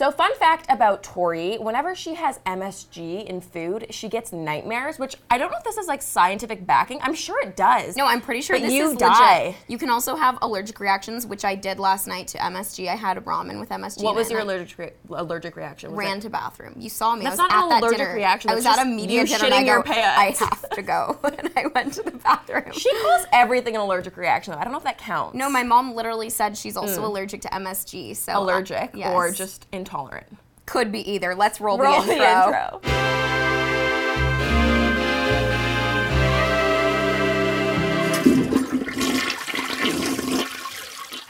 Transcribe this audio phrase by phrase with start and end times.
[0.00, 5.14] So, fun fact about Tori whenever she has MSG in food, she gets nightmares, which
[5.30, 7.00] I don't know if this is like scientific backing.
[7.02, 7.98] I'm sure it does.
[7.98, 9.48] No, I'm pretty sure But this you is die.
[9.48, 9.60] legit.
[9.68, 12.88] You can also have allergic reactions, which I did last night to MSG.
[12.88, 14.02] I had a ramen with MSG.
[14.02, 15.90] What was your allergic re- allergic reaction?
[15.90, 16.76] Was Ran it- to bathroom.
[16.78, 17.24] You saw me.
[17.24, 18.14] That's I was not at an that allergic dinner.
[18.14, 19.44] reaction, I was at a media dinner.
[19.44, 20.40] and I go, pants.
[20.40, 22.72] I have to go, and I went to the bathroom.
[22.72, 24.54] She calls everything an allergic reaction.
[24.54, 24.60] though.
[24.60, 25.34] I don't know if that counts.
[25.36, 28.16] no, my mom literally said she's also allergic to MSG.
[28.16, 29.12] So uh, allergic yes.
[29.14, 29.89] or just intolerant.
[30.66, 31.34] Could be either.
[31.34, 32.80] Let's roll, Roll the intro.
[32.82, 33.39] the intro.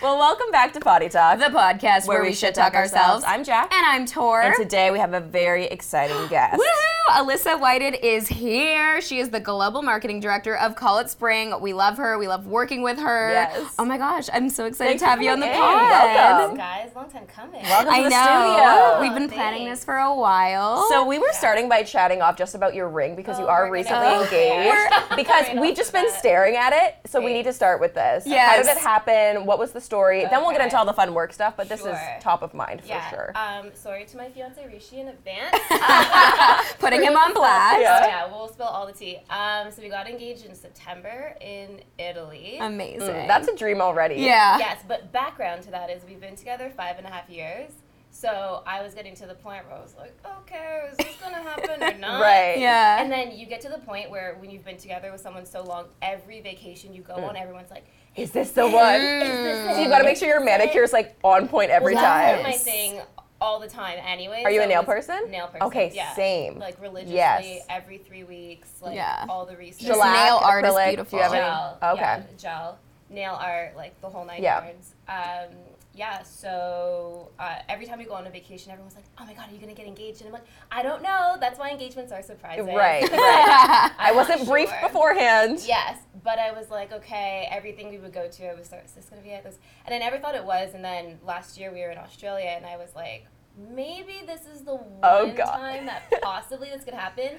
[0.02, 3.22] Well, welcome back to Potty Talk, The podcast where, we shit talk ourselves.
[3.26, 3.70] I'm Jack.
[3.74, 4.40] and I'm Tor.
[4.40, 6.54] And today we have a very exciting guest.
[6.58, 7.12] Woohoo!
[7.12, 9.02] Alyssa Whited is here.
[9.02, 11.52] She is the global marketing director of Call It Spring.
[11.60, 12.16] We love her.
[12.18, 13.30] We love working with her.
[13.32, 13.74] Yes.
[13.78, 15.90] Oh my gosh, I'm so excited Thanks to have you on the coming in.
[15.90, 16.14] pod.
[16.14, 16.56] Welcome.
[16.56, 17.62] guys, long time coming.
[17.62, 18.94] Welcome I to the know.
[18.94, 19.00] studio.
[19.02, 20.88] We've been planning this for a while.
[20.88, 23.66] So we were starting by chatting off just about your ring because you Oh, are
[23.66, 24.94] we're recently oh, gonna engaged.
[25.16, 26.18] because Right we've just been bat.
[26.18, 28.24] staring at it, so we need to start with this.
[28.26, 28.48] Yes.
[28.56, 29.46] How did it happen?
[29.46, 30.24] What was the story?
[30.30, 31.90] Then we'll get into all the fun work stuff, but this Sure.
[31.90, 33.32] is top of mind for sure.
[33.34, 35.56] Um, sorry to my fiance Rishi in advance.
[36.78, 37.80] putting him on blast.
[37.80, 38.06] Yeah.
[38.06, 39.18] yeah, we'll spill all the tea.
[39.28, 42.58] Um, so we got engaged in September in Italy.
[42.60, 43.00] Amazing.
[43.08, 44.14] Mm, That's a dream already.
[44.16, 44.58] yeah.
[44.58, 47.72] yes, but background to that is we've been together five and a half years.
[48.12, 51.42] So I was getting to the point where I was like, okay, is this gonna
[51.42, 52.20] happen or not?
[52.20, 52.58] Right.
[52.58, 53.00] Yeah.
[53.02, 55.62] And then you get to the point where when you've been together with someone so
[55.62, 57.28] long, every vacation you go Mm.
[57.28, 57.84] on, everyone's like,
[58.20, 59.00] Is this the one?
[59.00, 62.04] this So you got to make sure your manicure is like on point every Well,
[62.04, 62.42] time.
[62.42, 63.00] That's my thing
[63.40, 64.42] all the time anyway.
[64.44, 65.30] Are you so a nail person?
[65.30, 65.62] Nail person.
[65.68, 66.14] Okay, yeah.
[66.14, 66.58] same.
[66.58, 67.64] Like religiously Yes.
[67.70, 69.24] every three weeks, like Yeah.
[69.30, 69.86] all the research.
[69.86, 71.18] Just Shellac, nail art is beautiful.
[71.18, 71.92] Do you have any?
[71.94, 72.02] Okay.
[72.02, 72.78] Yeah, gel.
[73.08, 74.64] Nail art, like the whole nine Yeah.
[74.64, 74.94] yards.
[75.08, 75.56] Um,
[75.94, 79.48] yeah, so uh, every time we go on a vacation, everyone's like, "Oh my god,
[79.50, 81.36] are you gonna get engaged?" And I'm like, "I don't know.
[81.40, 83.90] That's why engagements are surprising." Right, right.
[83.98, 85.60] I wasn't briefed beforehand.
[85.66, 88.92] Yes, but I was like, okay, everything we would go to, I was like, is
[88.92, 89.42] this gonna be it?
[89.42, 90.74] This, and I never thought it was.
[90.74, 93.26] And then last year we were in Australia, and I was like,
[93.74, 97.30] maybe this is the one Oh, time that possibly this could happen,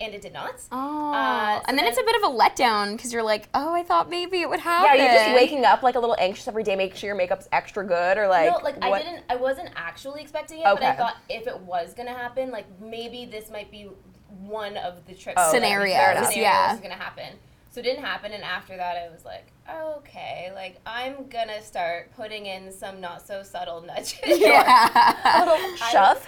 [0.00, 0.60] and it did not.
[0.70, 1.12] Oh.
[1.12, 3.82] Uh, so and then, it's a bit of a letdown because you're like, oh, I
[3.82, 4.98] thought maybe it would happen.
[4.98, 7.48] Yeah, you're just waking up like a little anxious every day, making sure your makeup's
[7.52, 9.00] extra good, or like no, like what?
[9.00, 9.24] I didn't.
[9.28, 13.24] I wasn't actually expecting it, but I thought if it was gonna happen, like maybe
[13.24, 13.88] this might be
[14.40, 16.36] one of the trips Oh, Scenarios, enough.
[16.36, 16.72] yeah.
[16.72, 17.38] was gonna happen.
[17.76, 22.10] So it didn't happen, and after that, I was like, okay, like I'm gonna start
[22.16, 24.16] putting in some not so subtle nudges.
[24.24, 25.12] Yeah.
[25.26, 26.26] Um, a shove.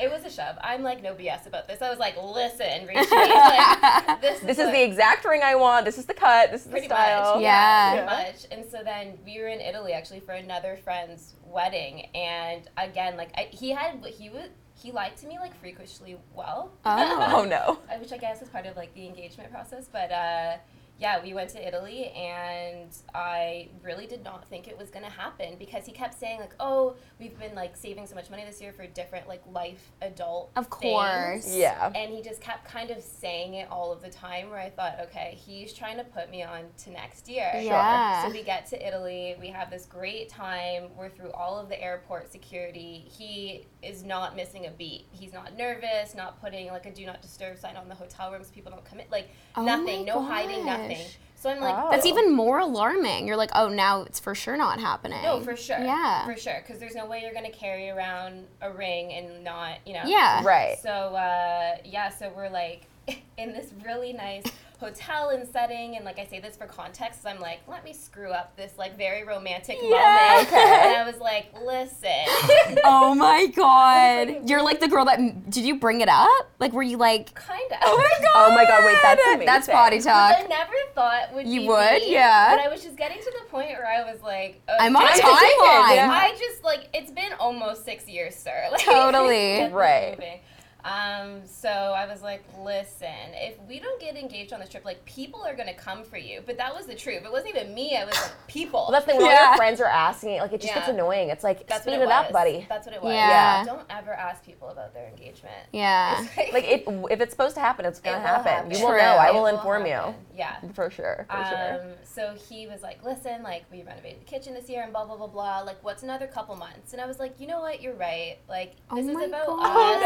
[0.00, 0.56] it was a shove.
[0.62, 1.82] I'm like no BS about this.
[1.82, 5.84] I was like, listen, Rishi, like, this, This is what- the exact ring I want.
[5.84, 6.50] This is the cut.
[6.50, 7.34] This is the pretty style.
[7.34, 7.42] much.
[7.42, 8.06] Yeah.
[8.06, 8.46] pretty much.
[8.50, 13.28] And so then we were in Italy actually for another friend's wedding, and again, like
[13.36, 14.48] I, he had he was
[14.82, 16.72] he lied to me like freakishly well.
[16.84, 17.28] Oh.
[17.34, 17.78] Oh no.
[18.00, 19.88] Which I guess is part of like the engagement process.
[19.90, 20.56] But uh,
[21.02, 25.56] yeah, we went to Italy, and I really did not think it was gonna happen
[25.58, 28.72] because he kept saying like, "Oh, we've been like saving so much money this year
[28.72, 31.48] for different like life adult Of things." course.
[31.52, 31.90] Yeah.
[31.92, 34.48] And he just kept kind of saying it all of the time.
[34.50, 37.50] Where I thought, okay, he's trying to put me on to next year.
[37.60, 38.24] Yeah.
[38.24, 39.34] So we get to Italy.
[39.40, 40.84] We have this great time.
[40.96, 43.08] We're through all of the airport security.
[43.10, 45.06] He is not missing a beat.
[45.10, 46.14] He's not nervous.
[46.14, 48.50] Not putting like a do not disturb sign on the hotel rooms.
[48.50, 49.06] People don't come in.
[49.10, 50.00] Like Oh nothing.
[50.06, 50.64] my No hiding.
[50.64, 50.91] Nothing.
[50.94, 51.16] Gosh.
[51.36, 51.90] So I'm like, Oh.
[51.90, 53.26] That's even more alarming.
[53.26, 55.22] You're like, oh, now it's for sure not happening.
[55.22, 55.78] no, for sure.
[55.78, 56.24] Yeah.
[56.24, 56.62] For sure.
[56.64, 60.02] Because there's no way you're gonna carry around a ring and not, you know.
[60.04, 60.44] Yeah.
[60.44, 60.78] Right.
[60.82, 62.86] So uh, yeah, so we're like
[63.36, 64.44] in this really nice
[64.82, 68.30] hotel and setting, and like I say this for context I'm like, let me screw
[68.30, 69.90] up this like very romantic Yeah.
[70.30, 70.48] moment.
[70.48, 70.80] Okay.
[70.88, 74.48] And I was like, listen, Oh my god.
[74.48, 75.50] You're like the girl that.
[75.50, 76.50] Did you bring it up?
[76.58, 77.34] Like, were you like.
[77.34, 77.78] kind of.
[77.84, 78.32] Oh my god.
[78.34, 79.46] Oh my god, wait, that's amazing.
[79.46, 80.36] That's potty Which talk.
[80.38, 82.02] I never thought would You be would?
[82.02, 82.56] me, Yeah.
[82.56, 85.06] But I was just getting to the point where I was like, I'm on a
[85.06, 85.20] okay.
[85.20, 85.94] timeline.
[85.96, 86.08] yeah.
[86.10, 88.68] I just like it's been almost six years, sir.
[88.72, 89.68] Like, Totally.
[89.70, 90.16] Right.
[90.18, 90.40] moving.
[90.84, 95.04] Um, so I was like, listen, if we don't get engaged on this trip, like
[95.04, 96.42] people are gonna come for you.
[96.44, 97.22] But that was the truth.
[97.24, 97.96] It wasn't even me.
[97.96, 98.80] I was like, people.
[98.88, 99.20] Well, that's the thing.
[99.22, 101.28] When all your friends are asking, like it just gets annoying.
[101.30, 102.66] It's like That's speed what it, up, buddy.
[102.68, 103.14] That's what it was.
[103.14, 103.64] Yeah.
[103.64, 105.54] Don't ever ask people about their engagement.
[105.72, 106.26] Yeah.
[106.52, 108.52] Like it, if it's supposed to happen, it's gonna It happen.
[108.52, 108.70] happen.
[108.72, 108.98] You will True.
[108.98, 109.16] know.
[109.16, 110.14] I It will will inform happen.
[110.36, 110.56] Yeah.
[110.62, 111.26] you for sure.
[111.30, 111.74] For sure.
[111.82, 115.04] Um, so he was like, listen, like, we renovated the kitchen this year and blah,
[115.04, 115.60] blah, blah, blah.
[115.60, 116.92] Like, what's another couple months?
[116.92, 117.80] And I was like, you know what?
[117.82, 118.36] You're right.
[118.48, 120.02] Like, Oh this my is about God.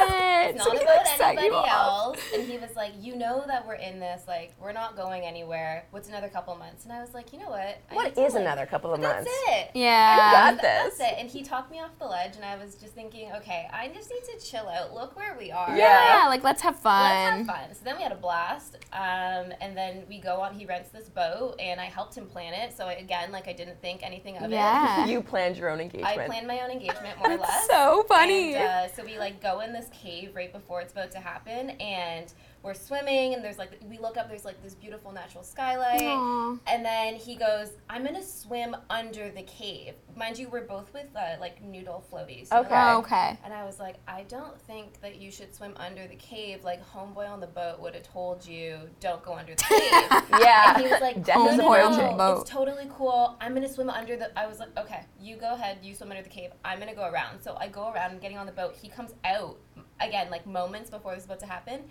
[0.57, 0.66] us.
[0.73, 2.19] It's not about anybody else.
[2.35, 5.87] And he was like, you know that we're in this, like, we're not going anywhere.
[5.91, 6.85] What's another couple months?
[6.85, 7.81] And I was like, you know what?
[7.91, 9.29] I What need to, is like- another couple of months?
[9.49, 9.71] That's it.
[9.75, 10.31] Yeah.
[10.53, 10.99] got this.
[10.99, 11.15] That's it.
[11.19, 14.11] And he talked me off the ledge, and I was just thinking, okay, I just
[14.11, 14.95] need to chill out.
[14.95, 15.77] Look where we are.
[15.77, 16.23] Yeah.
[16.23, 17.39] Yeah, like let's have fun.
[17.39, 17.75] Let's have fun.
[17.75, 20.55] So then we had a blast, um, and then we go on.
[20.55, 22.77] He rents this boat, and I helped him plan it.
[22.77, 24.51] So I, again, like I didn't think anything of it.
[24.51, 25.05] Yeah.
[25.17, 26.19] You planned your own engagement.
[26.19, 27.67] I planned my own engagement more or less.
[27.69, 28.55] so funny.
[28.55, 31.71] And, uh, so we like go in this cave right before it's about to happen,
[31.71, 32.33] and
[32.67, 36.57] we're swimming, and there's like we look up, there's like this beautiful natural skylight, Aw.
[36.67, 41.07] and then he goes, "I'm gonna swim under the cave." Mind you, we're both with
[41.15, 42.49] uh, like noodle floaties.
[42.51, 42.75] you know, Okay.
[42.75, 43.39] Oh, okay.
[43.45, 46.65] and I was like, I don't think that you should swim under the cave.
[46.65, 50.41] Like homeboy on the boat would have told you, don't go under the cave.
[50.41, 50.75] yeah.
[50.75, 52.41] And he was like, Death no, is no, Homeboy no, on the no, boat.
[52.43, 53.37] it's totally cool.
[53.41, 54.37] I'm gonna swim under the.
[54.39, 55.79] I was like, okay, you go ahead.
[55.83, 56.51] You swim under the cave.
[56.65, 57.41] I'm gonna go around.
[57.43, 58.11] So I go around.
[58.13, 58.75] I'm getting on the boat.
[58.81, 59.57] He comes out
[60.01, 61.85] again, like moments before this is about to happen.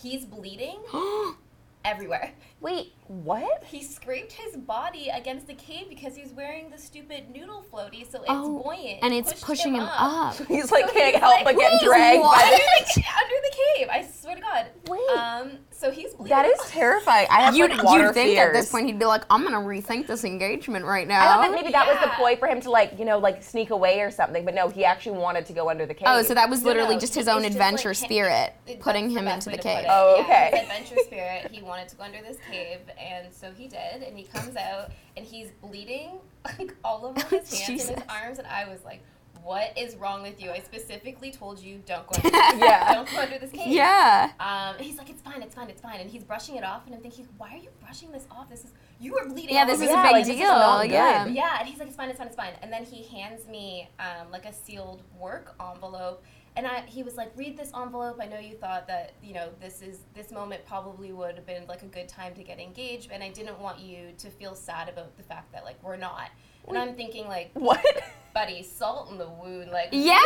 [0.00, 0.80] He's bleeding
[1.84, 2.32] everywhere.
[2.60, 3.64] Wait, what?
[3.64, 8.02] He scraped his body against the cave because he was wearing the stupid noodle floaty,
[8.10, 8.98] so it's Oh, buoyant.
[9.02, 10.36] and it's pushing him up.
[10.48, 13.04] He's like So can't he's help like, but get dragged what?" by under the the,
[13.18, 13.88] under the cave.
[13.90, 14.66] I swear to God.
[14.88, 15.18] Wait.
[15.18, 15.52] Um.
[15.70, 16.36] So he's bleeding.
[16.36, 17.26] That is terrifying.
[17.30, 18.48] I have You'd, like water you'd think fears.
[18.48, 21.20] at this point he'd be like, I'm gonna rethink this engagement right now.
[21.22, 21.32] I now.
[21.36, 22.16] thought that maybe that was the Yeah.
[22.16, 24.44] ploy for him to like, you know, like sneak away or something.
[24.44, 26.04] But no, he actually wanted to go under the cave.
[26.10, 29.08] oh, so that was literally no, just his own it's just like adventure spirit, putting
[29.08, 29.84] him into the cave.
[29.84, 29.86] it.
[29.88, 30.50] Oh, Yeah, okay.
[30.52, 31.50] his adventure spirit.
[31.50, 34.02] He wanted to go under this cave, and so he did.
[34.06, 36.18] And he comes out, and he's bleeding
[36.58, 38.38] like all over his hands and his arms.
[38.38, 39.02] And I was like,
[39.42, 40.50] "What is wrong with you?
[40.50, 42.30] I specifically told you don't go under.
[42.30, 42.94] This, Yeah.
[42.94, 44.30] don't go under this cave." Yeah.
[44.40, 46.82] Um, and he's like, "It's fine, it's fine, it's fine," and he's brushing it off,
[46.86, 48.50] and I'm thinking, "Why are you brushing this off?
[48.50, 50.26] This is you are bleeding." Yeah, this is a your big like, face.
[50.26, 50.92] this is not deal.
[50.92, 51.26] Yeah.
[51.26, 52.52] Yeah, and he's like, it's fine, it's fine, it's fine.
[52.62, 56.22] And then he hands me um, like a sealed work envelope,
[56.56, 58.18] and I he was like, read this envelope.
[58.20, 61.66] I know you thought that you know this is this moment probably would have been
[61.66, 64.88] like a good time to get engaged, and I didn't want you to feel sad
[64.88, 66.30] about the fact that like we're not.
[66.68, 67.84] And I'm thinking like, what?
[68.34, 69.70] buddy, salt in the wound.
[69.70, 70.18] Like, Yeah.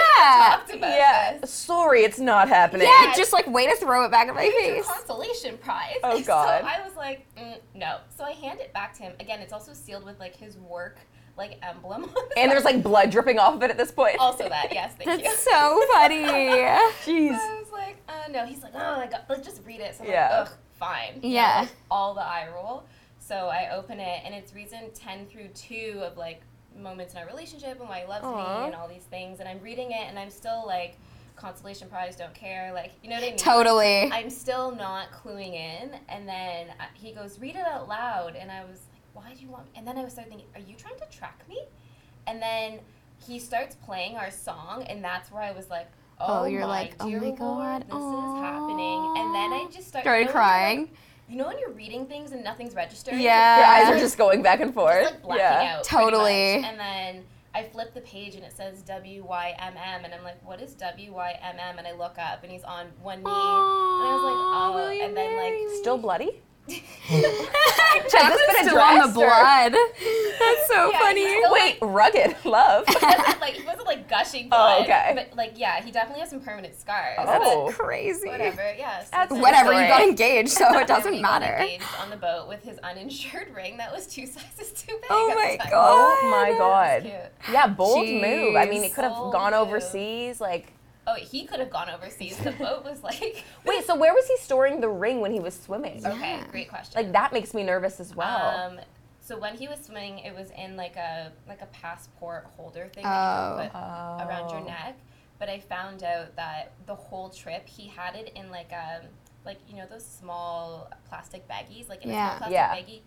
[0.75, 1.39] yeah.
[1.41, 1.51] this.
[1.51, 2.87] Sorry, it's not happening.
[2.87, 4.87] Yeah, just like way to throw it back in my face.
[4.87, 5.97] consolation prize.
[6.03, 6.61] Oh, God.
[6.61, 7.99] So I was like, mm, no.
[8.17, 9.15] So I hand it back to him.
[9.21, 10.99] Again, it's also sealed with like his work
[11.37, 12.05] like emblem.
[12.05, 14.17] on the And there's like blood dripping off of it at this point.
[14.19, 14.73] also that.
[14.73, 15.29] Yes, thank you.
[15.29, 16.25] That's so funny.
[17.05, 17.33] Jeez.
[17.35, 18.45] I was like, uh, no.
[18.47, 19.95] He's like, oh my god, let's just read it.
[19.97, 20.39] So I'm Yeah.
[20.41, 21.19] like, ugh, fine.
[21.23, 21.61] Yeah.
[21.61, 22.85] like, all the eye roll.
[23.19, 26.43] So I open it, and it's reason ten through two of like
[26.77, 28.61] moments in our relationship and why he loves Aw.
[28.61, 29.41] me and all these things.
[29.41, 30.97] And I'm reading it, and I'm still like,
[31.37, 32.73] consolation prize, don't care.
[32.73, 33.37] Like, you know what I mean?
[33.39, 34.03] Totally.
[34.13, 35.91] I'm still not cluing in.
[36.09, 38.37] And then uh, he goes, read it out loud.
[38.37, 39.71] And I was like, why do you want me?
[39.77, 41.63] And then I was starting thinking, are you trying to track me?
[42.27, 42.81] And then
[43.27, 45.89] he starts playing our song, and that's where I was like,
[46.21, 49.15] oh, Oh, you're my like, oh dear my Lord, God, this is happening.
[49.19, 50.91] And then I just started, Started you know when you're, like- crying.
[51.29, 53.21] you know when you're reading things and nothing's registering?
[53.21, 53.57] Yeah.
[53.59, 55.03] Your eyes are just going back and forth.
[55.03, 55.77] Just like blacking yeah.
[55.79, 55.85] out.
[55.85, 56.57] Totally.
[56.61, 56.71] much.
[56.71, 57.25] And then
[57.55, 60.61] I flip the page and it says W Y M M, and I'm like, what
[60.61, 61.79] is W Y M M?
[61.79, 65.07] And I look up and he's on one knee, and I was like, oh, will
[65.07, 65.77] and then like me?
[65.81, 66.43] Still bloody?
[66.69, 69.73] Jasmine's been still on the blood.
[69.73, 71.27] That's so Yeah, funny.
[71.39, 72.85] still- Wait, rugged love.
[72.89, 74.83] He wasn't like he wasn't like gushing Oh, blood.
[74.85, 75.13] okay.
[75.15, 77.17] But like yeah, he definitely has some permanent scars.
[77.19, 77.67] Oh.
[77.67, 78.21] That's crazy.
[78.25, 79.03] But whatever, yeah.
[79.05, 81.55] so That's then- Whatever, you got engaged, so it doesn't matter.
[81.63, 85.05] Engaged on the boat with his uninsured ring that was two sizes too big.
[85.11, 85.57] Oh my.
[85.71, 85.71] God.
[85.73, 87.11] oh my god.
[87.53, 88.57] Yeah, bold move.
[88.57, 88.87] I mean, Jeez.
[88.87, 89.61] it could have Bold gone move.
[89.61, 90.41] overseas.
[90.41, 90.73] Like,
[91.07, 92.37] Oh, he could have gone overseas.
[92.39, 93.45] The boat was like.
[93.67, 96.05] wait, so where was he storing the ring when he was swimming?
[96.05, 97.03] Okay, great question.
[97.03, 98.49] Like that makes me nervous as well.
[98.59, 98.81] Um,
[99.21, 103.05] so when he was swimming, it was in like a like a passport holder thing
[103.05, 103.63] that Oh.
[103.63, 104.65] you put around your Oh.
[104.65, 104.97] neck.
[105.39, 109.03] But I found out that the whole trip he had it in like a
[109.45, 112.39] like you know those small plastic baggies, like in a Yeah.
[112.39, 112.75] small plastic Yeah.
[112.77, 113.01] baggie.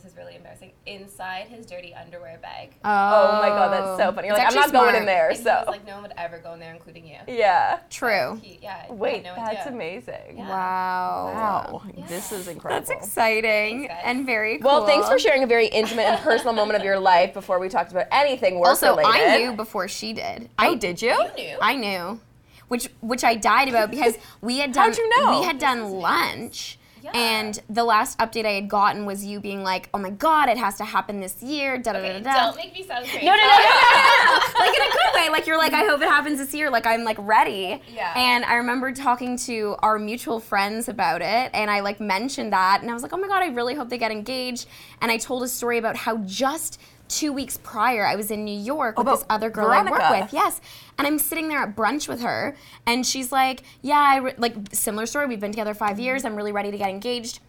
[0.00, 0.70] This is really embarrassing.
[0.86, 2.76] Inside his dirty underwear bag.
[2.84, 2.88] Oh,
[3.32, 4.28] oh my God, that's so funny.
[4.28, 5.28] You're It's like, I'm actually not going in there.
[5.30, 7.16] And he So was like, no one would ever go in there, including you.
[7.26, 7.80] yeah.
[7.90, 8.38] True.
[8.40, 8.92] He, yeah.
[8.92, 9.72] Wait, no that's idea.
[9.72, 10.38] amazing.
[10.38, 10.48] Yeah.
[10.48, 11.32] Wow.
[11.34, 12.06] Wow, Yeah.
[12.06, 12.86] this is incredible.
[12.86, 14.70] That's exciting Thanks, and very cool.
[14.70, 17.68] Well, thanks for sharing a very intimate and personal moment of your life before we
[17.68, 19.08] talked about anything work Also, related.
[19.10, 20.44] I knew before she did.
[20.60, 21.10] Oh, I did you?
[21.10, 21.56] You knew.
[21.60, 22.20] I knew,
[22.68, 25.40] which which I died about because we had done How'd you know?
[25.40, 26.77] we had done lunch.
[27.02, 27.10] Yeah.
[27.14, 30.58] And the last update I had gotten was you being like, "Oh my god, it
[30.58, 32.46] has to happen this year." Da da Okay, da da.
[32.46, 33.24] don't make me sound crazy.
[33.26, 34.40] No, no, no, no, no, no.
[34.58, 35.28] like in a good way.
[35.30, 36.70] Like you're like, I hope it happens this year.
[36.70, 37.80] Like I'm like ready.
[37.94, 38.12] Yeah.
[38.16, 42.80] And I remember talking to our mutual friends about it, and I like mentioned that,
[42.82, 44.66] and I was like, oh my god, I really hope they get engaged.
[45.00, 48.58] And I told a story about how just two weeks prior, I was in New
[48.58, 50.32] York oh, with this other girl I work with.
[50.32, 50.60] Yes.
[50.96, 54.54] And I'm sitting there at brunch with her, and she's like, Yeah, I re-, like,
[54.72, 55.26] similar story.
[55.26, 56.24] We've been together 5 years.
[56.24, 57.40] I'm really ready to get engaged.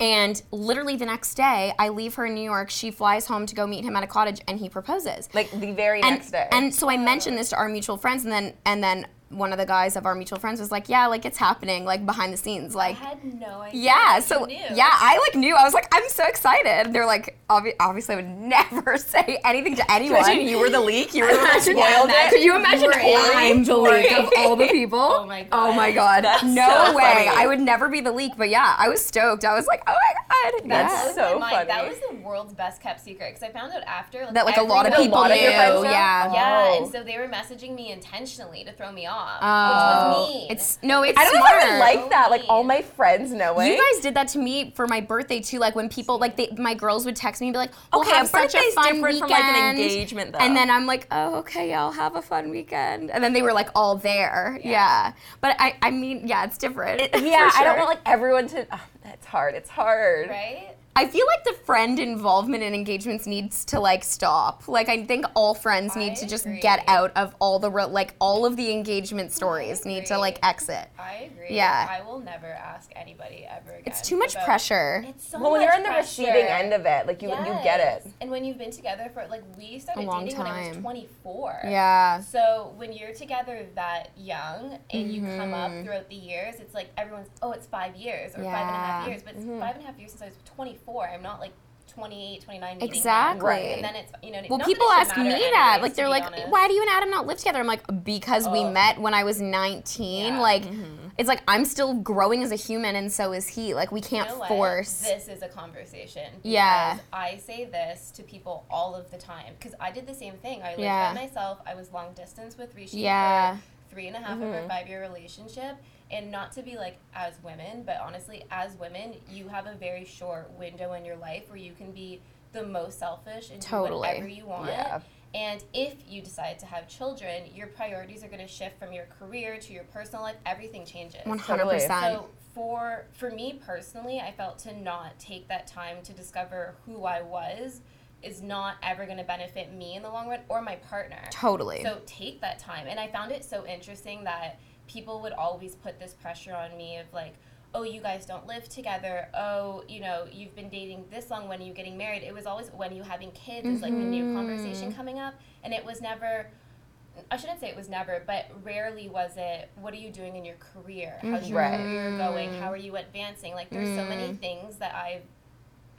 [0.00, 2.70] And literally the next day, I leave her in New York.
[2.70, 5.28] She flies home to go meet him at a cottage, and he proposes.
[5.34, 6.48] Like the very and, next day.
[6.50, 9.58] And so I mentioned this to our mutual friends, and then and then one of
[9.58, 12.36] the guys of our mutual friends was like, "Yeah, like it's happening, like behind the
[12.36, 13.80] scenes, like." I had no idea.
[13.80, 14.76] Yeah, that so you knew.
[14.76, 15.54] yeah, I like knew.
[15.56, 16.92] I was like, I'm so excited.
[16.92, 20.18] They're like, obvi- obviously, I would never say anything to anyone.
[20.24, 21.14] Imagine you were the leak.
[21.14, 22.30] You were the one that Yeah, spoiled it.
[22.30, 24.98] Could you imagine I'm the leak of all the people?
[25.10, 25.48] Oh, oh my god.
[25.52, 26.24] Oh my god.
[26.24, 27.02] That's no so way.
[27.02, 27.28] funny.
[27.28, 29.44] I would never be the leak, but yeah, I was stoked.
[29.44, 30.14] I was like, oh my
[30.60, 30.68] god.
[30.68, 31.12] That's yeah.
[31.14, 31.68] So was my mind.
[31.70, 34.62] That was the world's best kept secret because I found out after that like a
[34.62, 35.36] lot of people lot knew.
[35.36, 35.90] of your friends know?
[35.90, 36.32] yeah.
[36.32, 36.82] Yeah, Oh.
[36.82, 40.46] and so they were messaging me intentionally to throw me off, Oh, which was mean.
[40.50, 41.56] it's no, it's I don't know smart.
[41.62, 42.30] if I would like that.
[42.30, 43.72] Like all my friends knowing.
[43.72, 45.58] You guys did that to me for my birthday too.
[45.58, 48.12] Like when people, like they, my girls would text me and be like, "We'll Okay,
[48.12, 50.38] have a such a birthday's fun different weekend." from, like, an engagement, though.
[50.38, 53.42] And then I'm like, "Oh, okay, yeah, I'll have a fun weekend." And then they
[53.42, 54.58] were like all there.
[54.62, 55.12] Yeah.
[55.40, 57.00] But I, I mean, yeah, it's different.
[57.14, 58.66] yeah, for I don't want like everyone to.
[58.70, 59.54] Ah, oh, it's hard.
[59.54, 60.28] It's hard.
[60.30, 60.69] right.
[60.96, 64.66] I feel like the friend involvement in engagements needs to like stop.
[64.68, 66.60] Like I think all friends need I to just agree.
[66.60, 70.38] get out of all the re- like all of the engagement stories need to like
[70.42, 70.88] exit.
[70.98, 71.46] I agree.
[71.56, 71.86] Yeah.
[71.88, 73.84] I will never ask anybody ever again.
[73.86, 75.04] It's too much about- pressure.
[75.08, 76.22] It's so Well, when you're on the pressure.
[76.22, 78.10] receiving end of it, like you you get it.
[78.20, 81.60] And when you've been together for like we started long dating when I was 24.
[81.64, 82.20] Yeah.
[82.20, 85.84] So when you're together that young and you come up Mm-hmm.
[85.84, 89.04] throughout the years, it's like everyone's oh it's five years or five and a half
[89.06, 89.10] Yeah.
[89.12, 90.79] years, but it's five and a half years since I was 24.
[90.88, 91.52] I'm not like
[91.90, 92.88] 28, 29 meeting.
[92.88, 93.46] Exactly.
[93.46, 93.58] Right.
[93.74, 94.42] And then it's you know.
[94.48, 95.40] Well, people ask me that.
[95.40, 96.48] anyways, Like, they're like, honest.
[96.48, 97.58] why do you and Adam not live together?
[97.58, 98.70] I'm like, because we Oh.
[98.70, 100.34] met when I was 19.
[100.34, 100.40] Yeah.
[100.40, 101.08] Like, mm-hmm.
[101.18, 103.74] it's like I'm still growing as a human, and so is he.
[103.74, 104.48] Like, we can't know what?
[104.48, 105.00] force.
[105.00, 106.32] This is a conversation.
[106.42, 106.98] Yeah.
[107.12, 110.62] I say this to people all of the time because I did the same thing.
[110.62, 111.12] I lived Yeah.
[111.12, 111.58] by myself.
[111.66, 113.56] I was long distance with Rishi Yeah.
[113.56, 113.60] for
[113.90, 114.68] three and a half of a mm-hmm.
[114.68, 115.76] five year relationship.
[116.10, 120.04] And not to be like as women, but honestly, as women, you have a very
[120.04, 122.20] short window in your life where you can be
[122.52, 123.90] the most selfish and Totally.
[123.90, 124.70] do whatever you want.
[124.70, 125.00] Yeah.
[125.34, 129.06] And if you decide to have children, your priorities are going to shift from your
[129.18, 130.34] career to your personal life.
[130.44, 131.20] Everything changes.
[131.24, 131.86] 100%.
[131.88, 137.04] So for for me personally, I felt to not take that time to discover who
[137.04, 137.82] I was
[138.22, 141.22] is not ever going to benefit me in the long run or my partner.
[141.30, 141.82] totally.
[141.82, 142.86] So take that time.
[142.86, 144.58] And I found it so interesting that
[144.90, 147.34] people would always put this pressure on me of like,
[147.72, 149.28] oh, you guys don't live together.
[149.32, 151.46] Oh, you know, you've been dating this long.
[151.48, 152.24] When are you getting married?
[152.24, 154.34] It was always when are you having kids is like the new Mm-hmm.
[154.36, 155.34] conversation coming up.
[155.62, 156.48] And it was never.
[157.30, 159.70] I shouldn't say it was never, but rarely was it.
[159.76, 161.20] What are you doing in your career?
[161.30, 161.86] How's your Right.
[161.86, 162.52] career going?
[162.52, 163.52] How are you advancing?
[163.54, 164.08] Like, there's so Mm.
[164.08, 165.22] many things that I've,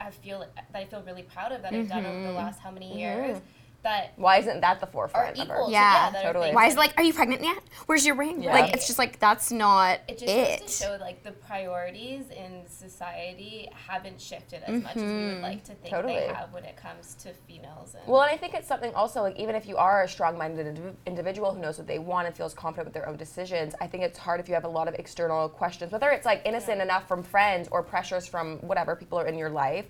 [0.00, 2.24] I feel that I feel really proud of that I've done over Mm-hmm.
[2.24, 3.40] the last how many years
[3.82, 5.64] that Why isn't that the forefront of equal.
[5.64, 5.66] her?
[5.66, 6.54] to, Yeah, that are totally.
[6.54, 7.58] Why that- is it like, are you pregnant yet?
[7.86, 8.42] Where's your ring?
[8.42, 8.52] Yeah.
[8.52, 10.58] Like, it's just like, that's not it it.
[10.60, 15.08] just goes to show like the priorities in society haven't shifted as much as we
[15.08, 15.34] Mm-hmm.
[15.34, 16.14] would like to think Totally.
[16.14, 17.94] they have when it comes to females.
[17.94, 20.76] And Well, and I think it's something also like even if you are a strong-minded
[20.76, 23.86] indiv- individual who knows what they want and feels confident with their own decisions, I
[23.88, 26.80] think it's hard if you have a lot of external questions, whether it's like innocent
[26.80, 29.86] enough from friends or pressures from whatever people are in your life,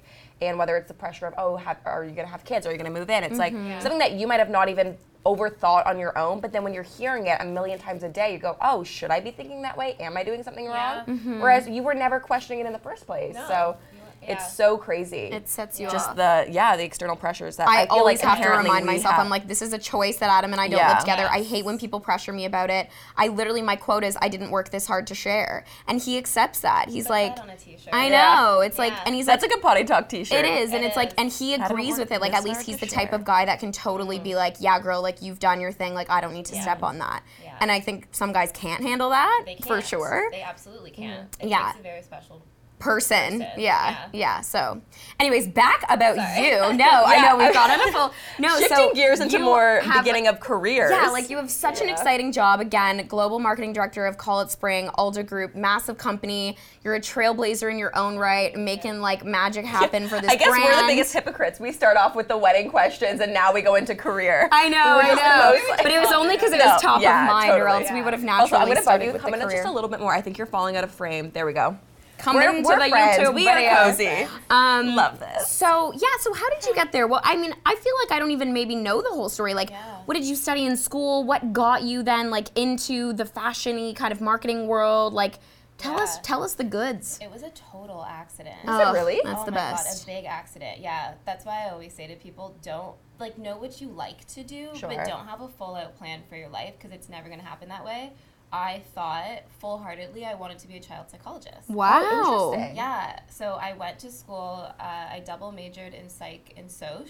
[0.49, 2.67] and whether it's the pressure of oh, have, are you gonna have kids?
[2.67, 3.25] Are you gonna move in?
[3.25, 3.81] It's like mm-hmm.
[3.81, 6.83] something that you might have not even overthought on your own, but then when you're
[6.83, 9.77] hearing it a million times a day, you go, oh, should I be thinking that
[9.77, 9.95] way?
[10.01, 10.97] Am I doing something Yeah.
[10.97, 11.07] wrong?
[11.07, 11.41] Mm-hmm.
[11.41, 13.35] Whereas you were never questioning it in the first place.
[13.35, 13.47] No.
[13.47, 13.77] So
[14.23, 14.33] Yeah.
[14.33, 15.25] it's so crazy.
[15.27, 15.93] It sets you up.
[15.93, 16.17] Just off.
[16.17, 19.15] the yeah, the external pressures that I, I, feel always like have to remind myself.
[19.15, 19.25] have.
[19.25, 20.91] I'm like, this is a choice that Adam and I don't Yeah.
[20.91, 21.29] live together.
[21.31, 22.89] I hate when people pressure me about it.
[23.17, 26.61] I literally, my quote is, I didn't work this hard to share, and he accepts
[26.61, 26.89] that.
[26.89, 27.93] He's Put like, that on a t-shirt.
[27.93, 28.35] I Yeah.
[28.37, 28.61] know.
[28.61, 30.39] It's like, and he's like that's like, a good potty talk T-shirt.
[30.39, 32.21] it is, and It it's like, and he agrees with it.
[32.21, 34.39] Like, at least he's to the type of guy that can totally be mm-hmm.
[34.39, 35.95] like, yeah, girl, like you've done your thing.
[35.95, 37.23] Like, I don't need to step on that.
[37.61, 39.67] And I think some guys can't handle that They can't.
[39.67, 40.29] for sure.
[40.33, 41.31] They absolutely can't.
[41.33, 41.47] Mm-hmm.
[41.47, 41.67] It Yeah.
[41.67, 42.43] takes a very special.
[42.83, 43.39] Person.
[43.39, 44.07] person, Yeah, yeah.
[44.13, 44.41] yeah.
[44.41, 44.81] So,
[45.21, 46.47] anyways, back about Sorry.
[46.49, 46.59] you.
[46.83, 48.13] No, I know we've got on a full.
[48.39, 50.91] No, Shifting so gears into more have- beginning of careers.
[50.91, 52.61] Yeah, like you have such an exciting job.
[52.61, 56.57] Again, global marketing director of Call It Spring, Aldo Group, massive company.
[56.83, 60.49] You're a trailblazer in your own right, making like magic happen for this I guess
[60.49, 60.65] brand.
[60.65, 61.61] we're the biggest hypocrites.
[61.61, 64.49] We start off with the wedding questions, and now we go into career.
[64.51, 65.51] I know, We're I know.
[65.59, 67.59] most, like- but it was only because it No, was top yeah, of mind, or
[67.67, 67.85] totally.
[67.85, 69.13] else we would have naturally Also, I'm started you.
[69.13, 69.57] with Come the in career.
[69.59, 70.13] just a little bit more.
[70.13, 71.31] I think you're falling out of frame.
[71.33, 71.77] There we go.
[72.23, 73.19] Come We're- into we're the friends.
[73.21, 73.75] YouTube We are video.
[73.75, 74.29] cozy.
[74.49, 75.49] Um, Love this.
[75.51, 77.09] So yeah, so how did you get there?
[77.09, 79.55] Well, I mean, I feel like I don't even maybe know the whole story.
[79.55, 79.97] Like, Yeah.
[80.05, 81.25] what did you study in school?
[81.25, 85.13] What got you then like into the fashiony kind of marketing world?
[85.13, 85.41] Like,
[85.79, 87.19] Tell us, tell us the goods.
[87.21, 88.55] It was a total accident.
[88.63, 89.21] Is it really?
[89.25, 90.07] That's oh the my best.
[90.07, 90.79] god, a big accident.
[90.79, 94.45] Yeah, that's why I always say to people, don't like know what you like to
[94.45, 94.89] do, Sure.
[94.89, 97.69] but don't have a full out plan for your life because it's never gonna happen
[97.71, 98.13] that way.
[98.53, 101.69] I thought full heartedly I wanted to be a child psychologist.
[101.69, 102.53] Wow.
[102.53, 102.77] interesting.
[102.77, 104.67] Yeah, so I went to school.
[104.79, 107.09] Uh, I double majored in psych and soc,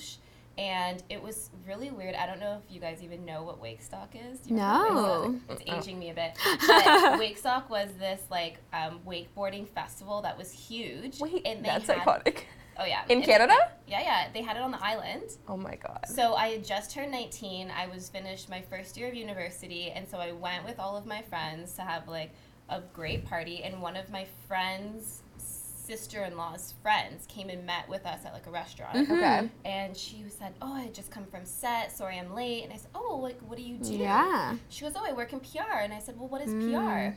[0.57, 2.15] and it was really weird.
[2.15, 4.39] I don't know if you guys even know what Wakestock is.
[4.47, 5.35] You No.
[5.49, 5.61] Wakestock?
[5.61, 6.37] It's aging me a bit.
[6.67, 11.21] But Wakestock was this like um, wakeboarding festival that was huge.
[11.21, 12.45] Wait, and they that's had, iconic.
[12.79, 13.03] Oh yeah.
[13.09, 13.55] In It's- Canada?
[13.87, 14.29] Yeah, yeah.
[14.33, 15.25] They had it on the island.
[15.49, 16.07] Oh my god.
[16.07, 17.71] So I had just turned 19.
[17.71, 21.05] I was finished my first year of university, and so I went with all of
[21.07, 22.33] my friends to have like
[22.69, 23.63] a great party.
[23.63, 25.23] And one of my friends'
[25.87, 28.97] sister-in-law's friends came and met with us at like a restaurant.
[28.97, 29.13] Mm-hmm.
[29.13, 29.51] Okay.
[29.65, 31.93] And she said, "Oh, I just come from set.
[31.93, 34.57] Sorry, I'm late." And I said, "Oh, like what do you do?" Yeah.
[34.69, 37.17] She goes, "Oh, I work in PR." And I said, "Well, what is PR?" Mm.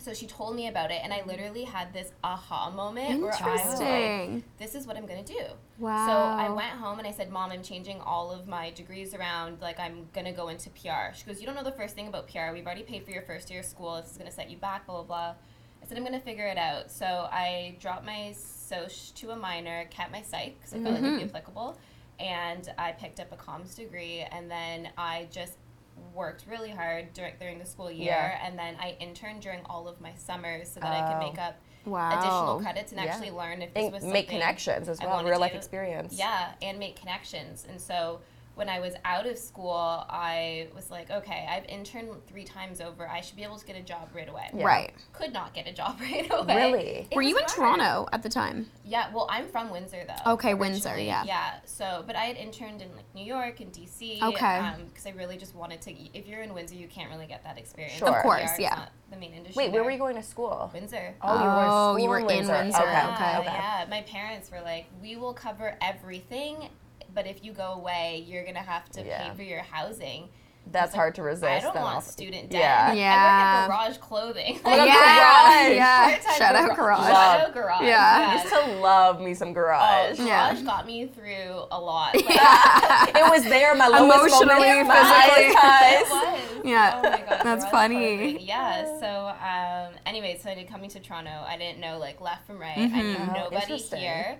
[0.00, 3.52] So she told me about it, and I literally had this aha moment where I
[3.52, 5.44] was like, this is what I'm gonna do.
[5.78, 6.06] Wow.
[6.06, 9.60] So I went home and I said, Mom, I'm changing all of my degrees around.
[9.60, 11.14] Like, I'm gonna go into PR.
[11.14, 12.52] She goes, You don't know the first thing about PR.
[12.52, 14.00] We've already paid for your first year of school.
[14.00, 15.34] This is gonna set you back, blah, blah, blah.
[15.82, 16.90] I said, I'm gonna figure it out.
[16.90, 21.02] So I dropped my soc to a minor, kept my psych, because I felt like
[21.02, 21.36] it'd be mm-hmm.
[21.36, 21.78] applicable.
[22.20, 25.54] And I picked up a comms degree, and then I just
[26.14, 28.06] worked really hard during, during the school year.
[28.06, 28.46] Yeah.
[28.46, 31.28] And then I interned during all of my summers so that I could Oh.
[31.30, 32.10] make up Wow.
[32.18, 33.12] additional credits and Yeah.
[33.12, 35.56] actually learn if this And was make connections as well, real life to.
[35.58, 36.14] experience.
[36.18, 37.66] Yeah, and make connections.
[37.68, 38.20] And so
[38.58, 43.08] when I was out of school, I was like, okay, I've interned three times over.
[43.08, 44.50] I should be able to get a job right away.
[44.52, 44.66] Yeah.
[44.66, 44.92] Right.
[45.12, 46.56] Could not get a job right away.
[46.56, 47.08] Really?
[47.08, 47.78] It Were you in hard.
[47.78, 48.66] Toronto at the time?
[48.84, 50.32] Yeah, well, I'm from Windsor though.
[50.32, 51.22] Okay, Windsor, yeah.
[51.24, 54.20] Yeah, so, but I had interned in like New York and DC.
[54.20, 54.56] Okay.
[54.58, 55.92] Um, because I really just wanted to.
[56.18, 57.96] If you're in Windsor, you can't really get that experience.
[57.96, 58.08] Sure.
[58.08, 58.86] Of course, PR, yeah.
[59.12, 59.66] the main industry.
[59.66, 59.84] Wait, where there.
[59.84, 60.68] were you going to school?
[60.74, 61.14] Windsor.
[61.22, 62.52] Oh, you were in Oh, you were in Windsor.
[62.52, 62.72] Okay.
[62.72, 63.38] Yeah, okay.
[63.38, 63.56] okay.
[63.56, 66.70] Yeah, my parents were like, "We will cover everything,
[67.18, 69.28] but if you go away, you're gonna have to Yeah.
[69.30, 70.28] pay for your housing."
[70.70, 71.44] That's hard to resist.
[71.50, 72.60] I don't then want also- student debt.
[72.60, 72.88] Yeah.
[72.90, 73.14] I Yeah.
[73.22, 74.60] work at Garage Clothing.
[74.62, 74.94] my God, yeah,
[75.64, 75.76] Garage.
[75.76, 76.10] yeah.
[76.10, 76.76] Part-time Shout out Garage.
[76.76, 77.06] Garage.
[77.08, 77.82] Shout out Garage.
[77.86, 78.26] Yeah.
[78.28, 80.18] I used to love me some Oh, garage.
[80.20, 80.52] Yeah.
[80.52, 82.14] Garage got me through a lot.
[82.14, 82.24] Like,
[83.16, 85.44] it was there, my lowest Emotionally, moment, physically.
[85.46, 86.64] It was.
[86.64, 88.16] Yeah, Oh my God, that's Garage funny.
[88.34, 88.46] Clothing.
[88.46, 88.84] Yeah.
[89.00, 89.08] So,
[89.40, 91.46] um, anyway, so I did coming to Toronto.
[91.48, 92.76] I didn't know like left from right.
[92.76, 94.00] I knew Oh, nobody interesting.
[94.00, 94.36] here.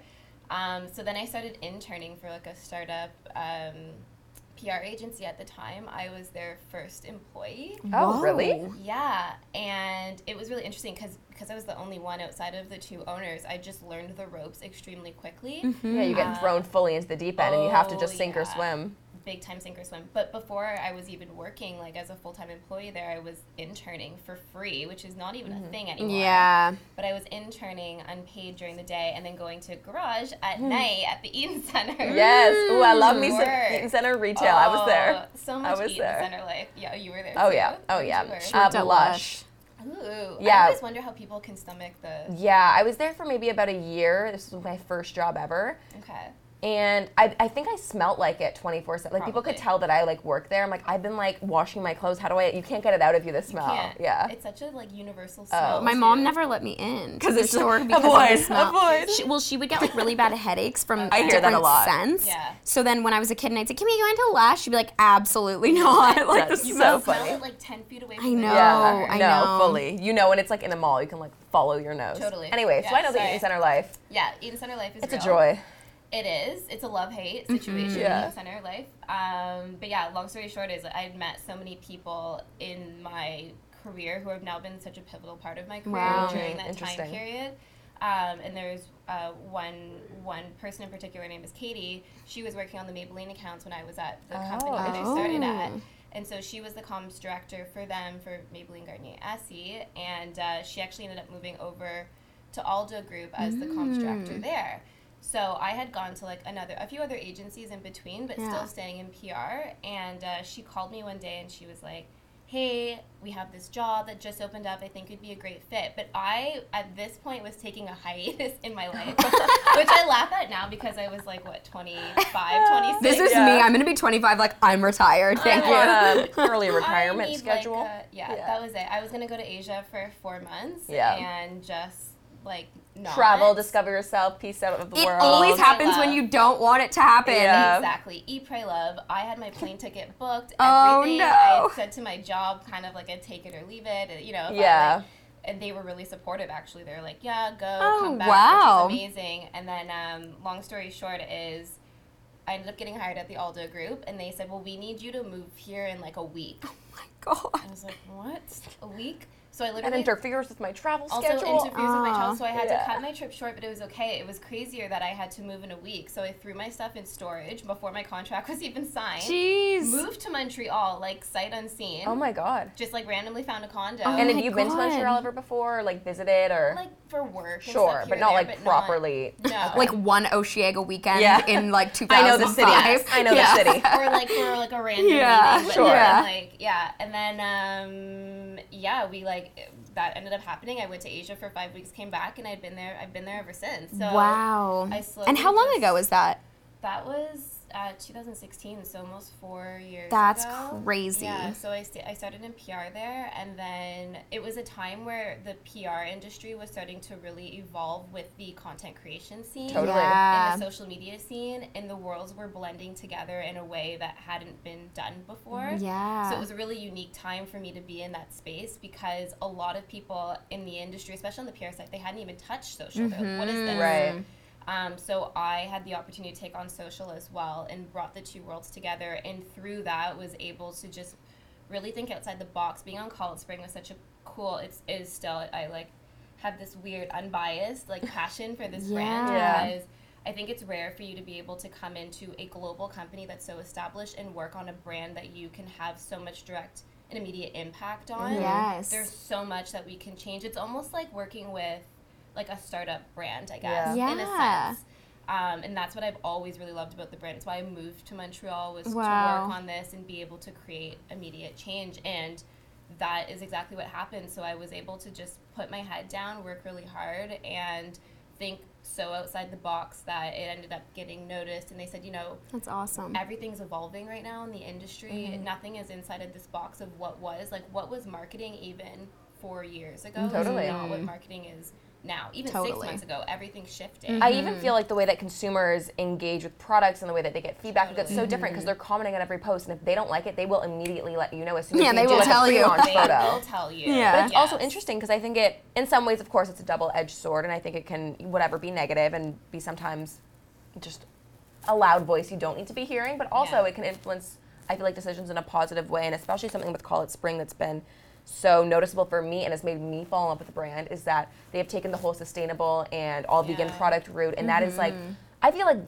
[0.50, 3.74] Um, so then I started interning for like a startup um,
[4.60, 5.86] PR agency at the time.
[5.88, 7.78] I was their first employee.
[7.92, 8.20] Oh, Whoa.
[8.22, 8.68] really?
[8.82, 12.68] Yeah, and it was really interesting because because I was the only one outside of
[12.68, 13.44] the two owners.
[13.48, 15.62] I just learned the ropes extremely quickly.
[15.84, 18.00] Yeah, you get Uh, thrown fully into the deep end, and you have to oh,
[18.00, 18.96] just sink or swim.
[19.24, 20.04] Big time sink or swim.
[20.12, 23.36] But before I was even working like as a full time employee there, I was
[23.56, 26.18] interning for free, which is not even a thing anymore.
[26.18, 26.74] Yeah.
[26.96, 31.04] But I was interning unpaid during the day and then going to garage at night
[31.10, 31.94] at the Eaton Center.
[31.98, 32.54] Yes.
[32.70, 33.70] Ooh, I love me some Work.
[33.72, 34.54] Eaton Center retail.
[34.54, 35.26] I was there.
[35.26, 36.20] Oh, So I much was Eaton there.
[36.20, 36.68] Center life.
[36.76, 37.34] Yeah, you were there.
[37.36, 37.56] Oh too.
[37.56, 37.76] yeah.
[37.88, 38.22] Oh yeah.
[38.24, 38.40] you work?
[38.40, 39.44] Worked Uh, at Lush.
[39.86, 40.36] Ooh.
[40.40, 40.62] Yeah.
[40.62, 42.24] I always wonder how people can stomach the.
[42.36, 44.30] Yeah, I was there for maybe about a year.
[44.32, 45.78] This was my first job ever.
[46.00, 46.28] Okay.
[46.60, 49.12] And I, I think I smelt like it 24 7.
[49.16, 50.64] Like people could tell that I like worked there.
[50.64, 52.18] I'm like, I've been like washing my clothes.
[52.18, 53.66] How do I, you can't get it out of you, the smell.
[53.66, 54.00] Can't.
[54.00, 54.26] Yeah.
[54.28, 55.46] It's such a like universal oh.
[55.46, 55.82] smell.
[55.82, 58.44] My mom never let me in because the it's like, store because avoid, of the
[58.44, 58.68] smell.
[58.76, 59.10] avoid.
[59.10, 61.62] She, well, she would get like really bad headaches from I hear that a different
[61.62, 61.84] lot.
[61.84, 62.26] scents.
[62.26, 62.54] Yeah.
[62.64, 64.62] So then when I was a kid and I'd say, "Can we go into Lush?"
[64.62, 67.30] She'd be like, "Absolutely not." like That's this You is so smell funny.
[67.30, 68.16] it like ten feet away.
[68.16, 68.52] From I the know.
[68.52, 69.58] yeah, I no, know.
[69.60, 70.02] fully.
[70.02, 72.18] You know, when it's like in a mall, you can like follow your nose.
[72.18, 72.50] Totally.
[72.50, 73.28] Anyway, so I know the sorry.
[73.28, 73.96] Eaton Center life.
[74.10, 75.60] Yeah, Eaton Center life is It's a joy.
[76.10, 76.62] It is.
[76.70, 78.22] It's a love hate situation Yeah.
[78.24, 78.86] in Eaton Center life.
[79.08, 83.50] Um, but yeah, long story short is I've met so many people in my
[83.82, 86.28] career who have now been such a pivotal part of my career Wow.
[86.32, 87.52] during that time period.
[88.00, 92.04] Um, and there's uh, one one person in particular, her name is Katie.
[92.26, 95.02] She was working on the Maybelline accounts when I was at the company that I
[95.02, 95.72] started at.
[95.72, 95.80] Oh.
[96.12, 100.62] And so she was the comms director for them for Maybelline Garnier Essie, and uh,
[100.62, 102.06] she actually ended up moving over
[102.52, 104.82] to Aldo Group as the comms director there.
[105.20, 108.48] So I had gone to like another, a few other agencies in between, but Yeah.
[108.54, 109.74] still staying in PR.
[109.84, 112.06] And uh, she called me one day and she was like,
[112.46, 114.78] "Hey, we have this job that just opened up.
[114.82, 117.92] I think it'd be a great fit." But I, at this point, was taking a
[117.92, 119.16] hiatus in my life,
[119.76, 122.24] which I laugh at now because I was like, what, 25,
[122.68, 123.02] 26?
[123.02, 123.44] This is Yeah.
[123.44, 123.60] me.
[123.60, 124.38] I'm gonna be 25.
[124.38, 125.38] Like I'm retired.
[125.40, 126.20] Thank I you.
[126.20, 127.82] On a early retirement need, like, schedule.
[128.12, 128.46] yeah, Yeah.
[128.46, 128.86] that was it.
[128.90, 131.16] I was gonna go to Asia for four months Yeah.
[131.16, 132.12] and just
[132.46, 133.14] like not.
[133.14, 135.20] Travel, discover yourself, peace out of the It world.
[135.22, 135.98] always Oh, happens love.
[136.06, 137.34] when you don't want it to happen.
[137.34, 137.76] Yeah.
[137.76, 138.24] Exactly.
[138.26, 138.98] Eat, pray, love.
[139.08, 140.54] I had my plane ticket booked.
[140.58, 141.24] Oh, no.
[141.24, 144.22] I said to my job, kind of like I'd take it or leave it.
[144.22, 144.50] You know.
[144.52, 144.90] Yeah.
[144.92, 145.04] I, like,
[145.44, 146.50] and they were really supportive.
[146.50, 148.86] Actually, they're like, "Yeah, go, Oh, come back," wow.
[148.86, 149.48] which is amazing.
[149.54, 151.70] And then, um, long story short, is
[152.46, 155.00] I ended up getting hired at the Aldo Group, and they said, "Well, we need
[155.00, 157.50] you to move here in like a week." Oh my God.
[157.54, 158.42] I was like, "What?
[158.82, 159.26] A week?"
[159.58, 161.48] So I And literally interferes with my travel also schedule.
[161.48, 162.16] Also interferes with my Ah.
[162.16, 162.78] travel, so I had Yeah.
[162.78, 164.20] to cut my trip short, but it was okay.
[164.20, 166.68] It was crazier that I had to move in a week, so I threw my
[166.68, 169.22] stuff in storage before my contract was even signed.
[169.22, 169.86] Jeez.
[169.90, 172.04] Moved to Montreal, like sight unseen.
[172.06, 172.70] oh my god.
[172.76, 174.04] Just like randomly found a condo.
[174.06, 177.24] Oh And have you been to Montreal ever before, or like visited, or like for
[177.24, 177.64] work.
[177.64, 179.34] and sure, stuff but not and like but properly?
[179.44, 179.72] No.
[179.76, 181.44] Like one Osheaga weekend Yeah.
[181.46, 182.24] in like 2005.
[182.24, 183.10] I know the city.
[183.12, 183.56] I know Yeah.
[183.56, 183.82] the city.
[183.98, 185.66] or like for like a random Yeah, meeting.
[185.66, 185.84] But sure.
[185.86, 186.20] then, Yeah.
[186.22, 189.46] Like yeah, and then um yeah, we like
[189.94, 190.80] that ended up happening.
[190.80, 192.98] I went to Asia for five weeks, came back, and I'd been there.
[193.00, 193.90] I've been there ever since.
[193.92, 194.88] So wow.
[195.26, 196.40] And how long just- ago was that?
[196.82, 200.10] That was uh, 2016, so almost four years.
[200.10, 200.80] That's ago.
[200.84, 201.24] crazy.
[201.24, 205.04] Yeah, so I, st- I started in PR there, and then it was a time
[205.04, 209.70] where the PR industry was starting to really evolve with the content creation scene.
[209.70, 209.96] Totally.
[209.96, 210.52] Yeah.
[210.52, 214.16] And the social media scene, and the worlds were blending together in a way that
[214.16, 215.76] hadn't been done before.
[215.78, 216.30] Yeah.
[216.30, 219.34] So it was a really unique time for me to be in that space because
[219.42, 222.36] a lot of people in the industry, especially on the PR side, they hadn't even
[222.36, 223.08] touched social.
[223.08, 223.80] Like, what is this?
[223.80, 224.24] Right.
[224.68, 228.20] Um, so I had the opportunity to take on social as well and brought the
[228.20, 229.18] two worlds together.
[229.24, 231.16] And through that, was able to just
[231.70, 232.82] really think outside the box.
[232.82, 233.94] Being on Call It Spring was such a
[234.26, 234.58] cool.
[234.58, 235.88] It's is still I like
[236.36, 239.88] have this weird unbiased like passion for this brand because.
[240.26, 243.24] I think it's rare for you to be able to come into a global company
[243.24, 246.82] that's so established and work on a brand that you can have so much direct
[247.08, 248.34] and immediate impact on.
[248.34, 248.90] Yes.
[248.90, 250.44] There's so much that we can change.
[250.44, 251.80] It's almost like working with
[252.38, 254.12] like a startup brand, I guess, Yeah.
[254.12, 254.26] in a
[254.76, 254.84] sense.
[255.28, 257.36] Um, and that's what I've always really loved about the brand.
[257.36, 260.50] It's why I moved to Montreal was to work on this and be able to
[260.52, 261.98] create immediate change.
[262.04, 262.42] And
[262.98, 264.30] that is exactly what happened.
[264.30, 267.98] So I was able to just put my head down, work really hard, and
[268.38, 271.72] think so outside the box that it ended up getting noticed.
[271.72, 273.14] And they said, you know, That's awesome.
[273.16, 275.10] everything's evolving right now in the industry.
[275.32, 275.44] Mm-hmm.
[275.44, 277.50] Nothing is inside of this box of what was.
[277.52, 279.08] Like, what was marketing even
[279.40, 280.24] four years ago?
[280.24, 280.68] is Totally.
[280.68, 281.72] not what marketing is
[282.04, 282.30] now.
[282.32, 282.72] Even Totally.
[282.72, 284.22] six months ago, everything shifted.
[284.22, 284.62] I even mm-hmm.
[284.62, 287.60] feel like the way that consumers engage with products and the way that they get
[287.60, 290.26] feedback gets so different because they're commenting on every post, and if they don't like
[290.26, 292.18] it, they will immediately let you know as soon as Yeah, you they do will
[292.18, 292.62] like, a tell you.
[292.62, 293.32] pre-launch They photo.
[293.32, 293.92] will tell you.
[293.92, 294.12] Yeah.
[294.12, 296.64] But it's also interesting because I think it, in some ways, of course, it's a
[296.64, 300.20] double-edged sword, and I think it can, whatever, be negative and be sometimes
[300.80, 301.04] just
[301.66, 303.18] a loud voice you don't need to be hearing.
[303.18, 303.66] But also, Yeah.
[303.66, 306.82] it can influence, I feel like, decisions in a positive way, and especially something with
[306.82, 307.82] Call It Spring that's been
[308.28, 311.02] so noticeable for me and has made me fall in love with the brand is
[311.04, 314.76] that they have taken the whole sustainable and all vegan product route, and that is
[314.76, 315.12] like, mm-hmm.
[315.42, 315.78] I feel like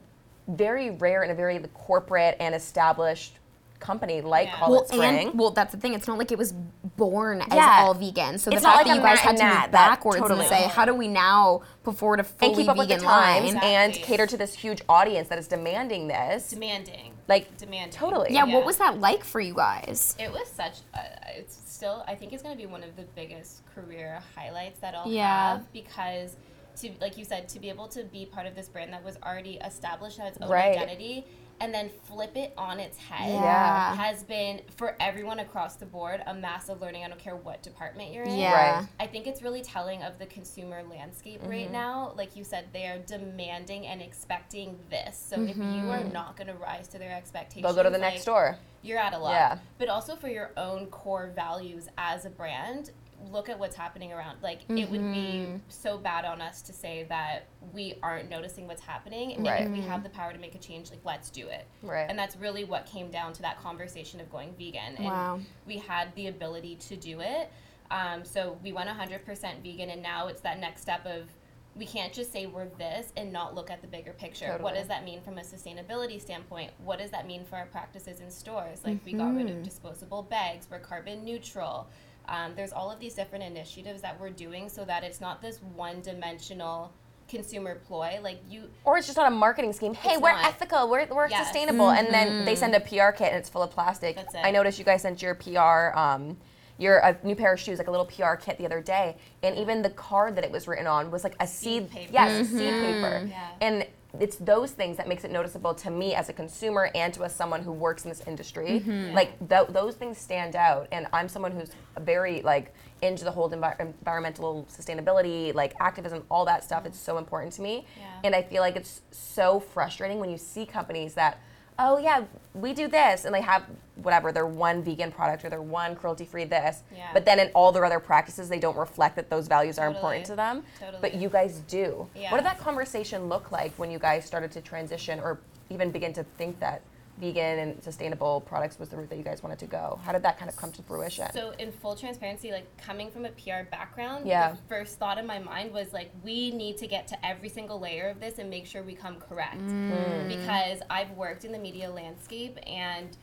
[0.47, 3.37] very rare in a very corporate and established
[3.79, 4.57] company like Yeah.
[4.57, 5.29] Call well, It Spring.
[5.29, 5.93] and well, that's the thing.
[5.93, 6.53] It's not like it was
[6.97, 7.77] born as Yeah.
[7.79, 8.37] all vegan.
[8.37, 10.39] So the It's not fact like that you guys had to move backwards totally.
[10.41, 12.95] and say, how do we now put forward a fully and keep up with the
[12.95, 13.63] vegan times line?
[13.63, 16.49] and cater to this huge audience that is demanding this.
[16.51, 17.10] demanding.
[17.27, 17.91] Like, demanding.
[17.97, 18.33] totally.
[18.33, 18.53] Yeah, Yeah.
[18.55, 20.15] what was that like for you guys?
[20.19, 20.79] It was such.
[20.93, 20.99] Uh,
[21.35, 22.03] it's still.
[22.07, 25.53] I think it's going to be one of the biggest career highlights that I'll Yeah.
[25.53, 26.35] have because,
[26.81, 29.17] to like you said, to be able to be part of this brand that was
[29.23, 30.75] already established as its own Right.
[30.75, 31.25] identity
[31.61, 33.95] and then flip it on its head Yeah.
[33.95, 37.05] has been for everyone across the board a massive learning.
[37.05, 38.37] I don't care what department you're in.
[38.39, 38.79] Yeah.
[38.79, 38.87] Right.
[38.99, 41.71] I think it's really telling of the consumer landscape right Mm-hmm.
[41.73, 42.13] now.
[42.17, 45.23] Like you said, they are demanding and expecting this.
[45.29, 45.89] So if you Mm-hmm.
[45.91, 48.57] are not going to rise to their expectations, They'll go to the like, next door.
[48.81, 49.33] you're out of luck.
[49.33, 49.59] Yeah.
[49.77, 52.89] But also for your own core values as a brand,
[53.29, 54.37] look at what's happening around.
[54.41, 55.57] Like it would be Mm-hmm.
[55.69, 59.33] so bad on us to say that we aren't noticing what's happening.
[59.33, 59.61] And Right.
[59.61, 61.65] if we have the power to make a change, like let's do it.
[61.83, 62.05] Right.
[62.09, 64.95] And that's really what came down to that conversation of going vegan.
[64.97, 65.39] And Wow.
[65.67, 67.51] we had the ability to do it.
[67.91, 71.29] Um, so we went 100% vegan, and now it's that next step of
[71.73, 74.45] we can't just say we're this and not look at the bigger picture.
[74.47, 74.63] Totally.
[74.63, 76.71] What does that mean from a sustainability standpoint?
[76.83, 78.81] What does that mean for our practices in stores?
[78.83, 79.57] Like we got rid Mm-hmm.
[79.59, 81.87] of disposable bags, we're carbon neutral.
[82.27, 85.59] Um, there's all of these different initiatives that we're doing so that it's not this
[85.75, 86.91] one dimensional
[87.27, 88.19] consumer ploy.
[88.21, 89.93] Like you, Or it's just not a marketing scheme.
[89.93, 90.45] Hey, we're not.
[90.45, 91.45] ethical, we're, we're Yes.
[91.47, 91.89] sustainable.
[91.91, 94.15] And then they send a PR kit and it's full of plastic.
[94.15, 94.41] That's it.
[94.43, 96.37] I noticed you guys sent your PR, um,
[96.77, 99.15] your a new pair of shoes, like a little PR kit the other day.
[99.43, 102.11] And even the card that it was written on was like a seed, paper.
[102.13, 103.27] Yes, seed paper.
[103.29, 103.49] Yeah.
[103.61, 103.87] And
[104.19, 107.33] it's those things that makes it noticeable to me as a consumer and to as
[107.33, 108.81] someone who works in this industry.
[108.81, 109.15] Mm-hmm.
[109.15, 110.87] Like th- those things stand out.
[110.91, 111.71] And I'm someone who's
[112.01, 116.85] very like into the whole envi- environmental sustainability, like activism, all that stuff.
[116.85, 117.85] It's so important to me.
[117.97, 118.05] Yeah.
[118.25, 121.41] And I feel like it's so frustrating when you see companies that,
[121.81, 123.63] oh yeah, we do this, and they have
[123.95, 127.09] whatever their one vegan product or their one cruelty-free this, Yeah.
[127.13, 130.25] but then in all their other practices, they don't reflect that those values are important
[130.27, 130.61] to Totally.
[130.79, 130.99] them.
[131.01, 132.07] But you guys do.
[132.15, 132.31] Yeah.
[132.31, 135.39] What did that conversation look like when you guys started to transition or
[135.69, 136.81] even begin to think that
[137.21, 139.99] vegan and sustainable products was the route that you guys wanted to go?
[140.03, 141.31] How did that kind of come to fruition?
[141.31, 144.51] So, in full transparency, like coming from a PR background, Yeah.
[144.51, 147.79] the first thought in my mind was like, we need to get to every single
[147.79, 149.61] layer of this and make sure we come correct.
[149.61, 150.27] Mm.
[150.27, 153.15] Because I've worked in the media landscape and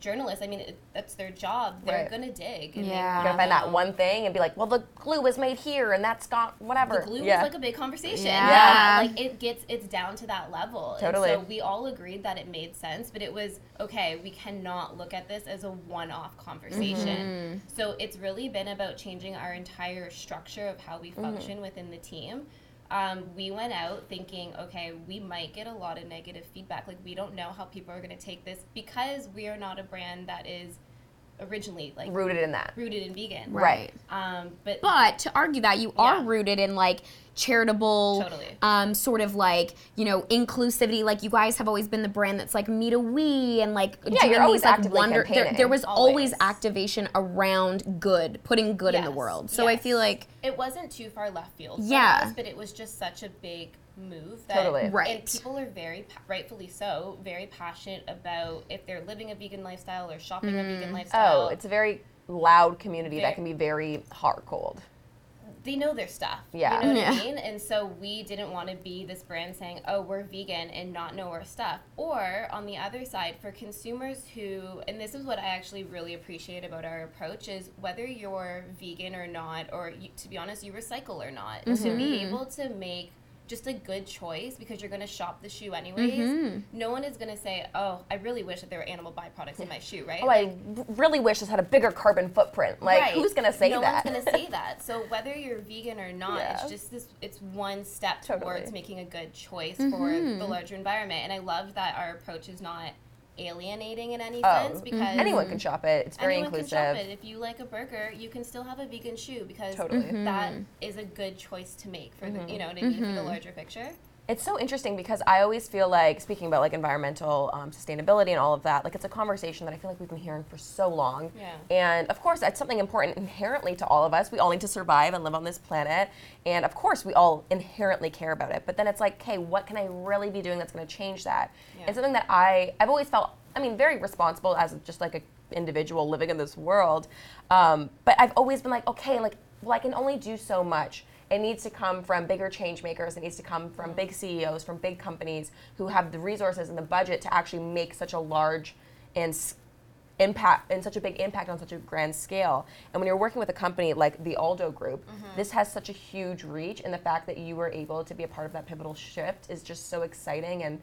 [0.00, 1.84] journalists, I mean, it, that's their job.
[1.84, 2.10] They're Right.
[2.10, 2.76] gonna dig.
[2.76, 2.92] And Yeah.
[2.92, 5.38] They you wanna gotta find that one thing and be like, well, the glue was
[5.38, 7.00] made here, and that's got whatever.
[7.00, 7.42] The glue yeah.
[7.42, 8.26] was like a big conversation.
[8.26, 8.48] Yeah.
[8.50, 9.08] Yeah.
[9.08, 10.96] Like it gets it's down to that level.
[11.00, 11.30] Totally.
[11.30, 14.96] And so we all agreed that it made sense, but it was okay, we cannot
[14.96, 17.06] look at this as a one off conversation.
[17.06, 17.58] Mm-hmm.
[17.76, 21.22] So it's really been about changing our entire structure of how we mm-hmm.
[21.22, 22.46] function within the team.
[22.90, 26.86] Um, we went out thinking, okay, we might get a lot of negative feedback.
[26.86, 29.78] Like we don't know how people are going to take this because we are not
[29.78, 30.76] a brand that is
[31.40, 32.72] originally like rooted in that.
[32.76, 33.52] rooted in vegan.
[33.52, 33.92] Right.
[34.10, 37.00] Um, but But to argue that you are rooted in like
[37.36, 38.56] charitable, Totally.
[38.62, 41.04] um, sort of like you know inclusivity.
[41.04, 43.98] Like you guys have always been the brand that's like me to we and like
[44.04, 45.26] Yeah, doing you're always these like actively wonder.
[45.28, 46.34] There, there was always Always.
[46.40, 49.50] activation around good, putting good in the world.
[49.50, 52.20] So I feel like it wasn't too far left field for Yeah.
[52.24, 54.90] us, but it was just such a big move that Totally.
[54.90, 55.20] Right.
[55.20, 60.10] and people are very rightfully so very passionate about if they're living a vegan lifestyle
[60.10, 64.02] or shopping a vegan lifestyle Oh, it's a very loud community that can be very
[64.12, 64.80] hot cold.
[65.66, 66.80] They know their stuff Yeah.
[66.80, 67.20] you know what Yeah.
[67.20, 70.70] i mean and so we didn't want to be this brand saying oh we're vegan
[70.70, 75.14] and not know our stuff or on the other side for consumers who and this
[75.14, 79.66] is what i actually really appreciate about our approach is whether you're vegan or not
[79.72, 82.26] or you, to be honest you recycle or not to be mm-hmm.
[82.26, 83.10] able to make
[83.46, 86.58] just a good choice because you're going to shop the shoe anyways mm-hmm.
[86.72, 89.60] no one is going to say oh i really wish that there were animal byproducts
[89.60, 90.52] in my shoe right Oh, I
[90.88, 92.82] really wish this had a bigger carbon footprint.
[92.82, 93.14] Like, Right.
[93.14, 94.04] who's gonna say no that?
[94.04, 94.82] No one's gonna say that.
[94.82, 96.52] So whether you're vegan or not, Yeah.
[96.54, 97.06] it's just this.
[97.20, 98.40] It's one step Totally.
[98.40, 100.38] towards making a good choice for mm-hmm.
[100.38, 101.20] the larger environment.
[101.22, 102.92] And I love that our approach is not
[103.38, 104.84] alienating in any Oh, sense mm-hmm.
[104.84, 106.06] because Anyone can shop it.
[106.06, 106.70] It's very anyone inclusive.
[106.70, 107.10] can shop it.
[107.10, 110.02] If you like a burger, you can still have a vegan shoe because Totally.
[110.02, 110.24] Mm-hmm.
[110.24, 112.48] that is a good choice to make for the mm-hmm.
[112.48, 113.26] you know what I mean for the mm-hmm.
[113.26, 113.90] larger picture.
[114.28, 118.38] It's so interesting because I always feel like speaking about like environmental um, sustainability and
[118.38, 120.58] all of that, like it's a conversation that I feel like we've been hearing for
[120.58, 121.30] so long.
[121.38, 121.54] Yeah.
[121.70, 124.32] And of course, that's something important inherently to all of us.
[124.32, 126.10] We all need to survive and live on this planet,
[126.44, 128.64] and of course, we all inherently care about it.
[128.66, 131.22] But then it's like, okay, what can I really be doing that's going to change
[131.22, 131.52] that?
[131.78, 131.84] Yeah.
[131.86, 135.22] And something that I I've always felt, I mean, very responsible as just like a
[135.52, 137.06] individual living in this world.
[137.50, 141.04] Um, but I've always been like, okay, like, well, I can only do so much.
[141.30, 143.16] It needs to come from bigger change makers.
[143.16, 146.78] It needs to come from big CEOs, from big companies who have the resources and
[146.78, 148.74] the budget to actually make such a large
[149.16, 149.36] and
[150.18, 152.66] impact and such a big impact on such a grand scale.
[152.92, 155.36] And when you're working with a company like the Aldo Group, mm-hmm.
[155.36, 158.22] this has such a huge reach, and the fact that you were able to be
[158.22, 160.62] a part of that pivotal shift is just so exciting.
[160.62, 160.80] And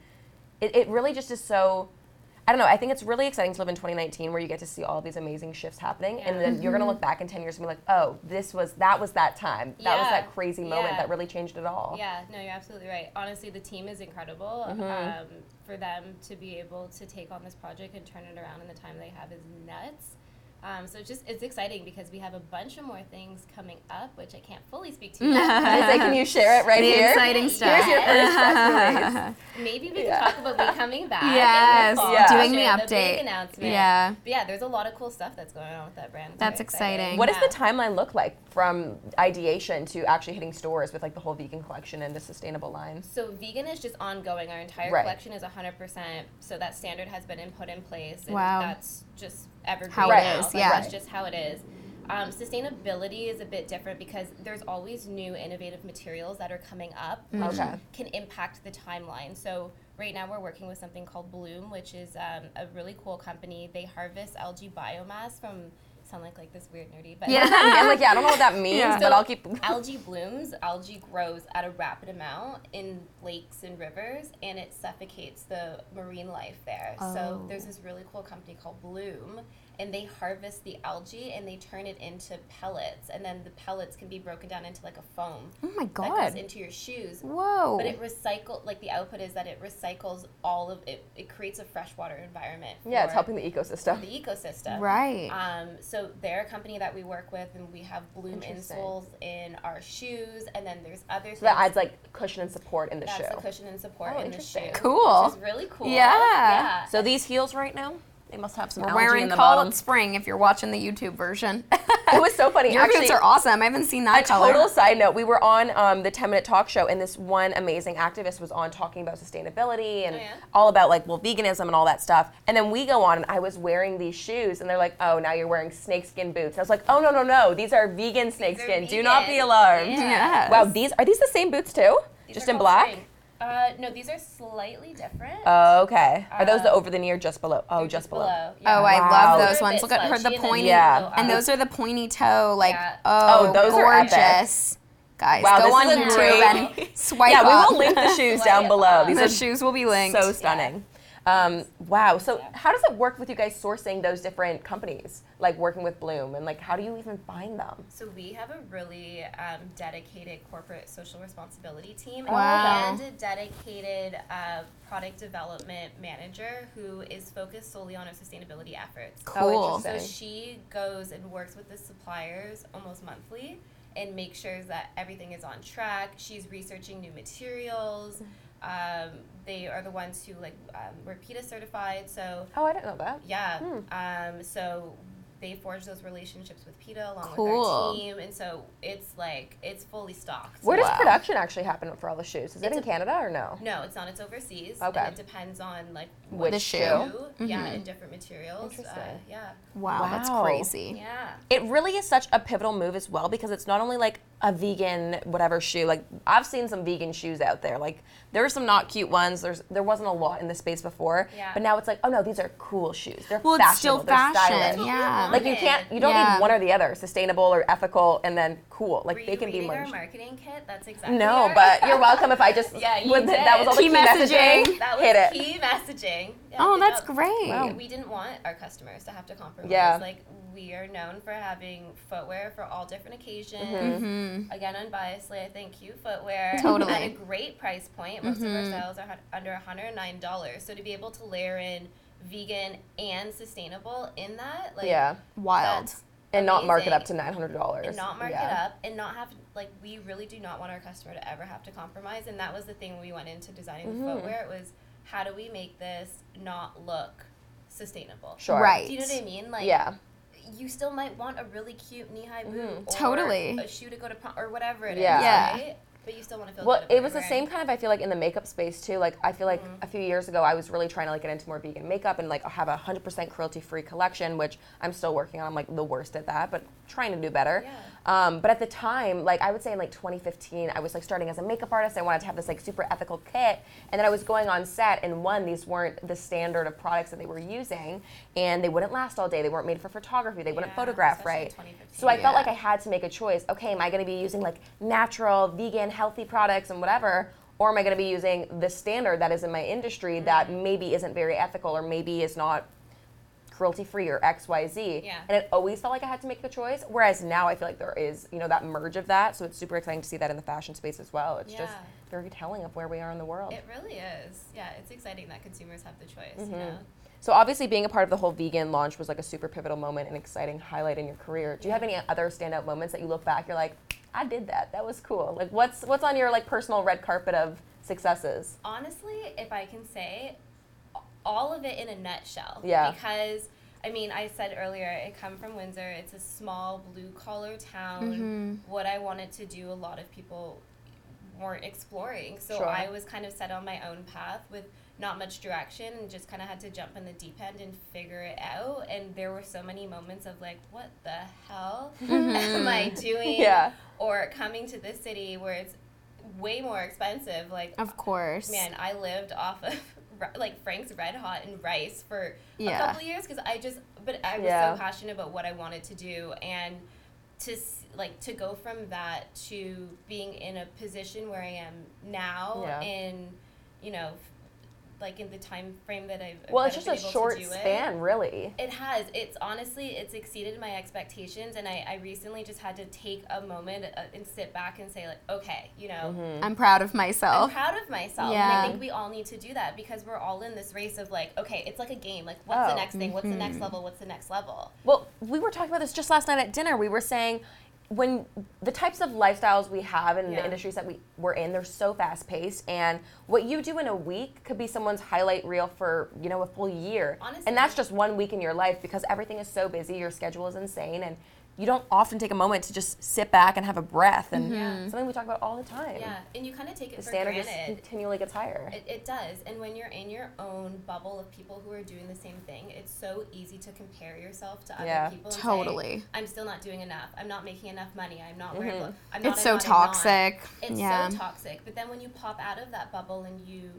[0.62, 1.89] it, it really just is so.
[2.45, 2.65] I don't know.
[2.65, 5.01] I think it's really exciting to live in 2019 where you get to see all
[5.01, 7.67] these amazing shifts happening, and then you're gonna look back in 10 years and be
[7.67, 9.75] like, "Oh, this was that was that time.
[9.84, 10.97] That was that crazy moment Yeah.
[10.97, 13.12] that really changed it all." Yeah, no, you're absolutely right.
[13.15, 14.65] Honestly, the team is incredible.
[14.67, 14.82] Mm-hmm.
[14.84, 15.27] Um,
[15.65, 18.67] for them to be able to take on this project and turn it around in
[18.67, 20.17] the time they have is nuts.
[20.63, 23.78] Um, so it's just it's exciting because we have a bunch of more things coming
[23.89, 25.38] up, which I can't fully speak to yet.
[25.49, 27.10] I say, can you share it right the here?
[27.10, 27.84] exciting stuff.
[27.84, 29.36] Here's your first press release.
[29.60, 30.19] Maybe we Yeah.
[30.32, 31.23] can talk about me coming back.
[31.23, 32.28] in Yes, the fall Yeah.
[32.38, 33.12] doing the share update.
[33.15, 33.71] big announcement.
[33.71, 34.10] Yeah.
[34.23, 36.32] But yeah, there's a lot of cool stuff that's going on with that brand.
[36.34, 36.99] It's That's exciting.
[36.99, 37.17] exciting.
[37.19, 37.47] What does Yeah.
[37.49, 41.62] the timeline look like from ideation to actually hitting stores with like the whole vegan
[41.62, 43.04] collection and the sustainable line?
[43.04, 44.49] So vegan is just ongoing.
[44.49, 45.02] Our entire Right.
[45.02, 46.26] collection is 100%.
[46.39, 48.62] So that standard has been in put in place, and Wow.
[48.62, 49.91] that's just evergreen.
[49.91, 50.69] How it is, Like, yeah.
[50.69, 51.62] That's just how it is.
[52.10, 56.91] Um, sustainability is a bit different because there's always new innovative materials that are coming
[56.95, 57.76] up, which Okay.
[57.93, 59.38] can impact the timeline.
[59.38, 63.17] So right now we're working with something called Bloom, which is um, a really cool
[63.17, 63.69] company.
[63.73, 65.71] They harvest algae biomass from.
[66.13, 67.41] Sound like like this weird nerdy, but Yeah.
[67.88, 68.99] Like, yeah, I don't know what that means, Yeah.
[68.99, 69.47] but So I'll keep.
[69.63, 75.41] algae blooms, algae grows at a rapid amount in lakes and rivers, and it suffocates
[75.41, 76.95] the marine life there.
[76.99, 77.45] So Oh.
[77.47, 79.41] there's this really cool company called Bloom,
[79.79, 83.95] and they harvest the algae and they turn it into pellets, and then the pellets
[83.95, 86.38] can be broken down into like a foam Oh my that goes god.
[86.38, 87.19] into your shoes.
[87.21, 87.77] Whoa.
[87.77, 91.05] But it recycle like the output is that it recycles all of it.
[91.15, 92.77] It creates a freshwater environment.
[92.88, 93.99] Yeah, it's helping the ecosystem.
[94.01, 94.79] the ecosystem.
[94.79, 95.29] Right.
[95.29, 99.55] Um, so they're a company that we work with, and we have Bloom insoles in
[99.63, 101.39] our shoes, and then there's other things.
[101.39, 103.23] So that adds like cushion and support in the that's shoe.
[103.36, 104.65] the cushion and support Oh, in the interesting.
[104.65, 104.71] shoe.
[104.73, 105.23] Cool.
[105.25, 105.88] Which is really cool.
[105.88, 106.13] Yeah.
[106.13, 106.86] Yeah.
[106.86, 107.95] So these heels right now,
[108.34, 109.72] they must have some We're algae wearing in the Call bottom.
[109.72, 111.63] It Spring if you're watching the YouTube version.
[112.12, 112.72] It was so funny.
[112.74, 113.60] Your Actually, boots are awesome.
[113.62, 114.52] I haven't seen that a color.
[114.54, 117.54] total side note, we were on um, the 10 minute talk show, and this one
[117.56, 120.34] amazing activist was on talking about sustainability and Oh, yeah?
[120.54, 122.32] all about like well veganism and all that stuff.
[122.46, 125.17] And then we go on, and I was wearing these shoes, and they're like, "Oh,
[125.17, 127.56] now you're wearing snakeskin boots." And I was like, "Oh no, no, no!
[127.56, 128.86] These are vegan snakeskin.
[128.86, 129.98] Do not be alarmed." Yeah.
[130.00, 130.52] Yes.
[130.52, 131.98] Wow, these are these the same boots too?
[132.28, 132.89] These just in black?
[132.89, 133.06] spring.
[133.43, 135.39] Uh, no, these are slightly different.
[135.45, 136.25] Oh, okay.
[136.32, 137.63] Are those the Uh, over the knee or just below?
[137.69, 138.25] Oh, They're just, below.
[138.62, 138.79] Yeah.
[138.79, 139.12] Oh, I Wow.
[139.12, 139.75] love They're those a ones.
[139.75, 140.62] bit Look at her, the and then pointy.
[140.63, 140.99] they Yeah.
[141.01, 142.95] go And those are the pointy toe, like Yeah.
[143.03, 144.12] oh, Oh, those are epic.
[144.12, 144.77] gorgeous.
[145.17, 147.69] Guys, Wow, go this on is a YouTube great- and swipe Yeah, we up.
[147.71, 149.03] will link the shoes down below.
[149.06, 150.19] These the are shoes will be linked.
[150.21, 150.86] so stunning.
[151.25, 152.17] Um, wow.
[152.17, 155.99] So how does it work with you guys sourcing those different companies, like working with
[155.99, 157.83] Bloom, and like how do you even find them?
[157.89, 162.91] So we have a really um, dedicated corporate social responsibility team Wow.
[162.91, 169.21] and a dedicated uh, product development manager who is focused solely on our sustainability efforts.
[169.23, 169.79] Cool.
[169.79, 173.59] So she goes and works with the suppliers almost monthly
[173.95, 176.13] and makes sure that everything is on track.
[176.17, 178.21] She's researching new materials.
[178.63, 179.10] Um,
[179.45, 182.10] they are the ones who like um, were PETA certified.
[182.10, 183.19] So Oh, I didn't know that.
[183.28, 183.60] yeah.
[183.91, 184.93] Um, so
[185.41, 187.65] they forge those relationships with PETA along with Cool.
[187.65, 190.63] our team, and so it's like it's fully stocked.
[190.63, 192.56] Where does production actually happen for all the shoes?
[192.56, 193.58] Is it in a- Canada or no?
[193.62, 194.08] No, it's not.
[194.08, 194.82] It's overseas.
[194.82, 194.97] Okay.
[195.02, 196.78] And it depends on like Which The shoe?
[197.38, 197.45] shoe.
[197.45, 198.80] Yeah, and different materials.
[198.80, 198.95] Uh,
[199.30, 199.49] yeah.
[199.76, 200.93] Wow, that's crazy.
[201.04, 201.32] Yeah.
[201.49, 204.51] it really is such a pivotal move as well because it's not only like a
[204.51, 208.03] vegan whatever shoe like i've seen some vegan shoes out there like
[208.34, 211.29] there are some not cute ones there's there wasn't a lot in the space before
[211.36, 211.51] Yeah.
[211.53, 214.03] but now it's like oh no these are cool shoes they're Well, it's still fashionable,
[214.03, 214.73] they're fashion.
[214.73, 214.88] stylish.
[214.88, 215.29] Yeah.
[215.32, 216.34] Like you can't, you don't Yeah.
[216.34, 219.01] need one or the other, sustainable or ethical, and then cool.
[219.06, 220.63] Like Were they you can be reading our marketing kit?
[220.67, 221.17] That's exactly.
[221.17, 223.82] No, our- but you're welcome if I just Yeah, you with- that was all the
[223.82, 224.63] Key key, messaging.
[224.65, 224.79] messaging.
[224.79, 225.34] That was Hit it.
[225.34, 226.34] key messaging.
[226.51, 227.15] Yeah, Oh, good that's job.
[227.15, 227.47] great.
[227.49, 227.73] Wow.
[227.77, 229.71] We didn't want our customers to have to compromise.
[229.71, 229.97] Yeah.
[230.01, 230.17] Like
[230.54, 233.63] we are known for having footwear for all different occasions.
[234.02, 234.52] Mm-hmm.
[234.52, 236.94] Again, unbiasedly, I think cute footwear Totally.
[236.94, 238.24] at a great price point.
[238.24, 240.62] Most of our sales are under $109.
[240.62, 241.88] So to be able to layer in
[242.30, 245.88] vegan and sustainable in that, like Yeah, Wild.
[245.88, 247.86] that's and not mark it up to nine hundred dollars.
[247.88, 248.48] and not mark yeah.
[248.48, 251.44] it up and not have like we really do not want our customer to ever
[251.44, 254.04] have to compromise and that was the thing we went into designing Mm-hmm.
[254.08, 254.72] the footwear it was
[255.04, 256.10] how do we make this
[256.42, 257.24] not look
[257.70, 258.60] sustainable Sure.
[258.60, 258.88] Right.
[258.88, 259.94] do you know what i mean like Yeah.
[260.58, 263.58] You still might want a really cute knee-high boot or Totally.
[263.58, 265.21] a shoe to go to prom or whatever it is, Yeah.
[265.21, 265.51] Yeah.
[265.53, 265.77] right?
[266.06, 267.29] but you still want to feel Well, good about it was the wearing.
[267.29, 267.69] same kind of.
[267.69, 268.97] I feel like in the makeup space too.
[268.97, 269.84] Like I feel like Mm-hmm.
[269.84, 272.19] a few years ago, I was really trying to like get into more vegan makeup
[272.19, 275.47] and like have a hundred percent cruelty free collection, which I'm still working on.
[275.47, 277.62] I'm like the worst at that, but trying to do better.
[277.63, 277.71] Yeah.
[278.06, 281.04] Um, but at the time, like I would say in like 2015, I was like
[281.04, 281.98] starting as a makeup artist.
[281.98, 283.60] I wanted to have this like super ethical kit,
[283.92, 287.12] and then I was going on set, and one, these weren't the standard of products
[287.12, 288.02] that they were using,
[288.36, 289.42] and they wouldn't last all day.
[289.42, 290.44] They weren't made for photography.
[290.44, 291.56] They wouldn't Yeah, photograph right.
[291.94, 293.46] So I felt like I had to make a choice.
[293.50, 297.70] Okay, am I going to be using like natural, vegan, healthy products and whatever, or
[297.70, 300.63] am I going to be using the standard that is in my industry that Mm-hmm.
[300.63, 302.66] maybe isn't very ethical or maybe is not
[303.56, 305.02] cruelty free or X Y Z?
[305.04, 305.20] Yeah.
[305.30, 306.84] And it always felt like I had to make the choice.
[306.89, 309.36] Whereas now I feel like there is you know that merge of that.
[309.36, 311.38] So it's super exciting to see that in the fashion space as well.
[311.38, 311.74] It's just
[312.12, 313.52] very telling of where we are in the world.
[313.54, 316.52] it really is yeah it's exciting that consumers have the choice Mm-hmm.
[316.52, 316.78] you know
[317.22, 319.78] So obviously, being a part of the whole vegan launch was like a super pivotal
[319.78, 321.58] moment and exciting highlight in your career.
[321.60, 323.76] Do you have any other standout moments that you look back, you're like,
[324.13, 324.72] I did that.
[324.74, 325.34] That was cool.
[325.39, 328.58] Like, what's what's on your like personal red carpet of successes?
[328.63, 330.36] honestly, if I can say,
[331.25, 332.62] all of it in a nutshell.
[332.63, 332.91] Yeah.
[332.91, 333.49] Because
[333.86, 335.89] I mean, I said earlier, I come from Windsor.
[335.89, 338.13] It's a small blue collar town.
[338.13, 338.71] Mm-hmm.
[338.71, 340.62] What I wanted to do, a lot of people
[341.39, 342.38] weren't exploring.
[342.39, 342.67] So Sure.
[342.67, 344.63] I was kind of set on my own path with
[344.99, 347.75] not much direction and just kind of had to jump in the deep end and
[347.91, 348.86] figure it out.
[348.89, 353.33] And there were so many moments of like, what the hell am I doing?
[353.33, 353.41] Mm-hmm.
[353.41, 353.71] Yeah.
[353.97, 355.73] Or coming to this city where it's
[356.39, 357.51] way more expensive.
[357.51, 358.49] Like, Of course.
[358.49, 359.75] man, I lived off of
[360.36, 362.76] like Frank's Red Hot and rice for Yeah.
[362.78, 364.73] a couple of years because I just, but I was Yeah.
[364.73, 366.76] so passionate about what I wanted to do and
[367.39, 367.58] to
[367.95, 371.73] like to go from that to being in a position where I am
[372.04, 372.82] now Yeah.
[372.82, 373.30] in,
[373.82, 374.12] you know,
[375.04, 377.44] like in the time frame that I've Well, it's just a been able short do
[377.44, 377.52] it.
[377.52, 378.54] span, really.
[378.58, 379.06] It has.
[379.13, 383.42] It's honestly, it's exceeded my expectations, and I, I recently just had to take a
[383.42, 386.44] moment uh, and sit back and say like, okay, you know, Mm-hmm.
[386.44, 387.50] I'm proud of myself.
[387.50, 388.28] I'm proud of myself.
[388.30, 388.63] And Yeah.
[388.63, 391.12] I think we all need to do that because we're all in this race of
[391.12, 392.26] like, okay, it's like a game.
[392.26, 392.74] Like, what's Oh.
[392.74, 393.12] the next thing?
[393.14, 393.84] What's the next level?
[393.84, 394.72] What's the next level?
[394.86, 396.78] Well, we were talking about this just last night at dinner.
[396.78, 397.41] We were saying
[397.89, 398.25] when
[398.61, 401.93] the types of lifestyles we have in the industries that we we're in, they're so
[401.93, 406.09] fast paced, and what you do in a week could be someone's highlight reel for
[406.21, 407.17] you know a full year.
[407.21, 407.43] Honestly.
[407.45, 409.97] and that's just one week in your life because everything is so busy.
[409.97, 411.15] Your schedule is insane, and
[411.56, 414.30] you don't often take a moment to just sit back and have a breath.
[414.32, 414.54] And mm-hmm.
[414.54, 414.82] Yeah.
[414.89, 415.97] something we talk about all the time.
[415.99, 417.78] Yeah, and you kind of take it The for standard just granted.
[417.78, 418.72] continually gets higher.
[418.74, 419.38] It, it does.
[419.45, 422.72] And when you're in your own bubble of people who are doing the same thing,
[422.72, 425.10] it's so easy to compare yourself to other Yeah.
[425.10, 425.32] people.
[425.32, 425.99] And Totally.
[425.99, 427.10] Say, I'm still not doing enough.
[427.18, 428.24] I'm not making enough money.
[428.28, 428.82] I'm not where I look.
[428.89, 429.16] Mm-hmm.
[429.16, 430.39] I'm not, It's I'm so not, I'm not." toxic.
[430.64, 431.10] It's yeah.
[431.10, 431.62] so toxic.
[431.66, 433.70] But then when you pop out of that bubble and you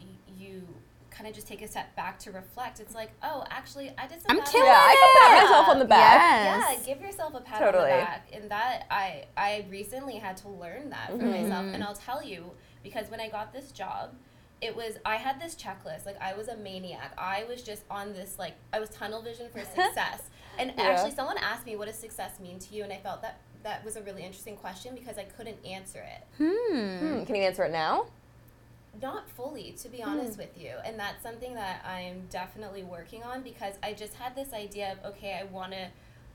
[0.00, 0.68] you, you
[1.10, 4.20] kind of just take a step back to reflect, it's like, oh, actually, I did
[4.22, 6.44] some I'm bad killing yeah, I can pat myself on the back.
[6.44, 6.78] Yes.
[6.86, 7.90] yeah, give yourself a pat Totally.
[7.92, 8.28] on the back.
[8.32, 11.30] And that I I recently had to learn that for Mm-hmm.
[11.42, 11.66] myself.
[11.74, 12.50] And I'll tell you
[12.82, 14.14] because when I got this job,
[14.60, 16.06] it was I had this checklist.
[16.06, 17.12] Like I was a maniac.
[17.18, 20.22] I was just on this like I was tunnel vision for success.
[20.58, 20.84] and Yeah.
[20.84, 23.84] actually someone asked me what does success mean to you and I felt that that
[23.84, 26.22] was a really interesting question because I couldn't answer it.
[26.38, 28.06] Hmm, Can you answer it now?
[29.00, 30.10] Not fully, to be Hmm.
[30.10, 30.74] honest with you.
[30.84, 35.12] And that's something that I'm definitely working on because I just had this idea of
[35.12, 35.88] okay, I want to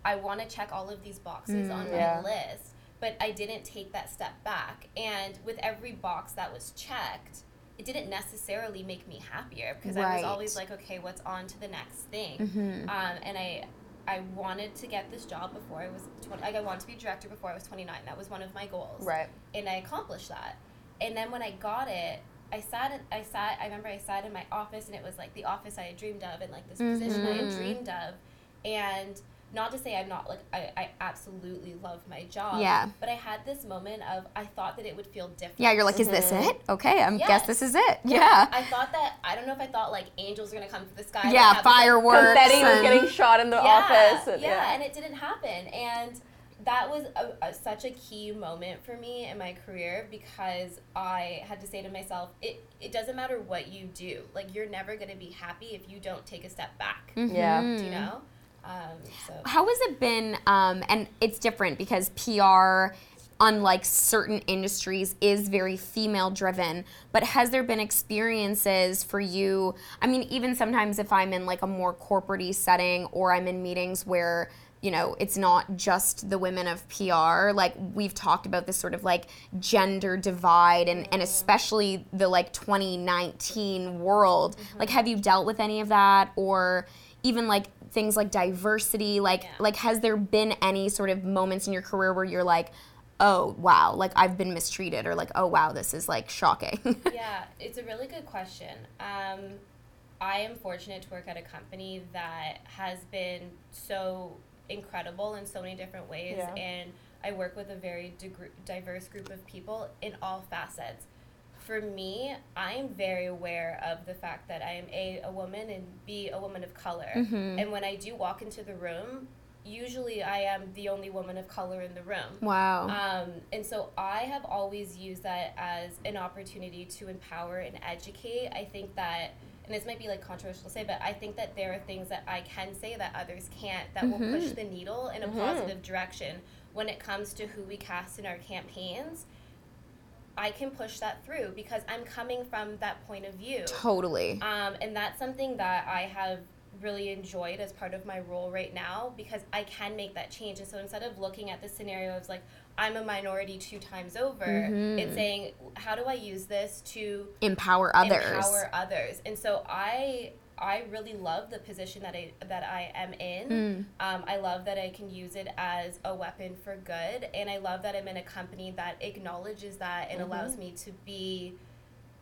[0.03, 2.21] I want to check all of these boxes on Yeah.
[2.21, 4.87] my list, but I didn't take that step back.
[4.95, 7.39] And with every box that was checked,
[7.79, 11.59] it didn't necessarily make me happier because I was always like, okay, what's on to
[11.59, 12.37] the next thing?
[12.37, 12.89] Mm-hmm.
[12.89, 13.65] Um, and I
[14.07, 16.93] I wanted to get this job before I was 20, like I wanted to be
[16.93, 17.95] director before I was 29.
[18.05, 19.27] That was one of my goals Right.
[19.55, 20.57] and I accomplished that.
[21.01, 22.19] And then when I got it,
[22.53, 25.17] I sat in, I sat I remember I sat in my office and it was
[25.17, 27.57] like the office I had dreamed of and like this position I had Mm-hmm.
[27.57, 28.13] dreamed of.
[28.63, 29.19] And
[29.53, 32.59] not to say I'm not like I, I absolutely love my job.
[32.61, 32.89] Yeah.
[32.99, 35.59] But I had this moment of I thought that it would feel different.
[35.59, 36.61] Yeah, you're like, is this it?
[36.67, 37.99] Okay, I am guess this is it.
[38.03, 38.47] Yeah.
[38.51, 40.95] I thought that I don't know if I thought like angels are gonna come from
[40.97, 41.31] the sky.
[41.31, 42.33] Yeah, have this, like, fireworks.
[42.39, 44.27] Confetti was getting shot in the office.
[44.27, 45.67] and- yeah, and it didn't happen.
[45.67, 46.19] And
[46.65, 51.43] that was a, a, such a key moment for me in my career because I
[51.47, 54.23] had to say to myself, it, it doesn't matter what you do.
[54.33, 57.11] Like, you're never going to be happy if you don't take a step back.
[57.15, 57.61] Yeah.
[57.61, 58.21] Do you know?
[58.63, 58.97] Um,
[59.27, 59.33] so.
[59.45, 60.37] How has it been?
[60.47, 62.95] Um, and it's different because PR,
[63.39, 66.83] unlike certain industries, is very female driven.
[67.11, 69.75] But has there been experiences for you?
[70.01, 73.61] I mean, even sometimes if I'm in like a more corporate setting or I'm in
[73.61, 74.49] meetings where
[74.85, 77.51] you know, it's not just the women of PR.
[77.51, 79.25] Like we've talked about this sort of like
[79.59, 84.57] gender divide and, and especially the like 2019 world.
[84.77, 86.85] Like have you dealt with any of that or
[87.23, 89.19] even like things like diversity?
[89.19, 89.49] Like Yeah.
[89.57, 92.71] like has there been any sort of moments in your career where you're like,
[93.19, 97.01] oh wow, like I've been mistreated or like, oh wow, this is like shocking.
[97.11, 98.75] yeah, it's a really good question.
[98.99, 99.39] Um,
[100.21, 104.31] I am fortunate to work at a company that has been so
[104.69, 106.53] incredible in so many different ways, Yeah.
[106.55, 106.91] and
[107.23, 108.13] I work with a very
[108.65, 111.05] diverse group of people in all facets.
[111.57, 115.69] For me, I am very aware of the fact that I am a a woman
[115.71, 119.27] and b a woman of color, and when I do walk into the room,
[119.65, 122.37] usually I am the only woman of color in the room.
[122.41, 122.87] wow.
[122.87, 128.49] Um, and so I have always used that as an opportunity to empower and educate.
[128.53, 129.31] I think that,
[129.65, 132.09] and this might be like controversial to say, but I think that there are things
[132.09, 135.81] that I can say that others can't that will push the needle in a positive
[135.81, 136.37] direction
[136.73, 139.25] when it comes to who we cast in our campaigns.
[140.37, 143.63] I can push that through because I'm coming from that point of view.
[143.65, 144.41] totally.
[144.41, 146.39] Um, and that's something that I have
[146.81, 150.59] really enjoyed as part of my role right now because I can make that change.
[150.59, 152.43] And so instead of looking at the scenario of like,
[152.77, 157.95] I'm a minority two times over, it's saying, how do I use this to Empower
[157.95, 158.25] others.
[158.25, 159.21] empower others?
[159.25, 160.33] And so I.
[160.57, 163.49] I really love the position that I that I am in.
[163.49, 163.85] Mm.
[163.99, 167.57] Um, I love that I can use it as a weapon for good, and I
[167.57, 171.55] love that I'm in a company that acknowledges that and allows me to be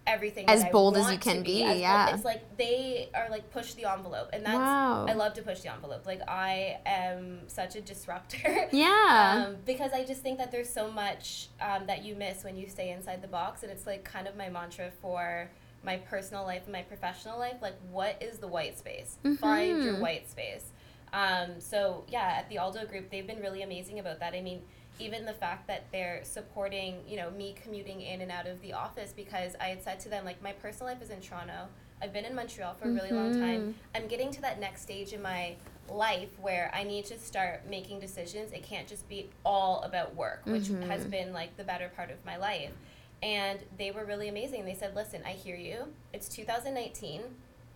[0.05, 2.13] everything As bold as you can to be, as bold- yeah.
[2.13, 5.05] it's like they are like push the envelope, and that's Wow.
[5.07, 6.05] I love to push the envelope.
[6.05, 8.67] Like I am such a disruptor.
[8.71, 9.45] Yeah.
[9.47, 12.67] Um, because I just think that there's so much um, that you miss when you
[12.67, 15.49] stay inside the box, and it's like kind of my mantra for
[15.83, 17.57] my personal life and my professional life.
[17.61, 19.17] Like, what is the white space?
[19.39, 19.81] Find Mm-hmm.
[19.85, 20.65] your white space.
[21.13, 24.33] Um, so yeah, at the Aldo Group, they've been really amazing about that.
[24.33, 24.61] I mean,
[24.99, 28.73] even the fact that they're supporting, you know, me commuting in and out of the
[28.73, 31.67] office because I had said to them like my personal life is in Toronto.
[32.01, 33.61] I've been in Montreal for a really long time.
[33.61, 33.71] Mm-hmm.
[33.95, 35.55] I'm getting to that next stage in my
[35.89, 38.51] life where I need to start making decisions.
[38.51, 40.89] It can't just be all about work, which mm-hmm.
[40.89, 42.71] has been like the better part of my life.
[43.21, 44.65] And they were really amazing.
[44.65, 45.93] They said, "Listen, I hear you.
[46.11, 47.21] It's 2019.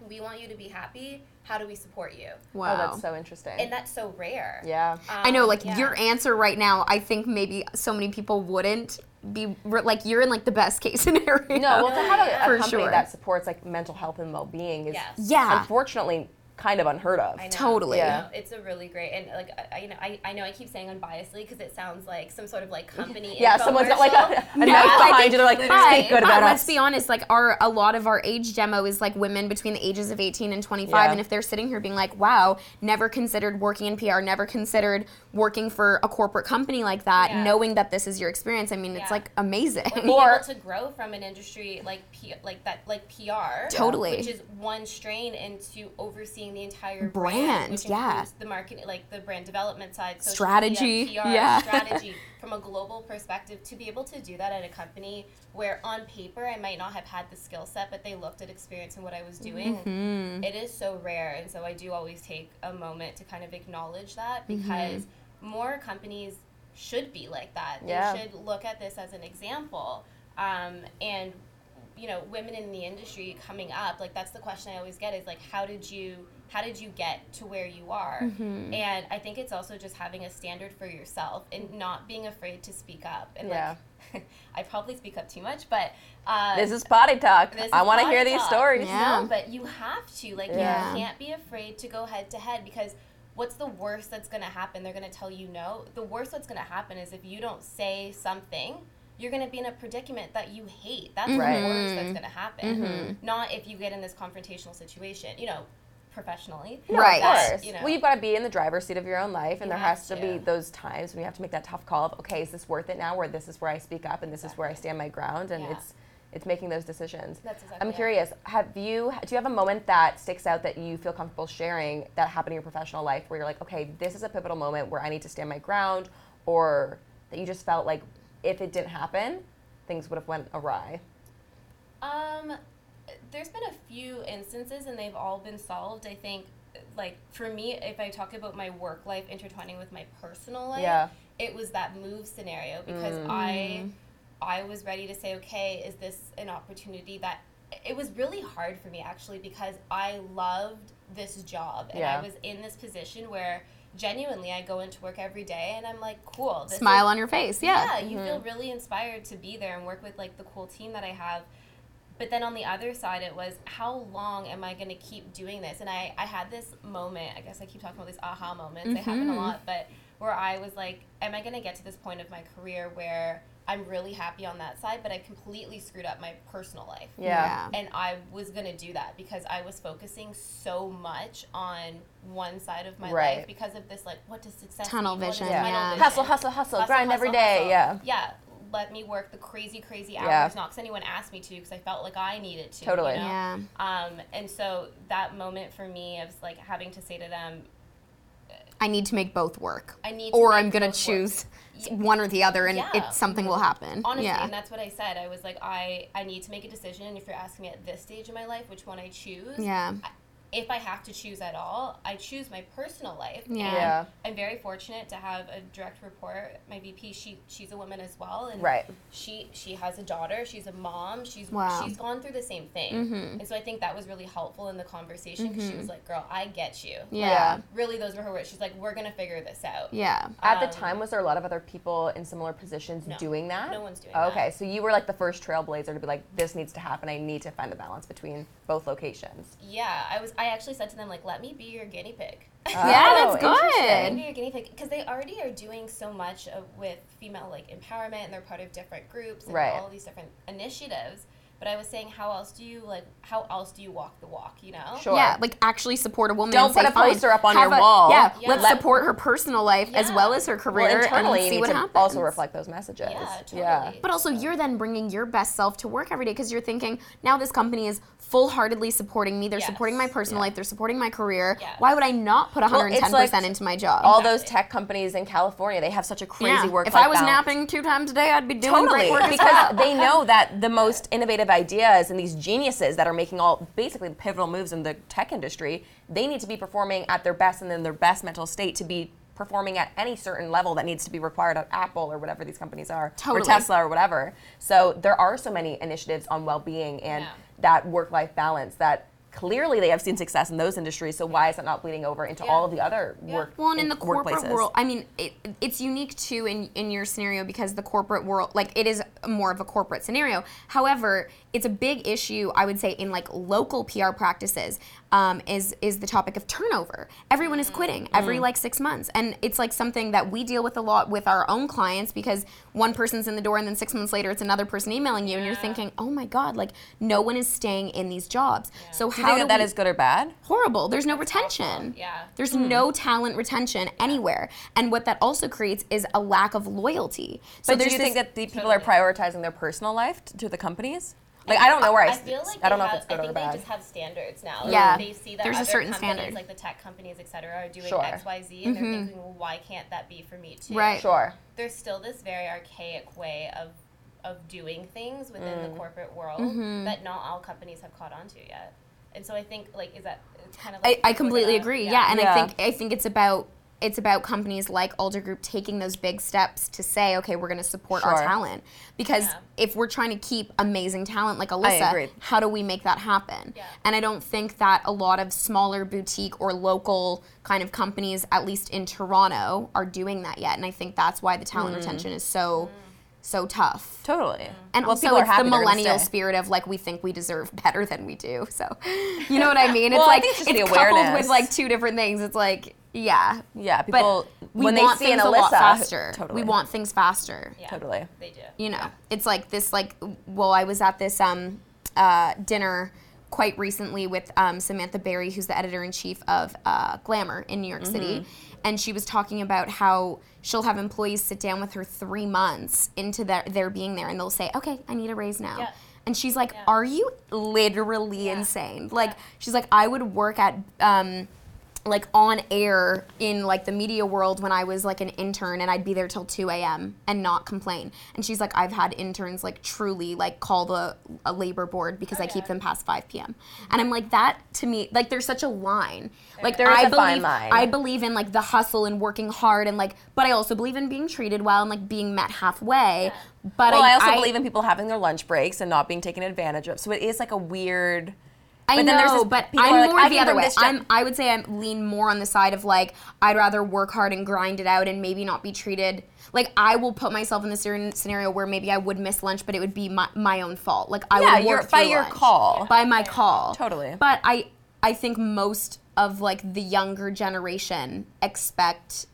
[0.07, 1.23] We want you to be happy.
[1.43, 2.73] How do we support you?" Wow.
[2.73, 3.53] Oh, that's so interesting.
[3.59, 4.61] And that's so rare.
[4.65, 4.97] yeah.
[5.09, 5.77] I know, Um, like yeah.
[5.77, 6.85] your answer right now.
[6.87, 8.99] I think maybe so many people wouldn't
[9.33, 11.47] be like you're in like the best case scenario.
[11.57, 12.91] No, well, to have a, a For company sure.
[12.91, 15.13] that supports like mental health and well-being is Yes.
[15.17, 15.59] Yeah.
[15.61, 17.39] unfortunately kind of unheard of.
[17.39, 17.49] I know.
[17.51, 17.97] Totally.
[17.99, 18.29] Yeah.
[18.33, 20.69] It's a really great and like I, I- you know I, I know I keep
[20.69, 23.39] saying unbiasedly because it sounds like some sort of like company.
[23.39, 24.65] Yeah, someone's got like a, a infomercial.
[24.65, 25.37] knife behind think- you.
[25.37, 25.93] They're like, Literally.
[25.99, 26.67] speak good but about let's us.
[26.67, 29.87] be honest, like our a lot of our age demo is like women between the
[29.87, 31.11] ages of 18 and 25 Yeah.
[31.11, 35.05] and if they're sitting here being like, "Wow, never considered working in PR, never considered
[35.33, 37.43] working for a corporate company like that, Yeah.
[37.43, 39.85] knowing that this is your experience." I mean, it's like amazing.
[39.95, 44.17] being Or- to grow from an industry like P, like that like PR Totally.
[44.17, 48.25] which is one strain into overseeing the entire Brand, which yeah.
[48.39, 51.59] the marketing like the brand development side Strategy, media, PR yeah.
[51.59, 55.79] strategy from a global perspective to be able to do that at a company where
[55.83, 58.95] on paper I might not have had the skill set but they looked at experience
[58.95, 60.43] and what I was doing Mm-hmm.
[60.43, 63.53] it is so rare and so I do always take a moment to kind of
[63.53, 64.61] acknowledge that Mm-hmm.
[64.61, 65.07] because
[65.41, 66.35] more companies
[66.75, 68.15] should be like that they Yeah.
[68.15, 70.05] should look at this as an example
[70.37, 71.33] um, and
[71.97, 75.15] you know women in the industry coming up like that's the question i always get
[75.15, 76.15] is like how did you
[76.49, 78.73] how did you get to where you are Mm-hmm.
[78.73, 82.63] and i think it's also just having a standard for yourself and not being afraid
[82.63, 83.75] to speak up and Yeah.
[84.13, 85.91] like i probably speak up too much but
[86.25, 87.53] uh, This is potty talk.
[87.55, 88.85] this I want to potty hear these stories.
[88.87, 89.21] Yeah.
[89.21, 90.35] no, but you have to.
[90.35, 90.91] Like, Yeah.
[90.91, 92.95] you can't be afraid to go head to head because
[93.35, 94.83] what's the worst that's going to happen?
[94.83, 95.85] They're going to tell you no.
[95.95, 98.75] The worst that's going to happen is if you don't say something,
[99.17, 101.11] you're going to be in a predicament that you hate.
[101.15, 101.61] That's Right.
[101.61, 103.17] the worst that's going to happen.
[103.21, 105.61] Not if you get in this confrontational situation, you know,
[106.17, 106.81] professionally.
[106.89, 107.21] No, Right.
[107.21, 107.63] Of But, course.
[107.65, 107.79] you know.
[107.83, 109.69] Well, you've got to be in the driver's seat of your own life, and You
[109.69, 110.21] there has to, to.
[110.21, 112.67] be those times when you have to make that tough call of, okay, is this
[112.67, 113.15] worth it now?
[113.15, 115.51] Where this is where I speak up, and this is where I stand my ground,
[115.51, 115.71] and Yeah.
[115.71, 115.93] it's
[116.33, 117.39] it's making those decisions.
[117.39, 117.95] That's exactly I'm it.
[117.95, 118.33] curious.
[118.43, 122.05] Have you do you have a moment that sticks out that you feel comfortable sharing
[122.15, 124.89] that happened in your professional life where you're like, okay, this is a pivotal moment
[124.89, 126.09] where I need to stand my ground,
[126.45, 126.97] or
[127.31, 128.01] that you just felt like
[128.43, 129.39] if it didn't happen,
[129.87, 130.99] things would have went awry.
[132.01, 132.53] Um,
[133.31, 136.07] there's been a few instances, and they've all been solved.
[136.07, 136.45] I think,
[136.95, 140.81] like for me, if I talk about my work life intertwining with my personal life,
[140.81, 141.09] Yeah.
[141.39, 143.27] it was that move scenario because mm.
[143.29, 143.85] I,
[144.41, 147.39] I was ready to say, okay, is this an opportunity that?
[147.85, 152.17] It was really hard for me actually because I loved this job and Yeah.
[152.17, 153.63] I was in this position where
[153.97, 156.65] genuinely I go into work every day and I'm like, cool.
[156.69, 157.61] This Smile is, on your face.
[157.61, 157.99] Yeah.
[157.99, 158.45] yeah, you feel mm-hmm.
[158.45, 161.41] really inspired to be there and work with like the cool team that I have.
[162.17, 165.33] But then on the other side, it was how long am I going to keep
[165.33, 165.81] doing this?
[165.81, 168.93] And I, I had this moment, I guess I keep talking about these aha moments,
[168.93, 169.37] they happen a mm-hmm.
[169.37, 169.87] lot, but
[170.19, 172.89] where I was like, am I going to get to this point of my career
[172.95, 177.09] where I'm really happy on that side, but I completely screwed up my personal life?
[177.19, 177.69] Yeah.
[177.73, 181.99] And I was going to do that because I was focusing so much on
[182.31, 183.37] one side of my Right.
[183.37, 185.29] life because of this, like, what does success Tunnel mean?
[185.29, 185.89] Vision, tunnel yeah.
[185.91, 186.03] vision?
[186.03, 187.69] Hustle, hustle, hustle, grind every day.
[187.69, 187.69] hustle.
[187.69, 187.99] Yeah.
[188.03, 188.31] Yeah.
[188.71, 190.51] Let me work the crazy, crazy hours, Yeah.
[190.55, 192.85] not because anyone asked me to, because I felt like I needed to.
[192.85, 193.13] Totally.
[193.13, 193.25] You know?
[193.27, 193.57] Yeah.
[193.79, 197.63] Um, and so that moment for me of like having to say to them,
[198.79, 199.95] I need to make both work.
[200.03, 201.15] I need to or make I'm gonna both work.
[201.17, 201.45] choose
[201.75, 201.93] Yeah.
[201.95, 202.89] one or the other, and Yeah.
[202.93, 204.01] it something will happen.
[204.05, 204.43] honestly, yeah.
[204.43, 205.17] and that's what I said.
[205.17, 207.07] I was like, I, I need to make a decision.
[207.07, 209.57] And if you're asking me at this stage of my life which one I choose,
[209.57, 209.93] yeah.
[210.53, 213.43] If I have to choose at all, I choose my personal life.
[213.47, 213.73] Yeah.
[213.73, 214.05] Yeah.
[214.23, 216.57] I'm very fortunate to have a direct report.
[216.69, 218.85] My VP, she she's a woman as well, and Right.
[219.11, 220.45] she she has a daughter.
[220.45, 221.25] She's a mom.
[221.25, 221.81] She's Wow.
[221.83, 223.39] she's gone through the same thing, Mm-hmm.
[223.39, 226.07] and so I think that was really helpful in the conversation because she was like,
[226.07, 227.27] "Girl, I get you." Yeah.
[227.27, 227.57] Yeah.
[227.73, 228.47] Really, those were her words.
[228.49, 230.29] She's like, "We're gonna figure this out." Yeah.
[230.41, 233.17] At the Um, time, was there a lot of other people in similar positions No.
[233.17, 233.71] doing that?
[233.71, 234.31] No one's doing Oh, that.
[234.31, 237.09] Okay, so you were like the first trailblazer to be like, this needs to happen.
[237.09, 239.57] I need to find a balance between both locations.
[239.61, 240.33] Yeah, I was.
[240.37, 242.71] I actually said to them like, "Let me be your guinea pig." Oh.
[242.71, 243.73] Yeah, Oh, that's Let
[244.07, 244.13] good.
[244.13, 247.47] me be your guinea pig because they already are doing so much of, with female
[247.49, 249.73] like empowerment, and they're part of different groups and Right.
[249.73, 251.25] all these different initiatives.
[251.59, 253.03] But I was saying, how else do you like?
[253.21, 254.57] How else do you walk the walk?
[254.61, 254.97] You know?
[255.01, 255.15] Sure.
[255.15, 256.53] Yeah, like actually support a woman.
[256.53, 258.11] Don't and say, put a poster up on your a- wall.
[258.11, 258.49] Yeah, Yeah.
[258.49, 261.59] let's Let- support her personal life as well as her career Well, internally, and see
[261.59, 261.91] what happens.
[261.95, 263.09] also reflect those messages.
[263.11, 263.61] Yeah, totally.
[263.61, 263.91] Yeah.
[264.03, 266.99] But also, you're then bringing your best self to work every day because you're thinking,
[267.23, 269.47] now this company is full heartedly supporting me.
[269.47, 269.67] They're Yes.
[269.67, 270.53] supporting my personal life.
[270.53, 271.57] They're supporting my career.
[271.59, 271.75] Yes.
[271.79, 274.01] Why would I not put 110% like into my job?
[274.03, 276.67] All those tech companies in California, they have such a crazy yeah.
[276.67, 277.45] work If I was balance.
[277.47, 280.61] napping two times a day, I'd be doing Totally, great work because they know that
[280.61, 284.83] the most innovative ideas and these geniuses that are making all basically pivotal moves in
[284.83, 288.23] the tech industry, they need to be performing at their best and in their best
[288.23, 291.67] mental state to be performing at any certain level that needs to be required at
[291.71, 293.41] Apple or whatever these companies are, Totally.
[293.41, 294.33] or Tesla or whatever.
[294.57, 297.29] So there are so many initiatives on well-being and Yeah.
[297.59, 299.05] that work-life balance that
[299.37, 301.15] clearly they have seen success in those industries.
[301.15, 302.51] So why is it not bleeding over into Yeah.
[302.51, 303.35] all of the other Yeah.
[303.35, 303.53] work?
[303.55, 304.49] Well, and in the corporate workplaces?
[304.49, 308.55] world, I mean, it, it's unique too in, in your scenario because the corporate world,
[308.55, 310.43] like, it is more of a corporate scenario.
[310.69, 314.79] However, it's a big issue, I would say, in like local PR practices.
[315.11, 317.07] Um, is is the topic of turnover?
[317.31, 320.75] Everyone is quitting every like six months, and it's like something that we deal with
[320.75, 322.45] a lot with our own clients because
[322.77, 325.37] one person's in the door, and then six months later, it's another person emailing you,
[325.37, 328.71] and you're thinking, oh my god, like no one is staying in these jobs.
[328.91, 330.33] So Do how you think do that, that we- is good or bad?
[330.43, 330.87] horrible.
[330.87, 331.65] There's no retention.
[331.65, 331.93] awful.
[331.95, 332.23] Yeah.
[332.35, 332.67] There's hmm.
[332.67, 334.49] no talent retention anywhere.
[334.75, 337.41] And what that also creates is a lack of loyalty.
[337.61, 340.57] So But do you think that the people are prioritizing their personal life to the
[340.57, 341.15] companies?
[341.47, 343.09] Like I don't know where I, I feel like I don't know have, if it's
[343.09, 343.53] good I or think bad.
[343.53, 344.63] they just have standards now.
[344.63, 344.97] Like, Yeah.
[344.97, 346.33] they see that There's a certain companies, standard.
[346.35, 348.03] like the tech companies, et cetera, are doing Sure.
[348.03, 350.73] X, Y, Z, and they're thinking, well, why can't that be for me too?
[350.75, 350.99] Right.
[351.01, 351.33] Sure.
[351.55, 353.69] There's still this very archaic way of
[354.23, 355.69] of doing things within Mm.
[355.71, 356.83] the corporate world Mm-hmm.
[356.83, 358.73] that not all companies have caught on to yet.
[359.15, 361.53] And so I think like is that it's kind of I, like I we're completely
[361.53, 361.85] gonna- agree.
[361.85, 362.31] Yeah, and Yeah.
[362.31, 363.47] I think I think it's about
[363.79, 367.59] it's about companies like Aldo Group taking those big steps to say, okay, we're going
[367.59, 368.63] to support our talent
[368.97, 369.33] because Yeah.
[369.57, 373.53] if we're trying to keep amazing talent like Alyssa, how do we make that happen?
[373.55, 373.65] Yeah.
[373.85, 378.25] And I don't think that a lot of smaller boutique or local kind of companies,
[378.31, 380.55] at least in Toronto, are doing that yet.
[380.57, 381.79] And I think that's why the talent Mm.
[381.79, 382.69] retention is so
[383.21, 383.99] so tough.
[384.05, 384.49] Totally.
[384.73, 386.77] And well, also, people are it's the happy they're gonna millennial spirit of like we
[386.77, 388.47] think we deserve better than we do.
[388.49, 388.77] So,
[389.27, 389.91] you know what I mean?
[389.91, 391.19] It's Well, I like think it's it's, just the coupled awareness.
[391.23, 392.21] with like two different things.
[392.21, 395.51] It's like yeah, Yeah, people but we when they want see an things a lot
[395.51, 396.11] Alyssa, faster.
[396.15, 396.41] totally.
[396.41, 397.53] We want things faster.
[397.59, 398.05] Yeah, Totally.
[398.19, 398.41] They do.
[398.57, 399.71] You know, it's like this.
[399.73, 401.59] Like, well, I was at this um,
[401.95, 402.91] uh, dinner
[403.29, 407.61] quite recently with um, Samantha Barry, who's the editor in chief of uh, Glamour in
[407.61, 408.59] New York City, Mm-hmm.
[408.63, 412.89] and she was talking about how she'll have employees sit down with her three months
[412.95, 415.71] into their their being there, and they'll say, "Okay, I need a raise now." Yeah.
[416.07, 416.63] And she's like, Yeah.
[416.67, 418.37] "Are you literally Yeah.
[418.39, 421.27] insane?" Like, she's like, "I would work at." Um,
[421.87, 425.69] like on air in like the media world when I was like an intern and
[425.69, 426.95] I'd be there till 2 a.m.
[427.07, 427.91] and not complain.
[428.15, 432.19] And she's like, I've had interns like truly like call the a labor board because
[432.19, 433.35] I keep them past 5 p.m.
[433.71, 436.11] And I'm like, that to me, like there's such a line.
[436.41, 437.49] Like There is I a believe fine line.
[437.51, 440.75] I believe in like the hustle and working hard and like, but I also believe
[440.75, 443.11] in being treated well and like being met halfway.
[443.55, 446.01] But Well, I, I, also believe in people having their lunch breaks and not being
[446.01, 446.79] taken advantage of.
[446.79, 448.13] So it is like a weird.
[448.69, 450.49] I But know, there's this- but I'm are like, more I the other way.
[450.57, 453.91] I'm, I would say I lean more on the side of like I'd rather work
[453.91, 456.03] hard and grind it out and maybe not be treated
[456.33, 459.45] like I will put myself in the certain scenario where maybe I would miss lunch,
[459.45, 460.89] but it would be my, my own fault.
[460.89, 462.13] Like I Yeah, would your- work by through your lunch.
[462.13, 462.65] call.
[462.69, 463.95] by my call, Totally.
[463.97, 464.47] But I
[464.83, 469.05] I think most of like the younger generation expect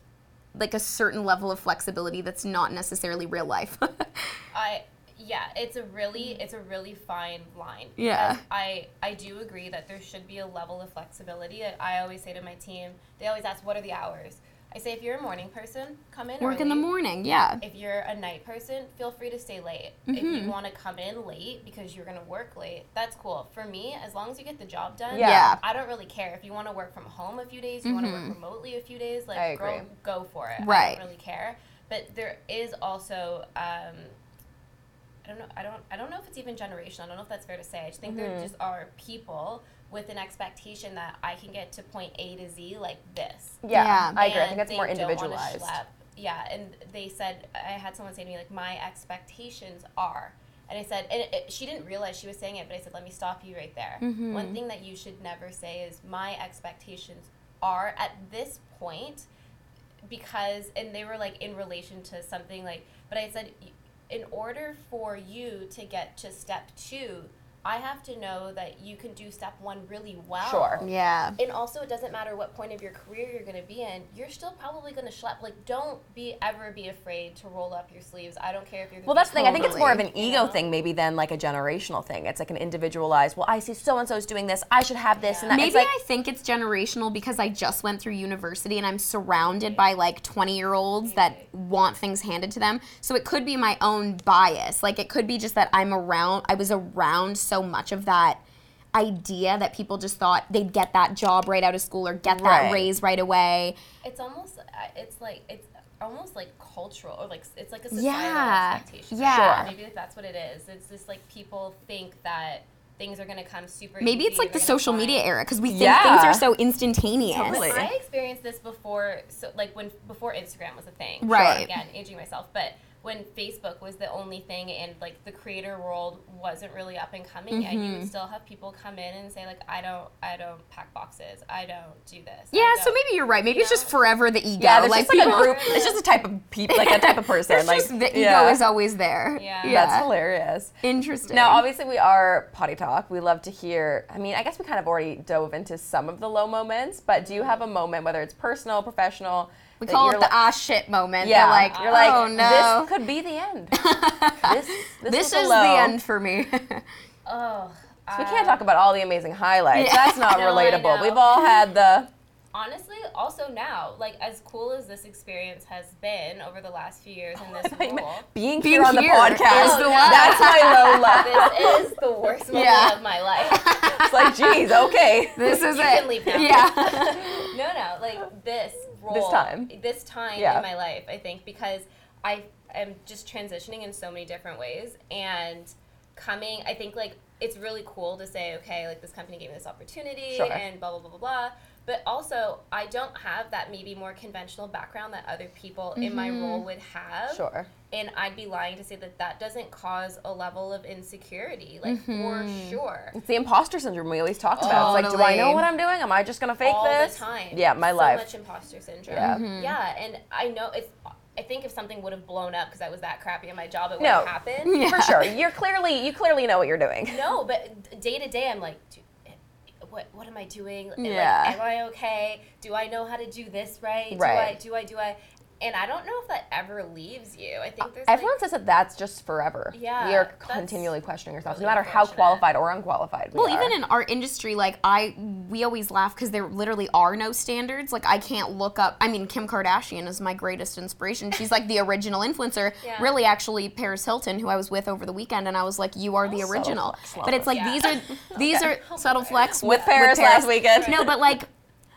[0.56, 3.78] like a certain level of flexibility that's not necessarily real life.
[4.54, 4.82] I
[5.24, 7.88] yeah, it's a really it's a really fine line.
[7.96, 8.36] Yeah.
[8.50, 11.64] I I do agree that there should be a level of flexibility.
[11.64, 14.36] I, I always say to my team, they always ask, "What are the hours?"
[14.76, 16.40] I say, if you're a morning person, come in.
[16.40, 17.60] Work in the morning, yeah.
[17.62, 19.92] If you're a night person, feel free to stay late.
[20.08, 20.44] If Mm-hmm.
[20.46, 23.48] you want to come in late because you're gonna work late, that's cool.
[23.54, 25.60] For me, as long as you get the job done, Yeah.
[25.62, 26.34] I don't really care.
[26.34, 28.74] If you want to work from home a few days, you want to work remotely
[28.76, 30.62] a few days, like I girl, go for it.
[30.62, 30.96] I Right.
[30.98, 31.56] don't really care.
[31.88, 33.94] But there is also um,
[35.24, 35.46] I don't know.
[35.56, 35.82] I don't.
[35.90, 37.00] I don't know if it's even generational.
[37.04, 37.80] I don't know if that's fair to say.
[37.84, 38.26] I just think Mm-hmm.
[38.34, 42.50] there just are people with an expectation that I can get to point A to
[42.50, 43.54] Z like this.
[43.62, 44.12] Yeah, Yeah.
[44.16, 44.40] I agree.
[44.40, 45.64] I think And it's more individualized.
[46.16, 50.32] Yeah, and they said I had someone say to me like, "My expectations are,"
[50.70, 52.80] and I said, and it, it- she didn't realize she was saying it, but I
[52.80, 53.98] said, "Let me stop you right there.
[54.00, 54.32] Mm-hmm.
[54.34, 57.24] One thing that you should never say is my expectations
[57.62, 59.22] are at this point."
[60.08, 63.68] because and they were like in relation to something like but i said y-
[64.10, 67.24] in order for you to get to step two
[67.64, 70.80] i have to know that you can do step one really well Sure.
[70.86, 71.32] Yeah.
[71.40, 74.02] and also it doesn't matter what point of your career you're going to be in
[74.14, 77.90] you're still probably going to schlep like don't be ever be afraid to roll up
[77.92, 79.46] your sleeves i don't care if you're gonna Well, that's the thing.
[79.46, 80.28] I think it's more of an Totally.
[80.28, 80.48] ego Yeah.
[80.48, 82.26] thing, maybe, than like a generational thing.
[82.26, 83.36] It's like an individualized.
[83.36, 84.62] Well, I see so and so's doing this.
[84.70, 85.56] I should have this and that.
[85.56, 89.76] Maybe like, I think it's generational because I just went through university and I'm surrounded
[89.76, 92.80] by like 20 year olds that want things handed to them.
[93.00, 94.82] So it could be my own bias.
[94.82, 98.38] Like it could be just that I'm around, I was around so much of that
[98.94, 102.38] idea that people just thought they'd get that job right out of school or get
[102.38, 102.72] that Right.
[102.72, 103.74] raise right away.
[104.04, 104.62] it's almost uh,
[104.96, 105.66] it's like it's
[106.00, 108.74] almost like cultural or like it's like a societal Yeah.
[108.80, 109.18] expectation.
[109.18, 109.56] Yeah.
[109.64, 109.72] sure.
[109.76, 110.68] Maybe that's what it is.
[110.68, 112.64] It's just like people think that
[112.98, 113.98] things are gonna come super.
[114.00, 116.02] Maybe easy it's like the social find- media era because we think Yeah.
[116.20, 117.36] things are so instantaneous.
[117.36, 117.72] Totally.
[117.72, 121.26] I experienced this before, so like when before Instagram was a thing.
[121.26, 121.56] Right.
[121.56, 122.74] Sure, again, aging myself, but
[123.04, 127.22] when Facebook was the only thing and like the creator world wasn't really up and
[127.28, 127.98] coming yet, you Mm-hmm.
[127.98, 131.42] would still have people come in and say like, I don't, I don't pack boxes,
[131.50, 132.48] I don't do this.
[132.50, 133.44] Yeah, so maybe you're right.
[133.44, 134.62] Maybe it's just forever the ego.
[134.62, 135.58] Yeah, there's like just like a group.
[135.60, 137.66] It's just a type of people, like a type of person.
[137.66, 138.50] Like just the ego yeah.
[138.50, 139.38] is always there.
[139.38, 139.70] Yeah.
[139.70, 140.72] That's hilarious.
[140.82, 141.36] Interesting.
[141.36, 143.10] Now, obviously, we are potty talk.
[143.10, 144.06] We love to hear.
[144.08, 147.00] I mean, I guess we kind of already dove into some of the low moments,
[147.00, 149.50] but do you have a moment, whether it's personal, professional?
[149.86, 151.28] We call it the li- ah shit moment.
[151.28, 153.68] Yeah, Yeah, like you're like, oh no, this could be the end.
[154.52, 154.66] this
[155.02, 155.62] this, this is low.
[155.62, 156.46] the end for me.
[157.26, 157.70] Oh,
[158.18, 159.88] We can't talk about all the amazing highlights.
[159.88, 159.94] Yeah.
[160.06, 161.00] That's not No, relatable.
[161.00, 162.06] We've all had the.
[162.52, 167.14] honestly, also now, like as cool as this experience has been over the last few
[167.14, 168.12] years in this Being role.
[168.34, 169.64] being, Being here on the here podcast.
[169.64, 171.80] is the That's my low low.
[171.80, 172.94] this is the worst moment Yeah.
[172.94, 173.48] of my life.
[174.02, 175.32] It's like, geez, okay.
[175.38, 175.86] this is You it.
[175.86, 176.36] can leave now.
[176.36, 176.70] Yeah.
[177.56, 178.74] no, no, like this
[179.04, 179.70] role, This time.
[179.82, 180.56] this time Yeah.
[180.56, 181.82] in my life, I think because
[182.24, 182.44] I
[182.74, 185.64] am just transitioning in so many different ways and
[186.16, 186.62] coming.
[186.66, 189.66] I think like it's really cool to say, okay, like this company gave me this
[189.66, 190.50] opportunity Sure.
[190.52, 191.50] and blah blah blah blah blah.
[191.86, 196.30] But also, I don't have that maybe more conventional background that other people in my
[196.30, 196.42] mm-hmm.
[196.42, 197.36] role would have.
[197.36, 197.66] Sure.
[197.92, 202.02] And I'd be lying to say that that doesn't cause a level of insecurity, like
[202.04, 202.70] for mm-hmm.
[202.70, 203.12] sure.
[203.14, 204.96] It's the imposter syndrome we always talk about.
[204.96, 206.00] It's like, do I know what I'm doing?
[206.00, 207.18] Am I just gonna fake all this?
[207.18, 207.48] the time.
[207.52, 208.18] Yeah, my so life.
[208.18, 209.16] much imposter syndrome.
[209.16, 209.34] Yeah.
[209.34, 209.62] Mm-hmm.
[209.62, 210.88] Yeah, and I know it's
[211.36, 213.66] I think if something would have blown up because I was that crappy at my
[213.66, 214.24] job, it would No.
[214.24, 214.80] have happened.
[214.80, 214.90] Yeah.
[214.96, 215.22] For sure.
[215.22, 217.10] You're clearly you clearly know what you're doing.
[217.16, 219.03] No, but day to day, I'm like, "Dude,
[219.94, 220.92] what what am I doing?
[220.96, 221.06] And,
[221.46, 222.40] like, am I okay?
[222.60, 224.16] Do I know how to do this right?
[224.18, 224.58] Right.
[224.58, 225.16] Do I do I do I?
[225.64, 227.58] And I don't know if that ever leaves you.
[227.62, 229.72] I think there's Everyone like, says that that's just forever.
[229.78, 233.30] Yeah, You're continually questioning yourself, no matter how qualified or unqualified.
[233.32, 233.56] We Well, are.
[233.56, 235.14] even in our industry, like I,
[235.48, 237.92] we always laugh because there literally are no standards.
[237.94, 238.98] Like I can't look up.
[239.00, 241.30] I mean, Kim Kardashian is my greatest inspiration.
[241.30, 242.72] She's like the original influencer.
[242.84, 243.00] Yeah.
[243.00, 245.96] Really, actually, Paris Hilton, who I was with over the weekend, and I was like,
[245.96, 246.94] "You are the oh, original."
[247.24, 247.72] but it's like Yeah.
[247.72, 248.00] these are
[248.36, 250.84] these are subtle flex with Paris last weekend.
[250.88, 251.44] No, but like,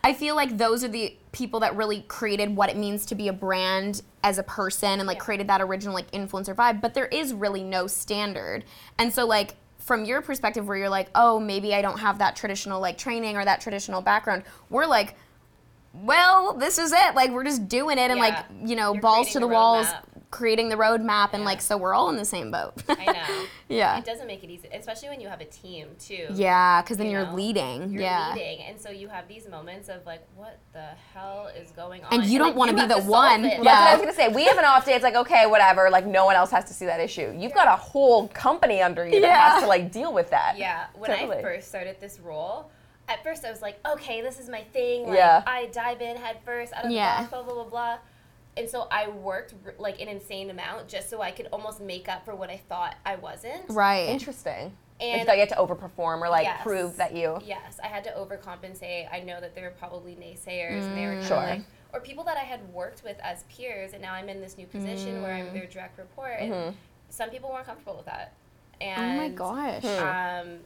[0.02, 3.28] I feel like those are the people that really created what it means to be
[3.28, 5.24] a brand as a person and like Yeah.
[5.24, 6.80] created that original like influencer vibe.
[6.80, 8.64] But there is really no standard.
[8.98, 12.36] And so like from your perspective where you're like, oh, maybe I don't have that
[12.36, 15.16] traditional like training or that traditional background, we're like,
[15.94, 17.14] well, this is it.
[17.14, 18.24] Like we're just doing it and Yeah.
[18.26, 20.02] like, you know, You're balls to the walls, roadmap.
[20.30, 21.46] Creating the roadmap and Yeah.
[21.46, 22.74] like so we're all in the same boat.
[22.88, 23.44] I know.
[23.68, 23.96] yeah.
[23.98, 26.26] It doesn't make it easy, especially when you have a team too.
[26.34, 27.34] Yeah, because then you you are know?
[27.34, 27.90] leading.
[27.92, 28.34] You're yeah.
[28.34, 32.12] leading, and so you have these moments of like, what the hell is going on?
[32.12, 33.44] And you don't like, wanna be the one.
[33.44, 33.62] it.
[33.62, 34.28] That's what I was gonna say.
[34.28, 34.92] We have an off day.
[34.94, 35.88] It's like okay, whatever.
[35.90, 37.34] Like no one else has to see that issue.
[37.36, 40.58] You've got a whole company under you that has to like deal with that.
[40.58, 41.38] Yeah, when Totally.
[41.38, 42.70] I first started this role,
[43.08, 45.06] at first I was like, okay, this is my thing.
[45.06, 45.42] Like, Yeah.
[45.46, 47.22] I dive in head first, out of Yeah.
[47.24, 47.98] the box, blah blah blah blah.
[48.58, 52.24] And so I worked like an insane amount just so I could almost make up
[52.24, 53.62] for what I thought I wasn't.
[53.68, 54.08] Right.
[54.08, 54.64] Interesting.
[54.64, 54.72] Like,
[55.08, 56.62] And you thought you had to overperform or like Yes.
[56.62, 57.38] prove that you.
[57.44, 59.08] Yes, I had to overcompensate.
[59.12, 61.28] I know that there were probably naysayers, and they were mm.
[61.28, 61.36] Sure.
[61.36, 64.58] like, or people that I had worked with as peers, and now I'm in this
[64.58, 65.52] new position where I'm mm.
[65.52, 66.74] their direct report, and
[67.10, 68.34] some people weren't comfortable with that.
[68.80, 69.82] And, Oh my gosh.
[69.82, 70.48] Hmm.
[70.48, 70.58] um,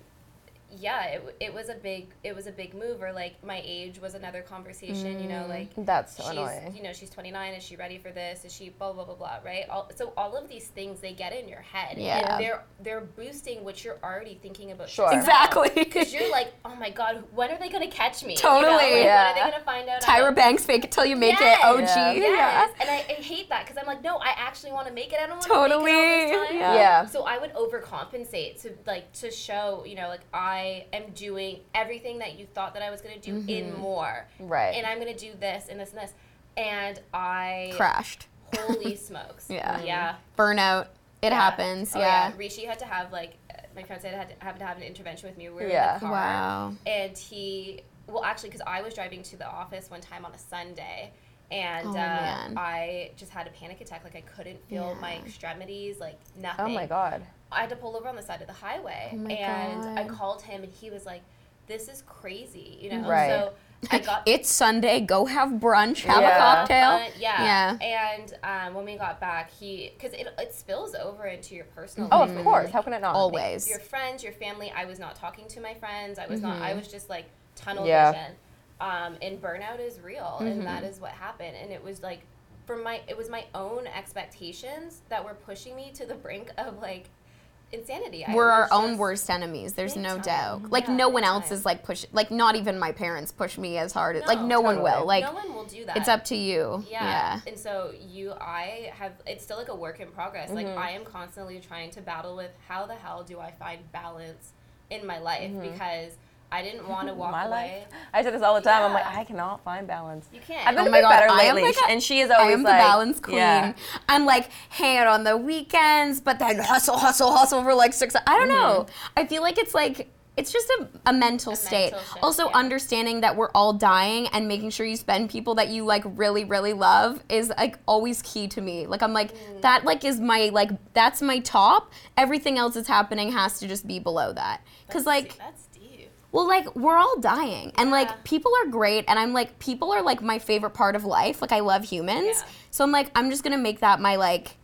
[0.78, 3.02] yeah, it, it was a big it was a big move.
[3.02, 5.20] Or like my age was another conversation.
[5.22, 6.74] You know, like mm, That's so she's annoying.
[6.76, 7.54] you know she's 29.
[7.54, 8.44] Is she ready for this?
[8.44, 9.38] Is she blah blah blah blah?
[9.44, 9.68] Right.
[9.68, 11.98] All, so all of these things they get in your head.
[11.98, 12.34] Yeah.
[12.36, 14.88] And they're they're boosting what you're already thinking about.
[14.88, 15.12] Sure.
[15.12, 15.70] Exactly.
[15.74, 18.36] Because you're like, oh my god, when are they gonna catch me?
[18.36, 18.62] Totally.
[18.62, 19.32] You know, like, Yeah.
[19.34, 20.00] When are they gonna find out?
[20.02, 21.58] Tyra don't- Banks fake it till you make Yes.
[21.58, 21.64] it.
[21.66, 22.16] OG.
[22.16, 22.28] Yeah.
[22.28, 22.70] Yes.
[22.80, 25.18] And I, I hate that because I'm like, no, I actually want to make it.
[25.20, 25.92] I don't want to make Totally.
[25.92, 26.56] it all this time.
[26.58, 26.74] Yeah.
[26.74, 27.06] Yeah.
[27.06, 30.61] So I would overcompensate to like to show, you know, like I
[30.92, 33.48] am doing everything that you thought that I was gonna do Mm-hmm.
[33.48, 34.26] in more.
[34.38, 34.74] Right.
[34.74, 36.12] And I'm gonna do this and this and this.
[36.56, 38.26] And I Crashed.
[38.56, 39.46] holy smokes.
[39.48, 39.80] Yeah.
[39.82, 40.14] Yeah.
[40.38, 40.88] Burnout.
[41.22, 41.34] It Yeah.
[41.40, 41.94] happens.
[41.94, 42.32] Oh, yeah.
[42.36, 44.82] Rishi had to have like uh, my friend said had to have to have an
[44.82, 45.48] intervention with me.
[45.48, 45.94] We were Yeah.
[45.94, 46.74] in the car, Wow.
[46.86, 50.38] and he well actually because I was driving to the office one time on a
[50.38, 51.12] Sunday.
[51.52, 52.48] And Oh, uh.
[52.56, 54.02] I just had a panic attack.
[54.04, 56.64] Like I couldn't feel my extremities, like nothing.
[56.64, 57.22] oh my god.
[57.50, 60.04] I had to pull over on the side of the highway, Oh my and I
[60.08, 61.20] called him, and he was like,
[61.66, 63.06] "This is crazy," you know.
[63.06, 63.28] Right.
[63.28, 63.52] So
[63.90, 65.00] I got It's Sunday.
[65.00, 66.04] Go have brunch.
[66.04, 66.36] Have Yeah.
[66.36, 66.90] a cocktail.
[66.92, 67.76] uh, yeah.
[67.78, 68.16] Yeah.
[68.16, 72.08] And um, when we got back, he because it, it spills over into your personal.
[72.10, 72.30] Oh, life.
[72.38, 72.70] of course.
[72.70, 73.14] How can it not?
[73.14, 73.68] Always.
[73.68, 74.72] Your friends, your family.
[74.74, 76.18] I was not talking to my friends.
[76.18, 76.62] I was not.
[76.62, 77.26] I was just like
[77.56, 78.12] tunnel Yeah.
[78.12, 78.36] vision.
[78.82, 80.64] Um, and burnout is real, and mm-hmm.
[80.64, 81.56] that is what happened.
[81.56, 82.22] And it was like
[82.66, 86.80] for my it was my own expectations that were pushing me to the brink of
[86.80, 87.08] like
[87.70, 88.24] insanity.
[88.32, 89.74] We're our own worst enemies.
[89.74, 90.22] There's no time.
[90.22, 90.70] doubt.
[90.70, 91.58] Like Yeah, no one else time.
[91.58, 92.04] is like push.
[92.12, 94.16] Like not even my parents push me as hard.
[94.16, 95.06] as like no one will.
[95.06, 95.96] Like no one will do that.
[95.96, 96.84] it's up to you.
[96.90, 97.04] Yeah.
[97.04, 97.40] Yeah.
[97.46, 100.50] And so you, I have, it's still like a work in progress.
[100.50, 100.78] Like mm-hmm.
[100.78, 104.52] I am constantly trying to battle with how the hell do I find balance
[104.90, 105.72] in my life mm-hmm.
[105.72, 106.12] because
[106.52, 107.86] I didn't want to walk My away.
[107.90, 107.98] life.
[108.12, 108.82] I say this all the time.
[108.84, 110.26] I'm like, I cannot find balance.
[110.32, 110.66] You can't.
[110.66, 112.30] I've been Oh a my bit god, better I lately, like a- and she is
[112.30, 113.36] I always am like, the balance queen.
[113.38, 113.72] Yeah.
[114.08, 118.14] I'm like hang out on the weekends, but then hustle, hustle, hustle for like six.
[118.14, 118.86] I don't know.
[119.16, 121.90] I feel like it's like it's just a, a mental state.
[121.92, 122.56] mental shift, also, yeah.
[122.56, 126.44] understanding that we're all dying and making sure you spend people that you like really,
[126.46, 128.86] really love is like always key to me.
[128.86, 129.60] Like I'm like Mm.
[129.62, 131.92] that like is my like that's my top.
[132.16, 134.62] Everything else that's happening has to just be below that.
[134.88, 135.71] Cause like that's deep.
[136.32, 137.96] Well, like we're all dying, and Yeah.
[137.96, 141.40] like people are great, and I'm like people are like my favorite part of life.
[141.42, 142.48] Like I love humans, Yeah.
[142.70, 144.56] so I'm like I'm just gonna make that my like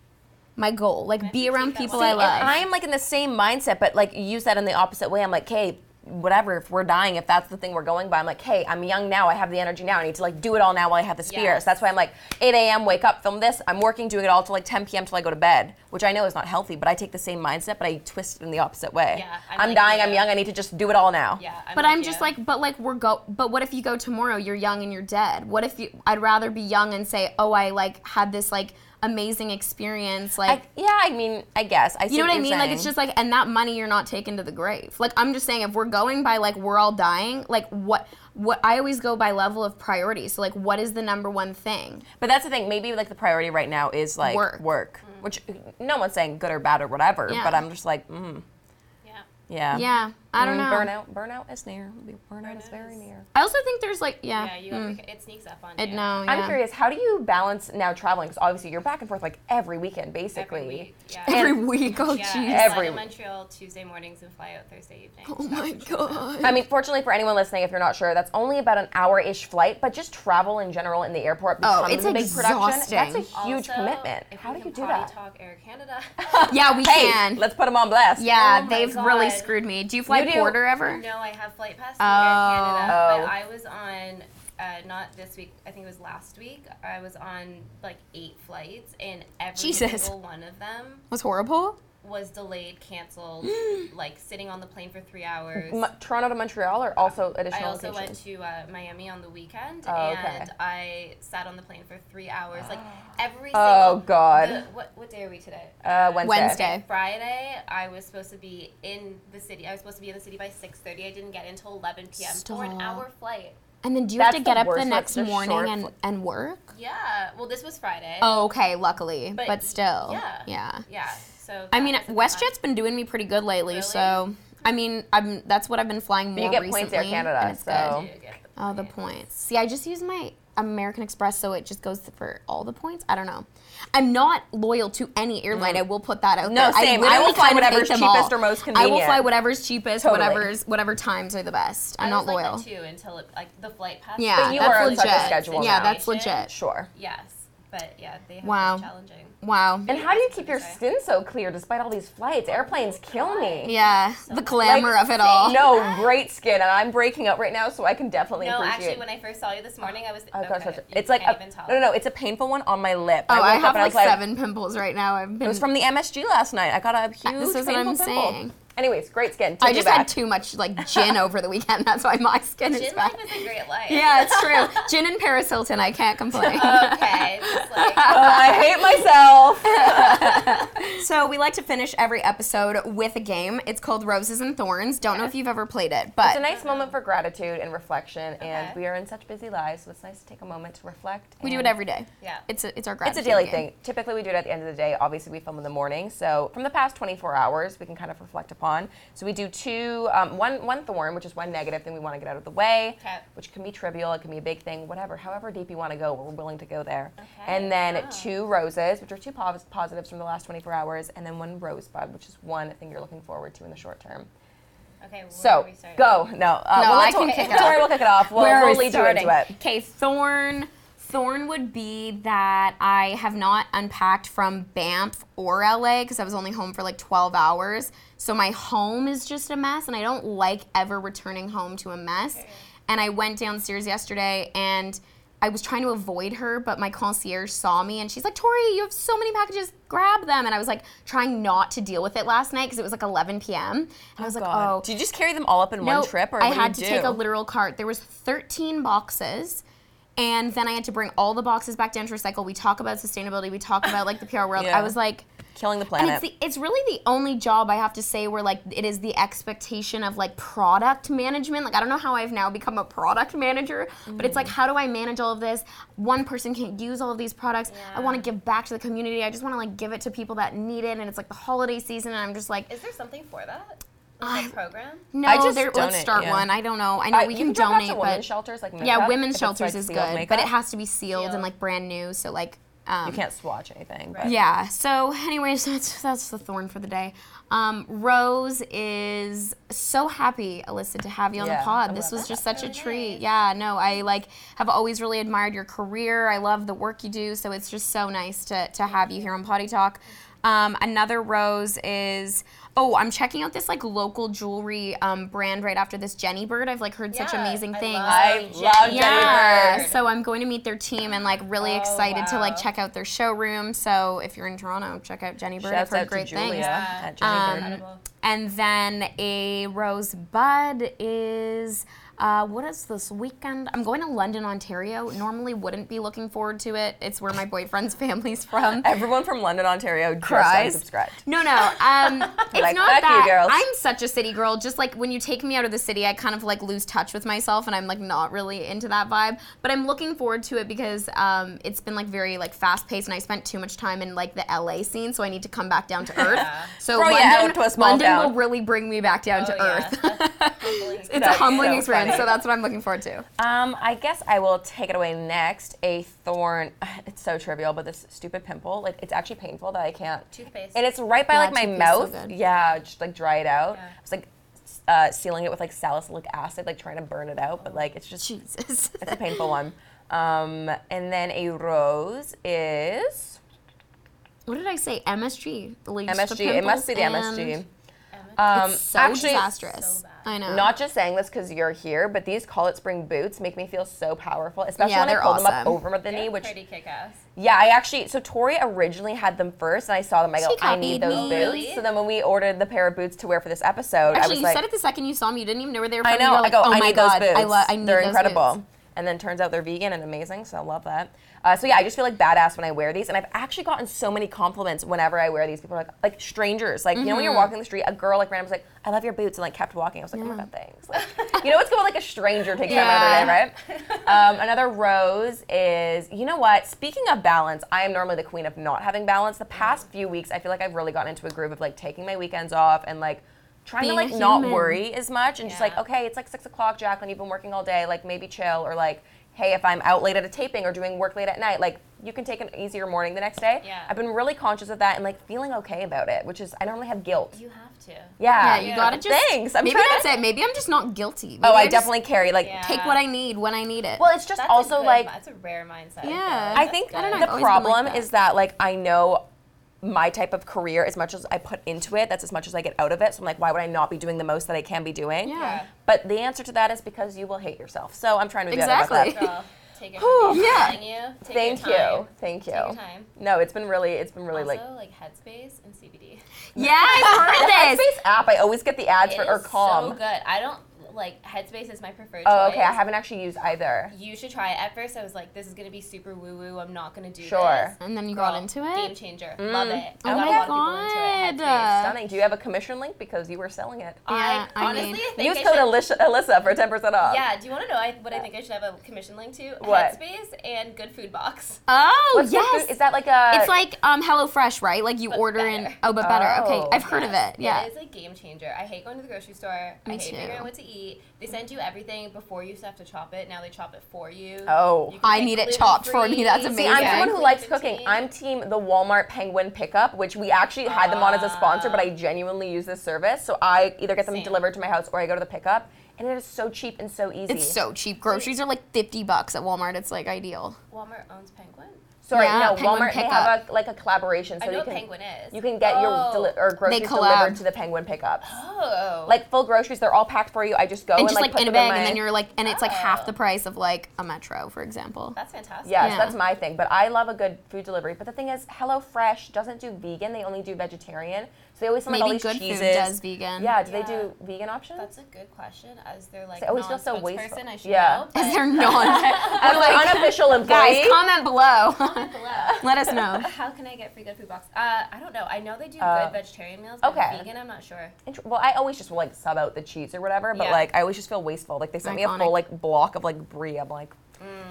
[0.57, 1.07] my goal.
[1.07, 2.01] Like have be around people.
[2.01, 2.41] I love.
[2.41, 5.09] And I am like in the same mindset, but like you said in the opposite
[5.11, 5.23] way.
[5.23, 5.79] I'm like, hey,
[6.09, 6.57] whatever.
[6.57, 9.09] If we're dying, if that's the thing we're going by, I'm like, hey, I'm young
[9.09, 9.29] now.
[9.29, 9.99] I have the energy now.
[9.99, 11.45] I need to like do it all now while I have the spirit.
[11.45, 11.65] Yes.
[11.65, 12.85] So that's why I'm like 8 a.m.
[12.85, 13.61] Wake up, film this.
[13.67, 15.05] I'm working, doing it all till like 10 p.m.
[15.05, 16.77] till I go to bed, which I know is not healthy.
[16.77, 19.17] But I take the same mindset, but I twist it in the opposite way.
[19.19, 19.99] Yeah, I'm I'm, like dying.
[20.01, 20.07] you.
[20.07, 20.29] I'm young.
[20.29, 21.39] I need to just do it all now.
[21.41, 21.55] Yeah.
[21.67, 22.27] I'm but with I'm just you.
[22.27, 23.23] like, but like we're go.
[23.29, 24.37] But what if you go tomorrow?
[24.37, 25.49] You're young and you're dead.
[25.49, 25.91] What if you?
[26.07, 30.39] I'd rather be young and say, oh, I like had this like amazing experience.
[30.39, 31.97] Like I, yeah, I mean, I guess.
[31.97, 32.59] I see You know what I you're mean?
[32.59, 34.99] Like it's just like, and that money you're not taking to the grave.
[34.99, 38.61] Like I'm just saying, if we're going by like we're all dying, like what what
[38.63, 40.29] I always go by level of priority.
[40.29, 42.03] So like, what is the number one thing?
[42.21, 42.69] But that's the thing.
[42.69, 44.61] Maybe like the priority right now is like Work.
[44.61, 45.01] work.
[45.21, 45.43] which
[45.81, 47.29] no one's saying good or bad or whatever.
[47.33, 47.43] Yeah.
[47.43, 48.43] But I'm just like, mm,
[49.05, 49.13] yeah.
[49.49, 49.79] yeah.
[49.79, 50.77] Yeah, I don't Mm, know.
[50.77, 51.15] Burnout.
[51.47, 51.91] Burnout is near.
[52.31, 53.25] Burnout, is very is- near.
[53.35, 54.57] I also think there's like, yeah, Yeah.
[54.59, 55.97] You gotta it sneaks up on it, you.
[55.97, 56.71] no, I'm curious.
[56.71, 58.29] How do you balance now traveling?
[58.29, 60.59] Because obviously you're back and forth like every weekend, basically.
[60.61, 60.95] Every week.
[61.09, 61.25] Yeah.
[61.29, 62.27] Every week, oh yeah.
[62.27, 62.55] jeez.
[62.55, 65.25] I fly Every- to Montreal Tuesday mornings and fly out Thursday evening.
[65.39, 66.45] Oh my god.
[66.45, 69.47] I mean, fortunately for anyone listening, if you're not sure, that's only about an hour-ish
[69.47, 69.81] flight.
[69.81, 72.91] But just travel in general in the airport Oh, becomes it's a big production.
[72.91, 74.25] That's a huge Also, commitment.
[74.35, 75.13] How do you do potty that?
[75.13, 76.01] Talk Air Canada.
[76.53, 77.37] Yeah, we Hey, can.
[77.37, 78.21] let's put them on blast.
[78.23, 79.85] yeah, Oh they've really screwed me.
[79.85, 80.39] Do you fly You do.
[80.39, 80.99] Porter ever?
[80.99, 82.07] No, I have flight pass to Oh.
[82.07, 83.27] Air Canada, Oh.
[83.27, 84.23] but I was on
[84.61, 85.53] uh, not this week.
[85.67, 86.65] I think it was last week.
[86.83, 90.03] I was on like eight flights, and every Jesus.
[90.03, 91.79] single one of them Was horrible.
[92.09, 93.47] Was delayed, canceled,
[93.95, 95.73] like sitting on the plane for three hours.
[95.73, 97.69] Mo- Toronto to Montreal are also additional?
[97.69, 100.39] I additional also went to uh, Miami on the weekend, Oh, okay.
[100.41, 102.65] and I sat on the plane for three hours.
[102.69, 102.81] Like
[103.19, 104.03] every Single, Oh.
[104.07, 104.49] God.
[104.49, 105.69] the- what what day are we today?
[105.85, 106.39] Uh, Wednesday.
[106.41, 106.85] Wednesday.
[106.87, 109.67] Friday, I was supposed to be in the city.
[109.67, 111.07] I was supposed to be in the city by 6:30.
[111.07, 112.35] I didn't get until 11 p.m.
[112.47, 113.53] for an hour flight.
[113.85, 116.25] And then do you That's have to get up the next the morning and, and
[116.25, 116.75] work?
[116.77, 117.31] Yeah.
[117.39, 118.19] Well, this was Friday.
[118.21, 119.33] Oh, okay, luckily.
[119.37, 120.09] But, But still.
[120.11, 120.43] yeah.
[120.49, 120.79] Yeah.
[120.91, 121.11] Yeah.
[121.49, 121.69] So.
[121.73, 122.63] I mean, was a bit WestJet's much.
[122.63, 123.83] been doing me pretty good lately, Really?
[123.83, 124.35] so
[124.65, 126.81] I mean, I'm that's what I've been flying more you get recently.
[126.83, 128.09] points Air Canada, so- good.
[128.11, 128.95] Do you get the Oh, the point?
[129.17, 129.35] points.
[129.37, 133.05] See, I just use my American Express, so it just goes for all the points.
[133.09, 133.47] I don't know.
[133.95, 135.77] I'm not loyal to any airline.
[135.77, 136.55] I will put that out Mm.
[136.55, 136.73] No, there.
[136.73, 137.01] same.
[137.01, 138.93] I literally will fly whatever's cheapest or most convenient.
[138.93, 140.21] I will fly whatever's cheapest, Totally.
[140.21, 141.95] whatever's whatever times are the best.
[142.01, 142.57] I'm I not was like loyal.
[142.59, 144.19] that too until it, like the flight pass.
[144.19, 144.99] Yeah, But you that's are on legit.
[144.99, 145.83] such a schedule yeah, now.
[145.85, 146.51] that's legit.
[146.51, 146.89] Sure.
[146.97, 147.21] Yes,
[147.71, 148.75] but yeah, they have Wow.
[148.79, 149.17] been challenging.
[149.41, 149.77] Wow.
[149.89, 152.49] And how do you keep your skin so clear despite all these flights?
[152.49, 153.67] Airplanes kill me.
[153.73, 155.53] Yeah, the glamour of it all.
[155.53, 158.75] No, great skin, and I'm breaking up right now, so I can definitely No, appreciate.
[158.89, 160.25] actually, when I first saw you this morning, I was.
[160.35, 161.67] Oh, okay, gosh, gosh, you it's like can't a, even tell.
[161.69, 161.93] no, no, no.
[161.93, 163.27] It's a painful one on my lip.
[163.29, 165.15] Oh, I, woke up have and like was seven pimples right now.
[165.15, 165.43] I've been.
[165.47, 166.75] It was from the MSG last night.
[166.75, 168.05] I got a huge This is what painful I'm pimple.
[168.05, 168.53] saying.
[168.79, 169.59] Anyways, great skin.
[169.61, 171.85] I just had too much like gin over the weekend.
[171.85, 173.13] That's why my skin is Gin bad.
[173.13, 173.91] life is a great life.
[173.91, 174.69] Yeah, it's true.
[174.89, 175.81] Gin and Paris Hilton.
[175.81, 176.57] I can't complain.
[176.93, 177.41] okay.
[177.41, 179.61] Like, Uh, I hate myself.
[181.05, 183.61] so we like to finish every episode with a game.
[183.67, 185.01] It's called Roses and Thorns.
[185.01, 187.73] Don't know if you've ever played it, but It's a nice moment for gratitude and
[187.73, 190.77] reflection, and we are in such busy lives, so it's nice to take a moment
[190.77, 191.35] to reflect.
[191.43, 192.07] we do it every day.
[192.23, 192.39] yeah.
[192.47, 193.53] It's a, it's our It's a daily game.
[193.53, 193.73] thing.
[193.83, 194.95] Typically, we do it at the end of the day.
[195.01, 198.13] Obviously, we film in the morning, so from the past 24 hours, we can kind
[198.13, 198.68] of reflect upon.
[199.15, 202.15] So we do two, um, one one thorn, which is one negative thing we want
[202.15, 203.19] to get out of the way, Okay.
[203.35, 205.17] which can be trivial, it can be a big thing, whatever.
[205.17, 207.11] However deep you want to go, we're willing to go there.
[207.19, 208.09] Okay, And then wow.
[208.13, 211.59] two roses, which are two pos- positives from the last 24 hours, and then one
[211.59, 214.27] rosebud, which is one thing you're looking forward to in the short term.
[215.07, 215.23] Okay.
[215.23, 215.97] Where So are we starting?
[215.99, 216.29] go.
[216.37, 217.81] No, uh, No, well, I let's- can kick it Tori off.
[217.81, 218.31] will kick it off.
[218.31, 219.51] We'll, Where we'll are we lead you into it.
[219.53, 220.69] Okay, Thorn.
[220.99, 226.35] Thorn would be that I have not unpacked from Banff or LA because I was
[226.35, 227.91] only home for like 12 hours.
[228.19, 231.91] So my home is just a mess, and I don't like ever returning home to
[231.91, 232.45] a mess.
[232.89, 234.99] And I went downstairs yesterday, and
[235.41, 238.75] I was trying to avoid her, but my concierge saw me and she's like, Tori,
[238.75, 240.47] you have so many packages, grab them.
[240.47, 242.91] And I was like trying not to deal with it last night because it was
[242.91, 243.77] like 11 p.m.
[243.77, 243.89] And
[244.19, 244.83] I oh, was like, oh.
[244.85, 246.81] Did you just carry them all up in No, one trip, or I had to
[246.81, 246.87] do?
[246.87, 247.77] take a literal cart.
[247.77, 249.63] There was 13 boxes.
[250.17, 252.45] And then I had to bring all the boxes back down to recycle.
[252.45, 253.53] We talk about sustainability.
[253.53, 254.65] We talk about like the PR world.
[254.65, 254.77] Yeah.
[254.77, 255.25] I was like,
[255.59, 258.43] killing the and it's the, it's really the only job I have to say where
[258.43, 261.65] like it is the expectation of like product management.
[261.65, 264.51] Like I don't know how I've now become a product manager, but it's like Mm.
[264.51, 265.65] how do I manage all of this?
[265.97, 267.73] One person can't use all of these products.
[267.95, 269.23] I want to give back to the community.
[269.25, 270.99] I just want to like give it to people that need it.
[270.99, 273.85] And it's like the holiday season, and I'm just like, Is there something for that?
[274.21, 274.99] Like a program?
[275.13, 276.33] no, I just there, let's start yeah.
[276.33, 276.51] one.
[276.51, 277.01] I don't know.
[277.01, 278.73] I know Uh, we you can, can drop off to donate, women's but shelters, like
[278.83, 281.31] yeah, women's if it's, like, shelters is sealed good, but it has to be sealed
[281.35, 282.13] and like brand new.
[282.13, 282.59] So like.
[282.89, 284.15] Um, you can't swatch anything.
[284.15, 284.31] But.
[284.31, 284.67] Yeah.
[284.69, 287.15] So, anyways, that's that's the thorn for the day.
[287.51, 291.95] Um, Rose is so happy, Alyssa, to have you on Yeah, the pod.
[291.97, 292.29] This was that.
[292.29, 293.13] just such a treat.
[293.15, 293.21] nice.
[293.23, 293.53] Yeah.
[293.57, 296.29] No, I like have always really admired your career.
[296.29, 297.35] I love the work you do.
[297.35, 300.01] So it's just so nice to to have you here on Potty Talk.
[300.45, 302.45] Um, another rose is
[302.81, 306.69] oh I'm checking out this like local jewelry um, brand right after this Jenny Bird.
[306.69, 307.95] I've like heard such amazing I things.
[307.95, 309.87] love I Jenny love Jenny Yeah, Bird.
[309.89, 312.79] so I'm going to meet their team and like really Oh, excited to like check
[312.79, 313.75] out their showroom.
[313.75, 315.73] So if you're in Toronto, check out Jenny Bird.
[315.73, 316.67] Shouts I've heard great Julia things.
[316.67, 317.89] at Jenny Um, Bird.
[318.23, 321.85] And then a rose bud is
[322.19, 323.69] uh, what is this weekend?
[323.73, 325.11] I'm going to London, Ontario.
[325.11, 326.97] Normally wouldn't be looking forward to it.
[327.01, 328.83] It's where my boyfriend's family's from.
[328.85, 330.77] Everyone from London, Ontario, Cries.
[330.77, 331.11] unsubscribed.
[331.27, 331.57] No, no.
[331.81, 333.27] Um, it's Like, not "Fuck you, that.
[333.29, 334.57] girls." I'm such a city girl.
[334.57, 336.85] Just like when you take me out of the city, I kind of like lose
[336.85, 339.39] touch with myself, and I'm like not really into that vibe.
[339.63, 343.07] But I'm looking forward to it because um, it's been like very like fast paced,
[343.09, 345.49] and I spent too much time in like the LA scene, so I need to
[345.49, 346.41] come back down to earth.
[346.81, 348.25] So London, out to a small London town.
[348.27, 349.77] will really bring me back down Oh, to yeah.
[349.77, 351.11] earth.
[351.11, 352.17] It's a humbling so experience, funny.
[352.19, 353.19] so that's what I'm looking forward to.
[353.39, 355.77] Um, I guess I will take it away next.
[355.83, 356.73] A thorn.
[357.07, 360.31] It's so trivial, but this stupid pimple, like it's actually painful that I can't.
[360.31, 360.77] Toothpaste.
[360.77, 362.31] And it's right by Yeah, like my toothpaste is so mouth.
[362.31, 363.77] yeah, just like dry it out.
[363.77, 363.85] Yeah.
[363.85, 364.27] I was like
[364.87, 367.97] uh, sealing it with like salicylic acid, like trying to burn it out, but like
[367.97, 368.91] it's just Jesus.
[369.01, 369.73] it's a painful one.
[370.11, 373.41] Um, and then a rose is
[374.45, 375.03] what did I say?
[375.07, 375.75] MSG.
[375.85, 376.11] The MSG.
[376.57, 377.65] It must be the pimples MSG.
[378.39, 379.99] Um, It's so actually, disastrous.
[379.99, 380.13] so bad.
[380.29, 380.55] I know.
[380.55, 383.67] Not just saying this because you're here, but these Call It Spring boots make me
[383.67, 386.19] feel so powerful, especially Yeah, when I they're pull them up over the knee.
[386.19, 387.15] They're Which, pretty kick-ass.
[387.35, 388.09] yeah, I actually.
[388.09, 390.35] So Tori originally had them first, and I saw them.
[390.35, 391.29] I go, I need those me.
[391.31, 391.55] boots.
[391.55, 391.75] Really?
[391.75, 394.19] So then when we ordered the pair of boots to wear for this episode, I
[394.19, 395.41] Actually, was you like, said it the second you saw me.
[395.41, 396.13] You didn't even know where they were from.
[396.13, 396.25] I know.
[396.27, 397.41] You were I like, go, oh I my need god, those boots.
[397.41, 397.67] I love.
[397.69, 398.55] I need They're those incredible.
[398.57, 398.67] boots.
[398.99, 401.15] And then turns out they're vegan and amazing, so I love that.
[401.45, 403.63] Uh, so yeah, I just feel like badass when I wear these, and I've actually
[403.63, 405.61] gotten so many compliments whenever I wear these.
[405.61, 407.25] People are like, like strangers, like you know when Mm-hmm.
[407.27, 409.43] you're walking the street, a girl like random was like, "I love your boots," and
[409.43, 410.03] like kept walking.
[410.03, 412.57] I was like, "Oh my god, thanks." Like, you know what's going like a stranger
[412.57, 413.89] takes out of day, right?
[414.09, 416.67] Um, another rose is, you know what?
[416.67, 419.39] Speaking of balance, I am normally the queen of not having balance.
[419.39, 421.77] The past few weeks, I feel like I've really gotten into a groove of like
[421.77, 423.23] taking my weekends off and like
[423.69, 426.27] trying Being to a like not worry as much and just like okay it's like
[426.29, 429.05] six o'clock jacqueline you've been working all day like maybe chill or like
[429.35, 431.79] hey if i'm out late at a taping or doing work late at night like
[432.03, 433.83] you can take an easier morning the next day Yeah.
[433.89, 436.65] i've been really conscious of that and like feeling okay about it which is i
[436.65, 437.93] normally have guilt You have to.
[438.19, 439.09] yeah Yeah, you gotta just.
[439.29, 440.21] thanks i'm maybe that's to, it.
[440.21, 441.39] Maybe I'm just not guilty.
[441.43, 442.63] oh Maybe i definitely carry like Yeah.
[442.63, 444.01] take what I need when I need it.
[444.01, 446.05] well it's just That's also good, like That's a rare mindset.
[446.05, 446.55] Yeah.
[446.57, 446.95] I think.
[446.95, 447.97] I don't know, the I've always been like problem that.
[447.97, 449.25] is that like I know
[449.81, 452.55] my type of career as much as I put into it, that's as much as
[452.55, 453.15] I get out of it.
[453.15, 454.93] So I'm like, why would I not be doing the most that I can be
[454.93, 455.29] doing?
[455.29, 455.39] Yeah.
[455.39, 455.67] Yeah.
[455.87, 457.95] But the answer to that is because you will hate yourself.
[457.95, 459.11] So I'm trying to be better Exactly.
[459.13, 459.27] about that.
[459.27, 459.45] Girl,
[459.79, 460.45] take it from me.
[460.45, 460.67] Yeah.
[460.73, 460.99] Telling you.
[461.25, 461.99] Take Thank your time.
[462.01, 462.09] you.
[462.19, 462.53] Thank you.
[462.53, 463.07] Take your time.
[463.21, 464.91] No, it's been really, it's been really also, like.
[464.91, 466.19] like, Headspace and CBD.
[466.57, 467.47] yeah, I've heard
[467.79, 467.81] this.
[467.87, 469.91] Headspace app, I always get the ads It for or is Calm.
[469.93, 470.21] so good.
[470.27, 470.59] I don't
[470.99, 472.53] like Headspace is my preferred oh, choice.
[472.57, 472.63] okay.
[472.63, 473.91] I haven't actually used either.
[473.97, 474.61] You should try it.
[474.61, 476.59] At first, I was like, "This is gonna be super woo woo.
[476.59, 477.29] I'm not gonna do it.
[477.29, 477.69] Sure.
[477.69, 478.75] this." And then you Girl, got into it.
[478.77, 478.97] Game it.
[478.97, 479.35] changer.
[479.39, 479.85] Love it.
[480.05, 480.81] Oh I got my a lot of
[481.31, 481.47] into it.
[481.47, 481.49] God.
[481.49, 481.91] Headspace.
[481.91, 482.07] Stunning.
[482.09, 483.97] Do you have a commission link because you were selling it?
[484.09, 486.95] Yeah, I I honestly mean- think Use I code should, Alyssa, Alyssa for ten percent
[486.95, 487.15] off.
[487.15, 489.35] Yeah, do you want to know what I think I should have a commission link
[489.37, 489.55] to?
[489.61, 490.01] What?
[490.01, 491.61] Headspace and Good Food Box.
[491.69, 492.63] Oh What's yes.
[492.63, 493.33] food- Is that like a?
[493.35, 494.83] it's like um HelloFresh, right?
[494.83, 495.49] Like you But order better.
[495.69, 495.75] in.
[495.83, 496.43] Oh, but better.
[496.45, 496.69] Okay, Oh.
[496.73, 497.37] I've heard of it.
[497.39, 497.63] Yeah.
[497.65, 498.53] It is a game changer.
[498.59, 499.77] I hate going to the grocery store.
[499.87, 500.17] Me I hate too.
[500.17, 500.88] figuring out what to eat.
[501.21, 503.29] They send you everything before you used to have to chop it.
[503.29, 504.39] Now they chop it for you.
[504.47, 504.87] Oh.
[504.93, 506.17] You can I get need it chopped for me.
[506.17, 506.25] gluten-free.
[506.25, 506.73] That's See, amazing.
[506.73, 506.91] I'm Yeah.
[506.91, 507.77] someone who likes cooking.
[507.77, 507.87] Gluten-free.
[507.87, 511.69] I'm team the Walmart Penguin pickup, which we actually had them on as a sponsor,
[511.71, 511.97] but I ah.
[511.97, 513.25] genuinely use this service.
[513.25, 514.25] So I either get them Same.
[514.25, 516.77] delivered to my house or I go to the pickup, and it is so cheap
[516.79, 517.33] and so easy.
[517.33, 518.01] It's so cheap.
[518.01, 519.75] Groceries are like fifty bucks at Walmart.
[519.75, 520.57] It's like ideal.
[520.73, 521.69] Walmart owns Penguin.
[522.09, 522.95] Sorry, Yeah, no, Penguin Walmart.
[522.95, 525.35] They have a like a collaboration, so I know you can Penguin is.
[525.35, 526.11] you can get your Oh.
[526.11, 528.27] deli- or groceries delivered to the Penguin pickups.
[528.33, 529.05] Oh.
[529.07, 530.55] Like full groceries, they're all packed for you.
[530.59, 531.97] I just go and and, just like, like, put in a bag, in and then
[531.97, 532.77] you're like, and it's like oh.
[532.77, 533.17] half the Oh.
[533.17, 535.13] price of like a metro, for example.
[535.15, 535.71] That's fantastic.
[535.71, 535.99] Yes, Yeah.
[535.99, 536.57] that's my thing.
[536.57, 537.93] But I love a good food delivery.
[537.93, 541.27] But the thing is, HelloFresh doesn't do vegan; they only do vegetarian.
[541.59, 542.61] So they always send like all Maybe these Good cheeses.
[542.61, 543.43] Food does vegan.
[543.43, 544.79] Yeah, do they do vegan options?
[544.79, 545.71] That's a good question.
[545.85, 547.49] As their like I always feel so non-spokesperson, wasteful.
[547.49, 548.07] I should Yeah.
[548.15, 548.21] know.
[548.23, 549.05] Is there not?
[549.43, 550.85] As an unofficial employee.
[550.85, 551.73] Guys, comment below.
[551.79, 552.47] Comment below.
[552.63, 553.19] Let us know.
[553.29, 554.47] How can I get free good food box?
[554.55, 555.27] Uh, I don't know.
[555.29, 557.19] I know they do Uh, good vegetarian meals, but okay.
[557.19, 557.91] vegan, I'm not sure.
[558.07, 560.53] Int- Well, I always just will like sub out the cheese or whatever, but Yeah.
[560.53, 561.59] like I always just feel wasteful.
[561.59, 562.19] Like they sent me a Iconic.
[562.19, 563.59] full like block of like brie.
[563.59, 563.93] I'm like,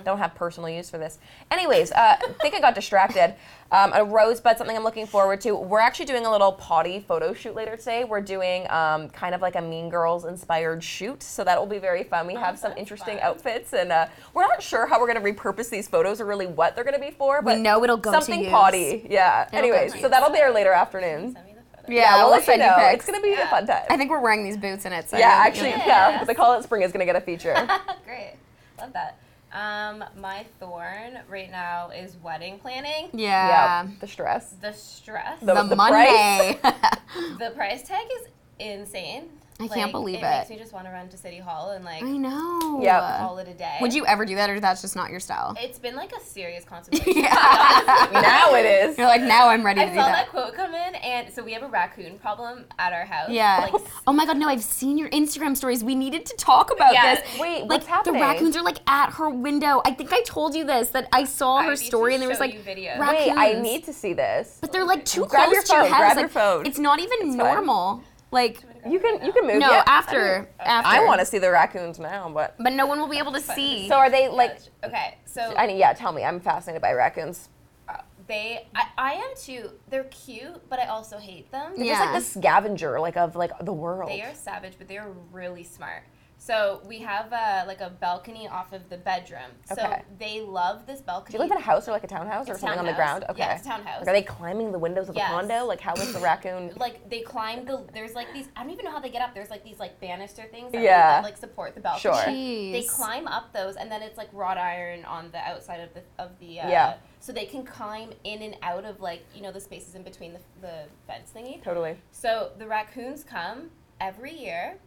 [0.05, 1.17] don't have personal use for this.
[1.51, 3.35] Anyways, uh, I think I got distracted.
[3.69, 5.53] Um, a rosebud, something I'm looking forward to.
[5.55, 8.05] We're actually doing a little potty photo shoot later today.
[8.05, 11.77] We're doing um, kind of like a Mean Girls inspired shoot, so that will be
[11.79, 12.27] very fun.
[12.27, 13.25] We have some interesting fun.
[13.25, 16.47] outfits, and uh, we're not sure how we're going to repurpose these photos or really
[16.47, 17.41] what they're going to be for.
[17.41, 18.49] But know it'll go to something use.
[18.51, 19.05] potty.
[19.09, 19.49] Yeah.
[19.51, 21.33] go Anyways, so that'll be our later afternoon.
[21.33, 21.91] Send me the photo.
[21.91, 22.75] Yeah, we'll, we'll let you send you know.
[22.77, 22.93] pics.
[22.95, 23.49] It's going to be a Yeah.
[23.49, 23.83] fun time.
[23.89, 25.09] I think we're wearing these boots in it.
[25.09, 26.23] So Yeah, actually, you'll- yeah.
[26.23, 27.53] They call it spring is gonna get a feature.
[28.05, 28.35] Great.
[28.79, 29.17] Love that.
[29.53, 33.09] Um, my thorn right now is wedding planning.
[33.13, 33.47] Yeah.
[33.85, 34.55] yeah, the stress.
[34.61, 35.39] The stress.
[35.39, 36.59] The- The, the Monday.
[37.39, 38.27] the price tag is
[38.59, 39.29] insane.
[39.59, 40.23] I can't believe it.
[40.23, 40.29] it.
[40.37, 42.79] makes me just want to run to City Hall and like I know.
[42.81, 43.17] Yeah.
[43.19, 43.77] call it a day.
[43.81, 45.55] Would you ever do that, or that's just not your style?
[45.59, 47.23] It's been like a serious contemplation.
[47.23, 47.33] Yeah.
[48.11, 48.97] now it is.
[48.97, 50.11] You're like, now I'm ready to I do saw that.
[50.11, 53.29] that quote come in, and so we have a raccoon problem at our house.
[53.31, 53.69] Yeah.
[53.71, 55.83] Like, oh my god, no, I've seen your Instagram stories.
[55.83, 57.15] We needed to talk about Yeah.
[57.15, 57.39] this.
[57.39, 58.15] Wait, like what's happening?
[58.15, 59.81] the raccoons are like at her window.
[59.85, 62.39] I think I told you this that I saw I her story and there was
[62.39, 62.99] like you videos.
[62.99, 63.27] raccoons.
[63.29, 64.59] Wait, I need to see this.
[64.61, 65.99] But they're like too Grab close your to your phone, house.
[65.99, 66.65] grab like, your phone.
[66.65, 67.37] It's not even fine.
[67.37, 68.03] normal.
[68.31, 69.59] Like You can you can move.
[69.59, 69.83] no, yeah.
[69.87, 70.87] after after.
[70.89, 73.39] I want to see the raccoons now, but But no one will be able to
[73.41, 73.87] see.
[73.87, 74.59] so are they like?
[74.83, 75.93] okay, so I mean, yeah.
[75.93, 77.49] Tell me, I'm fascinated by raccoons.
[77.87, 77.97] uh,
[78.27, 79.69] they, I, I am too.
[79.89, 81.73] They're cute, but I also hate them.
[81.77, 81.93] They're Yeah.
[81.93, 84.09] just like the scavenger, like of like the world.
[84.11, 86.03] They are savage, but they are really smart.
[86.47, 89.51] So we have uh, like a balcony off of the bedroom.
[89.65, 90.01] So Okay.
[90.17, 91.33] they love this balcony.
[91.33, 92.93] Do you live in a house or like a townhouse or It's something on the
[92.93, 93.25] ground?
[93.29, 93.39] Okay.
[93.39, 93.99] Yeah, it's townhouse.
[93.99, 95.29] Like, are they climbing the windows of the Yes.
[95.29, 95.65] condo?
[95.65, 96.71] Like, how is the raccoon?
[96.79, 99.33] like they climb the there's like these I don't even know how they get up.
[99.33, 101.15] There's like these like banister things that, Yeah.
[101.19, 102.13] that like support the balcony.
[102.15, 102.25] Sure.
[102.25, 106.01] They climb up those and then it's like wrought iron on the outside of the
[106.17, 106.93] of the uh, Yeah.
[107.19, 110.31] so they can climb in and out of like you know the spaces in between
[110.31, 111.61] the, the fence thingy.
[111.61, 111.97] Totally.
[112.11, 113.69] So the raccoons come
[113.99, 114.77] every year.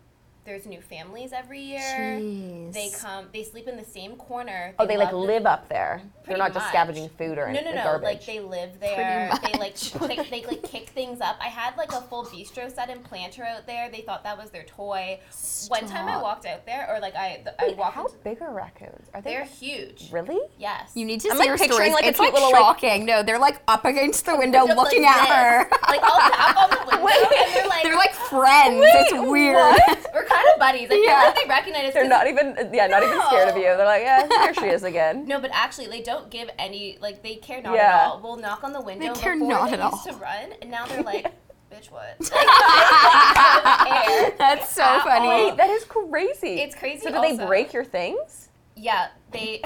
[0.47, 1.81] There's new families every year.
[1.81, 2.73] Jeez.
[2.73, 3.27] They come.
[3.33, 4.75] They sleep in the same corner.
[4.79, 6.01] Oh, they like love the- live up there.
[6.03, 6.69] They're Pretty not just much.
[6.71, 7.83] scavenging food or No, no, no.
[7.85, 8.05] garbage.
[8.05, 9.31] Like they live there.
[9.45, 11.37] They like kick, they like kick things up.
[11.41, 13.91] I had like a full bistro set and planter out there.
[13.91, 15.21] They thought that was their toy.
[15.69, 17.95] One time I walked out there, or like I, th- I walked.
[17.95, 19.09] how into, big are raccoons?
[19.13, 20.09] Are they they're huge.
[20.11, 20.39] really?
[20.59, 20.93] Yes.
[20.95, 21.93] You need to I'm, see like, her picturing, stories.
[21.95, 23.05] like, a it's cute like little, like- shocking.
[23.05, 25.79] no, they're like up against the window, Just looking like at this.
[25.79, 25.87] her.
[25.91, 28.83] Like I'll tap on the window, and they're like, they're like friends.
[28.85, 29.79] it's weird.
[30.31, 30.87] we're kind of buddies.
[30.87, 31.23] I feel Yeah.
[31.25, 31.95] like they recognize us.
[31.95, 33.63] They're not even, yeah, not even scared of you.
[33.65, 35.27] They're like, yeah, here she is again.
[35.27, 36.99] No, but actually, they don't give any.
[37.01, 37.81] Like they care not Yeah.
[38.03, 38.21] at all.
[38.23, 39.13] We'll knock on the window.
[39.15, 40.15] They care before not they at used all.
[40.15, 41.27] to run, and now they're like,
[41.73, 44.33] "Bitch, what?" Like, they don't care.
[44.39, 45.29] That's so funny.
[45.29, 46.61] Wait, that is crazy.
[46.61, 48.49] It's crazy So do they break your things?
[48.77, 49.63] Yeah, they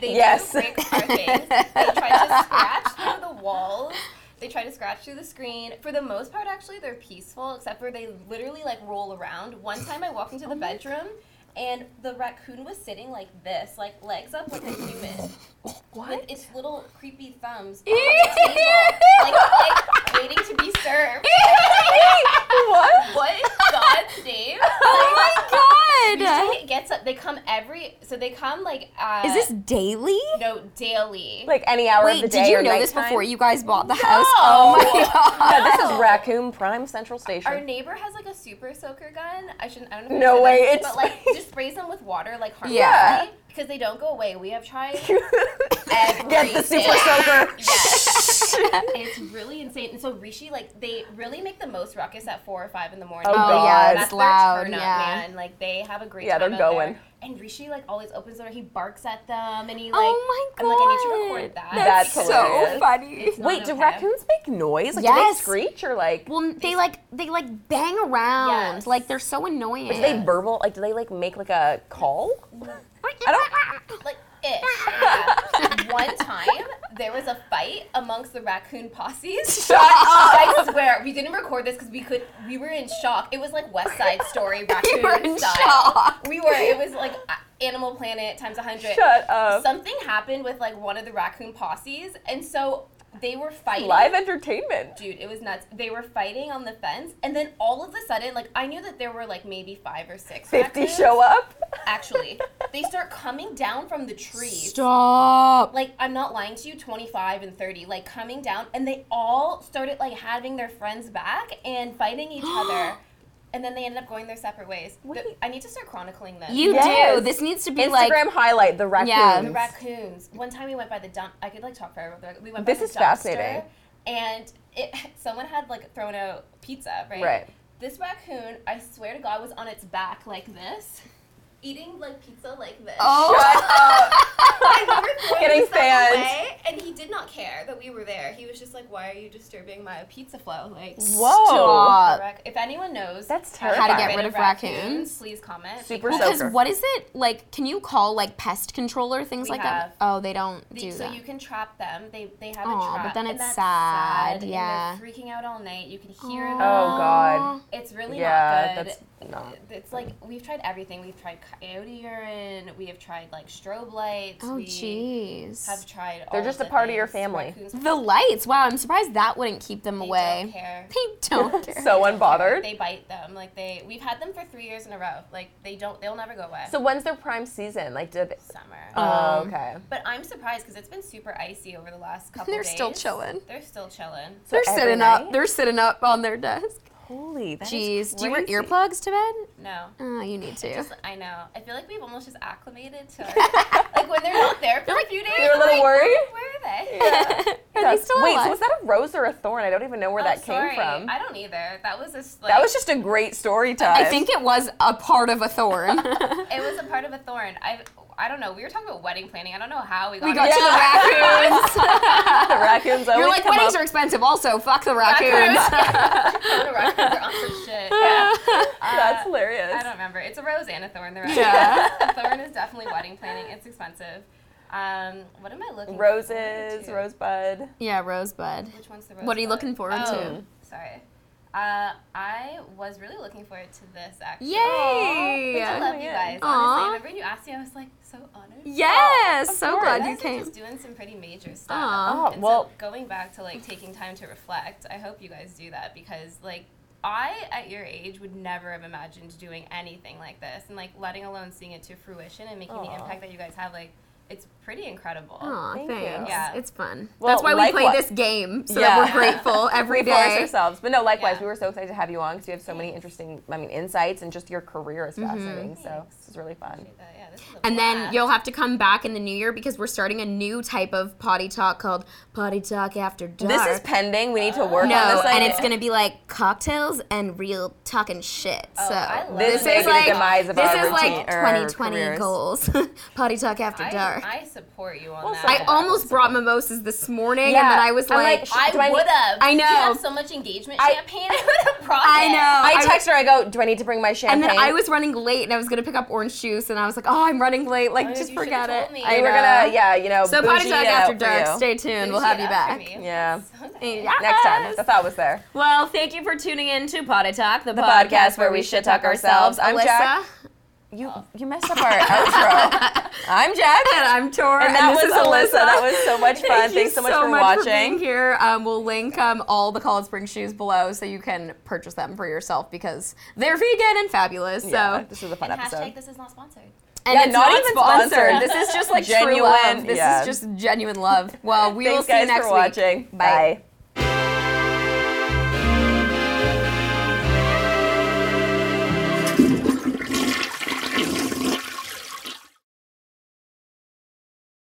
[0.00, 0.52] they Yes.
[0.52, 1.48] do break our things.
[1.48, 3.92] They try to scratch through the walls.
[4.40, 5.72] They try to scratch through the screen.
[5.80, 9.54] For the most part, actually, they're peaceful, except for they literally like roll around.
[9.62, 11.08] One time, I walked into the oh bedroom,
[11.56, 15.30] and the raccoon was sitting like this, like legs up like a human,
[15.94, 21.26] with its little creepy thumbs on the table, like, like waiting to be served.
[22.68, 23.14] what?
[23.14, 24.58] What God's name?
[24.62, 25.87] oh my god.
[26.06, 27.04] Usually it gets up.
[27.04, 27.96] They come every.
[28.02, 28.90] So they come like.
[28.98, 30.18] Uh, Is this daily?
[30.40, 31.44] no daily?
[31.46, 33.10] Like any hour of Wait, the day did you or know this nighttime?
[33.10, 34.26] before you guys bought the house?
[34.38, 35.50] Oh my god.
[35.52, 37.50] Yeah, this is Raccoon Prime Central Station.
[37.52, 39.50] Our neighbor has like a super soaker gun.
[39.60, 39.92] I shouldn't.
[39.92, 40.18] I don't know.
[40.18, 43.26] No way, this, it's but like like- just sprays them with water like harmlessly Yeah.
[43.48, 44.36] because they don't go away.
[44.36, 44.98] We have tried.
[46.28, 47.54] Get the super soaker.
[47.58, 48.54] Yes.
[48.94, 49.90] it's really insane.
[49.92, 53.00] And so Rishi, like, they really make the most ruckus at four or five in
[53.00, 53.28] the morning.
[53.30, 53.64] Oh, Oh God.
[53.64, 54.62] yeah, That's it's their loud.
[54.64, 55.22] turn up, yeah.
[55.26, 55.34] man.
[55.34, 56.92] Like they have a great Yeah, time they're out going.
[56.92, 57.02] there.
[57.20, 58.52] And Rishi like always opens the door.
[58.52, 60.04] He barks at them, and he oh like.
[60.06, 60.62] oh my god.
[60.62, 61.70] I'm like, I need to record that.
[61.74, 63.14] That's That's so funny.
[63.24, 63.80] It's not Wait, do okay.
[63.80, 64.94] raccoons make noise?
[64.94, 65.38] Like, do Yes.
[65.38, 66.26] they screech or like?
[66.28, 68.74] well, they like they like bang around.
[68.76, 68.86] Yes.
[68.86, 69.88] Like they're so annoying.
[69.90, 70.60] do they verbal?
[70.62, 72.32] Like, do they like make like a call?
[72.62, 72.66] I
[73.26, 74.60] don't- like ish.
[75.02, 75.90] Yeah.
[75.90, 76.46] One time
[76.98, 79.64] there was a fight amongst the raccoon posses.
[79.66, 79.86] Shut up!
[79.90, 82.22] I swear we didn't record this because we could.
[82.46, 83.32] We were in shock.
[83.32, 85.54] It was like West Side Story raccoon were in style.
[85.54, 86.26] shock.
[86.28, 86.52] We were.
[86.52, 87.12] It was like.
[87.28, 88.94] Uh, Animal Planet times a hundred.
[88.94, 89.64] Shut up.
[89.64, 92.86] Something happened with like one of the raccoon posses, and so
[93.20, 93.88] they were fighting.
[93.88, 94.96] Live entertainment.
[94.96, 95.66] Dude, it was nuts.
[95.74, 98.82] They were fighting on the fence, and then all of a sudden, like I knew
[98.82, 100.48] that there were like maybe five or six.
[100.50, 100.96] 50 raccoons.
[100.96, 101.54] show up.
[101.86, 102.40] Actually,
[102.72, 104.70] they start coming down from the trees.
[104.70, 105.74] Stop.
[105.74, 109.62] Like I'm not lying to you, 25 and 30, like coming down, and they all
[109.62, 112.96] started like having their friends back and fighting each other.
[113.54, 114.98] And then they ended up going their separate ways.
[115.04, 116.50] The- I need to start chronicling this.
[116.50, 117.16] You Yes.
[117.16, 117.20] do.
[117.22, 119.08] This needs to be Instagram like highlight the raccoons.
[119.10, 119.40] Yeah.
[119.40, 120.28] The raccoons.
[120.32, 121.32] One time we went by the dump.
[121.42, 122.18] I could like talk forever.
[122.20, 123.62] But we went This by the is fascinating.
[124.06, 127.22] And it, someone had like thrown out pizza, right?
[127.22, 127.48] Right.
[127.80, 131.00] This raccoon, I swear to God, was on its back like this,
[131.62, 132.94] eating like pizza like this.
[133.00, 133.34] Oh.
[134.60, 136.56] And we were Getting stuff fans.
[136.68, 138.32] and he did not care that we were there.
[138.32, 141.44] He was just like, "Why are you disturbing my pizza flow?" Like, Whoa.
[141.46, 142.38] Stop.
[142.44, 145.16] if anyone knows That's how to get rid of of raccoons.
[145.18, 145.84] please comment.
[145.86, 147.50] Super because- because what is it like?
[147.50, 149.90] Can you call like pest control or things We like have.
[149.90, 149.96] that?
[150.00, 151.14] Oh, they don't The- do so that.
[151.14, 152.04] you can trap them.
[152.12, 153.04] They they have Aw, a trap.
[153.06, 154.96] but then it's that's sad, and yeah.
[155.00, 155.86] they're freaking out all night.
[155.88, 156.50] You can hear Aw.
[156.50, 156.60] them.
[156.60, 157.60] Oh, God.
[157.72, 158.86] It's really Yeah, not good.
[159.22, 159.56] that's not.
[159.70, 161.00] It's like we've tried everything.
[161.00, 162.70] We've tried coyote urine.
[162.78, 164.44] We have tried like strobe lights.
[164.44, 165.66] oh, we jeez.
[165.66, 166.24] have tried.
[166.32, 167.54] They're all just the a part of your family.
[167.56, 168.46] Raccoons, The lights.
[168.46, 170.08] Wow, I'm surprised that wouldn't keep them away.
[170.08, 170.42] they away.
[170.42, 170.88] Don't care.
[170.88, 171.82] They don't care.
[171.82, 172.62] So unbothered.
[172.62, 173.34] They bite them.
[173.34, 173.82] Like they.
[173.86, 175.20] We've had them for three years in a row.
[175.32, 176.00] Like they don't.
[176.00, 176.64] They'll never go away.
[176.70, 177.94] So when's their prime season?
[177.94, 178.76] Like, did they, summer.
[178.96, 179.76] Oh, Um, okay.
[179.90, 182.66] but I'm surprised because it's been super icy over the last couple of years.
[182.66, 182.74] They're days.
[182.74, 183.40] still chilling.
[183.46, 184.34] They're still chilling.
[184.44, 185.22] So They're sitting night?
[185.22, 185.32] up.
[185.32, 186.80] They're sitting up on their desk.
[187.08, 189.34] Holy, that is Jeez, do you wear earplugs to bed?
[189.64, 189.84] No.
[189.98, 190.74] Oh, you need to.
[190.74, 191.44] Just, I know.
[191.56, 193.22] I feel like we've almost just acclimated to
[193.96, 195.32] like when they're not there for a few days.
[195.38, 196.18] You're a I'm little like, worried?
[196.32, 196.98] Where are they?
[197.00, 198.44] Are That's- they still Wait, alive?
[198.44, 199.64] so was that a rose or a thorn?
[199.64, 200.68] I don't even know where Oh, that sorry.
[200.68, 201.08] came from.
[201.08, 201.80] I don't either.
[201.82, 203.96] That was just like that was just a great story time.
[203.96, 205.98] I think it was a part of a thorn.
[206.04, 207.54] it was a part of a thorn.
[207.62, 207.80] I
[208.20, 208.52] I don't know.
[208.52, 209.54] We were talking about wedding planning.
[209.54, 210.66] I don't know how we got we got to the
[211.54, 211.74] raccoons.
[212.48, 213.06] the raccoons.
[213.06, 213.80] You're like, weddings up.
[213.80, 214.22] are expensive.
[214.24, 215.30] Also, fuck the raccoons.
[215.70, 217.92] the raccoons are on some shit.
[217.92, 218.34] Yeah.
[218.80, 219.72] That's Uh, hilarious.
[219.72, 220.18] I don't remember.
[220.18, 221.14] It's a rose and a thorn.
[221.14, 221.88] They're Yeah.
[222.00, 223.52] a thorn is definitely wedding planning.
[223.52, 224.24] It's expensive.
[224.70, 226.92] Um, what am I looking Roses, forward to?
[226.92, 227.68] rosebud.
[227.78, 228.74] yeah, rosebud.
[228.76, 229.24] Which one's the rose?
[229.24, 230.42] What are you looking forward oh, to?
[230.68, 231.02] Sorry.
[231.54, 234.50] Uh, I was really looking forward to this actually.
[234.52, 235.62] Yay!
[235.62, 236.38] I love you guys.
[236.42, 236.46] Aw.
[236.46, 238.60] Honestly, remember when you asked me, I was like so honored.
[238.64, 239.84] Yes, of so course.
[239.84, 240.38] glad You you guys are came.
[240.40, 241.76] just doing some pretty major stuff.
[241.76, 242.12] Aw.
[242.28, 245.28] Oh, And well- so going back to like taking time to reflect, I hope you
[245.28, 246.64] guys do that because like
[247.02, 251.24] I at your age would never have imagined doing anything like this and like letting
[251.24, 253.92] alone seeing it to fruition and making the impact that you guys have like
[254.30, 255.38] it's pretty incredible.
[255.40, 255.96] Aw, Thank you.
[255.96, 256.28] thanks.
[256.28, 256.52] Yeah.
[256.54, 257.08] It's fun.
[257.18, 258.88] Well, That's why we play this game, so Yeah.
[259.06, 260.40] that we're grateful every we force day.
[260.40, 260.80] ourselves.
[260.80, 261.40] But no, likewise, Yeah.
[261.42, 263.56] we were so excited to have you on because you have so many interesting, I
[263.56, 265.26] mean, insights and just your career is Mm-hmm.
[265.28, 265.76] fascinating.
[265.76, 266.16] So Thanks.
[266.16, 266.86] this is really fun.
[267.16, 269.52] Yeah, this is a And then you'll have to come back in the new year
[269.52, 273.48] because we're starting a new type of potty talk called Potty Talk After Dark.
[273.50, 274.32] This is pending.
[274.32, 275.24] We need to work on no, this.
[275.24, 278.66] and it's gonna be like cocktails and real talking shit.
[278.78, 280.04] Oh, so I love This this is like
[280.54, 282.18] this is routine- like 2020 careers.
[282.18, 282.70] goals.
[283.14, 284.17] Potty Talk After I, Dark.
[284.24, 285.44] I support you on Well, that.
[285.48, 288.90] I almost brought mimosas this morning, and then I was I'm like, like, I I
[288.90, 289.38] would have.
[289.40, 289.64] I know.
[289.64, 291.26] You have so much engagement I- champagne.
[291.30, 292.28] I would have brought I it.
[292.30, 292.38] know.
[292.38, 293.14] I I text her.
[293.14, 295.44] I go, "Do I need to bring my champagne?" and then I was running late,
[295.44, 297.66] and I was gonna pick up orange juice, and I was like, oh, I'm running
[297.66, 297.92] late.
[297.92, 298.80] Like, Oh, just forget it.
[298.80, 299.04] told me.
[299.04, 299.34] I we were know.
[299.34, 301.56] gonna, yeah, you know, So Potty Talk After Dark.
[301.56, 302.12] Stay tuned.
[302.12, 302.80] We'll have you back.
[302.88, 303.40] Yeah.
[303.80, 304.02] Yes.
[304.20, 304.74] Next time.
[304.76, 305.44] The thought was there.
[305.54, 308.84] Well, thank you for tuning in to Potty Talk, the, The podcast where we shit
[308.84, 309.58] talk ourselves.
[309.60, 309.84] I'm Alyssa.
[309.84, 310.24] Jack.
[310.90, 313.10] You you messed up our outro.
[313.28, 313.84] I'm Jack.
[313.94, 314.62] And I'm Tor.
[314.62, 315.52] And that this was is Alyssa.
[315.52, 316.48] That was so much fun.
[316.60, 317.64] Thank Thanks so much for For watching.
[317.64, 318.38] being here.
[318.40, 321.92] Um, we'll link um, all the Call It Spring shoes below so you can purchase
[321.92, 324.62] them for yourself because they're vegan and fabulous.
[324.62, 325.76] So this is a fun And episode.
[325.76, 326.62] hashtag this is not sponsored.
[327.04, 328.10] and Yeah, it's not not, even sponsored.
[328.12, 328.42] sponsored.
[328.50, 329.86] This is just like Genuine, true love.
[329.86, 330.20] This yeah.
[330.20, 331.36] is just genuine love.
[331.42, 332.62] Well, we will Thanks see you next for week.
[332.62, 333.02] watching.
[333.12, 333.16] Bye.
[333.58, 333.62] Bye.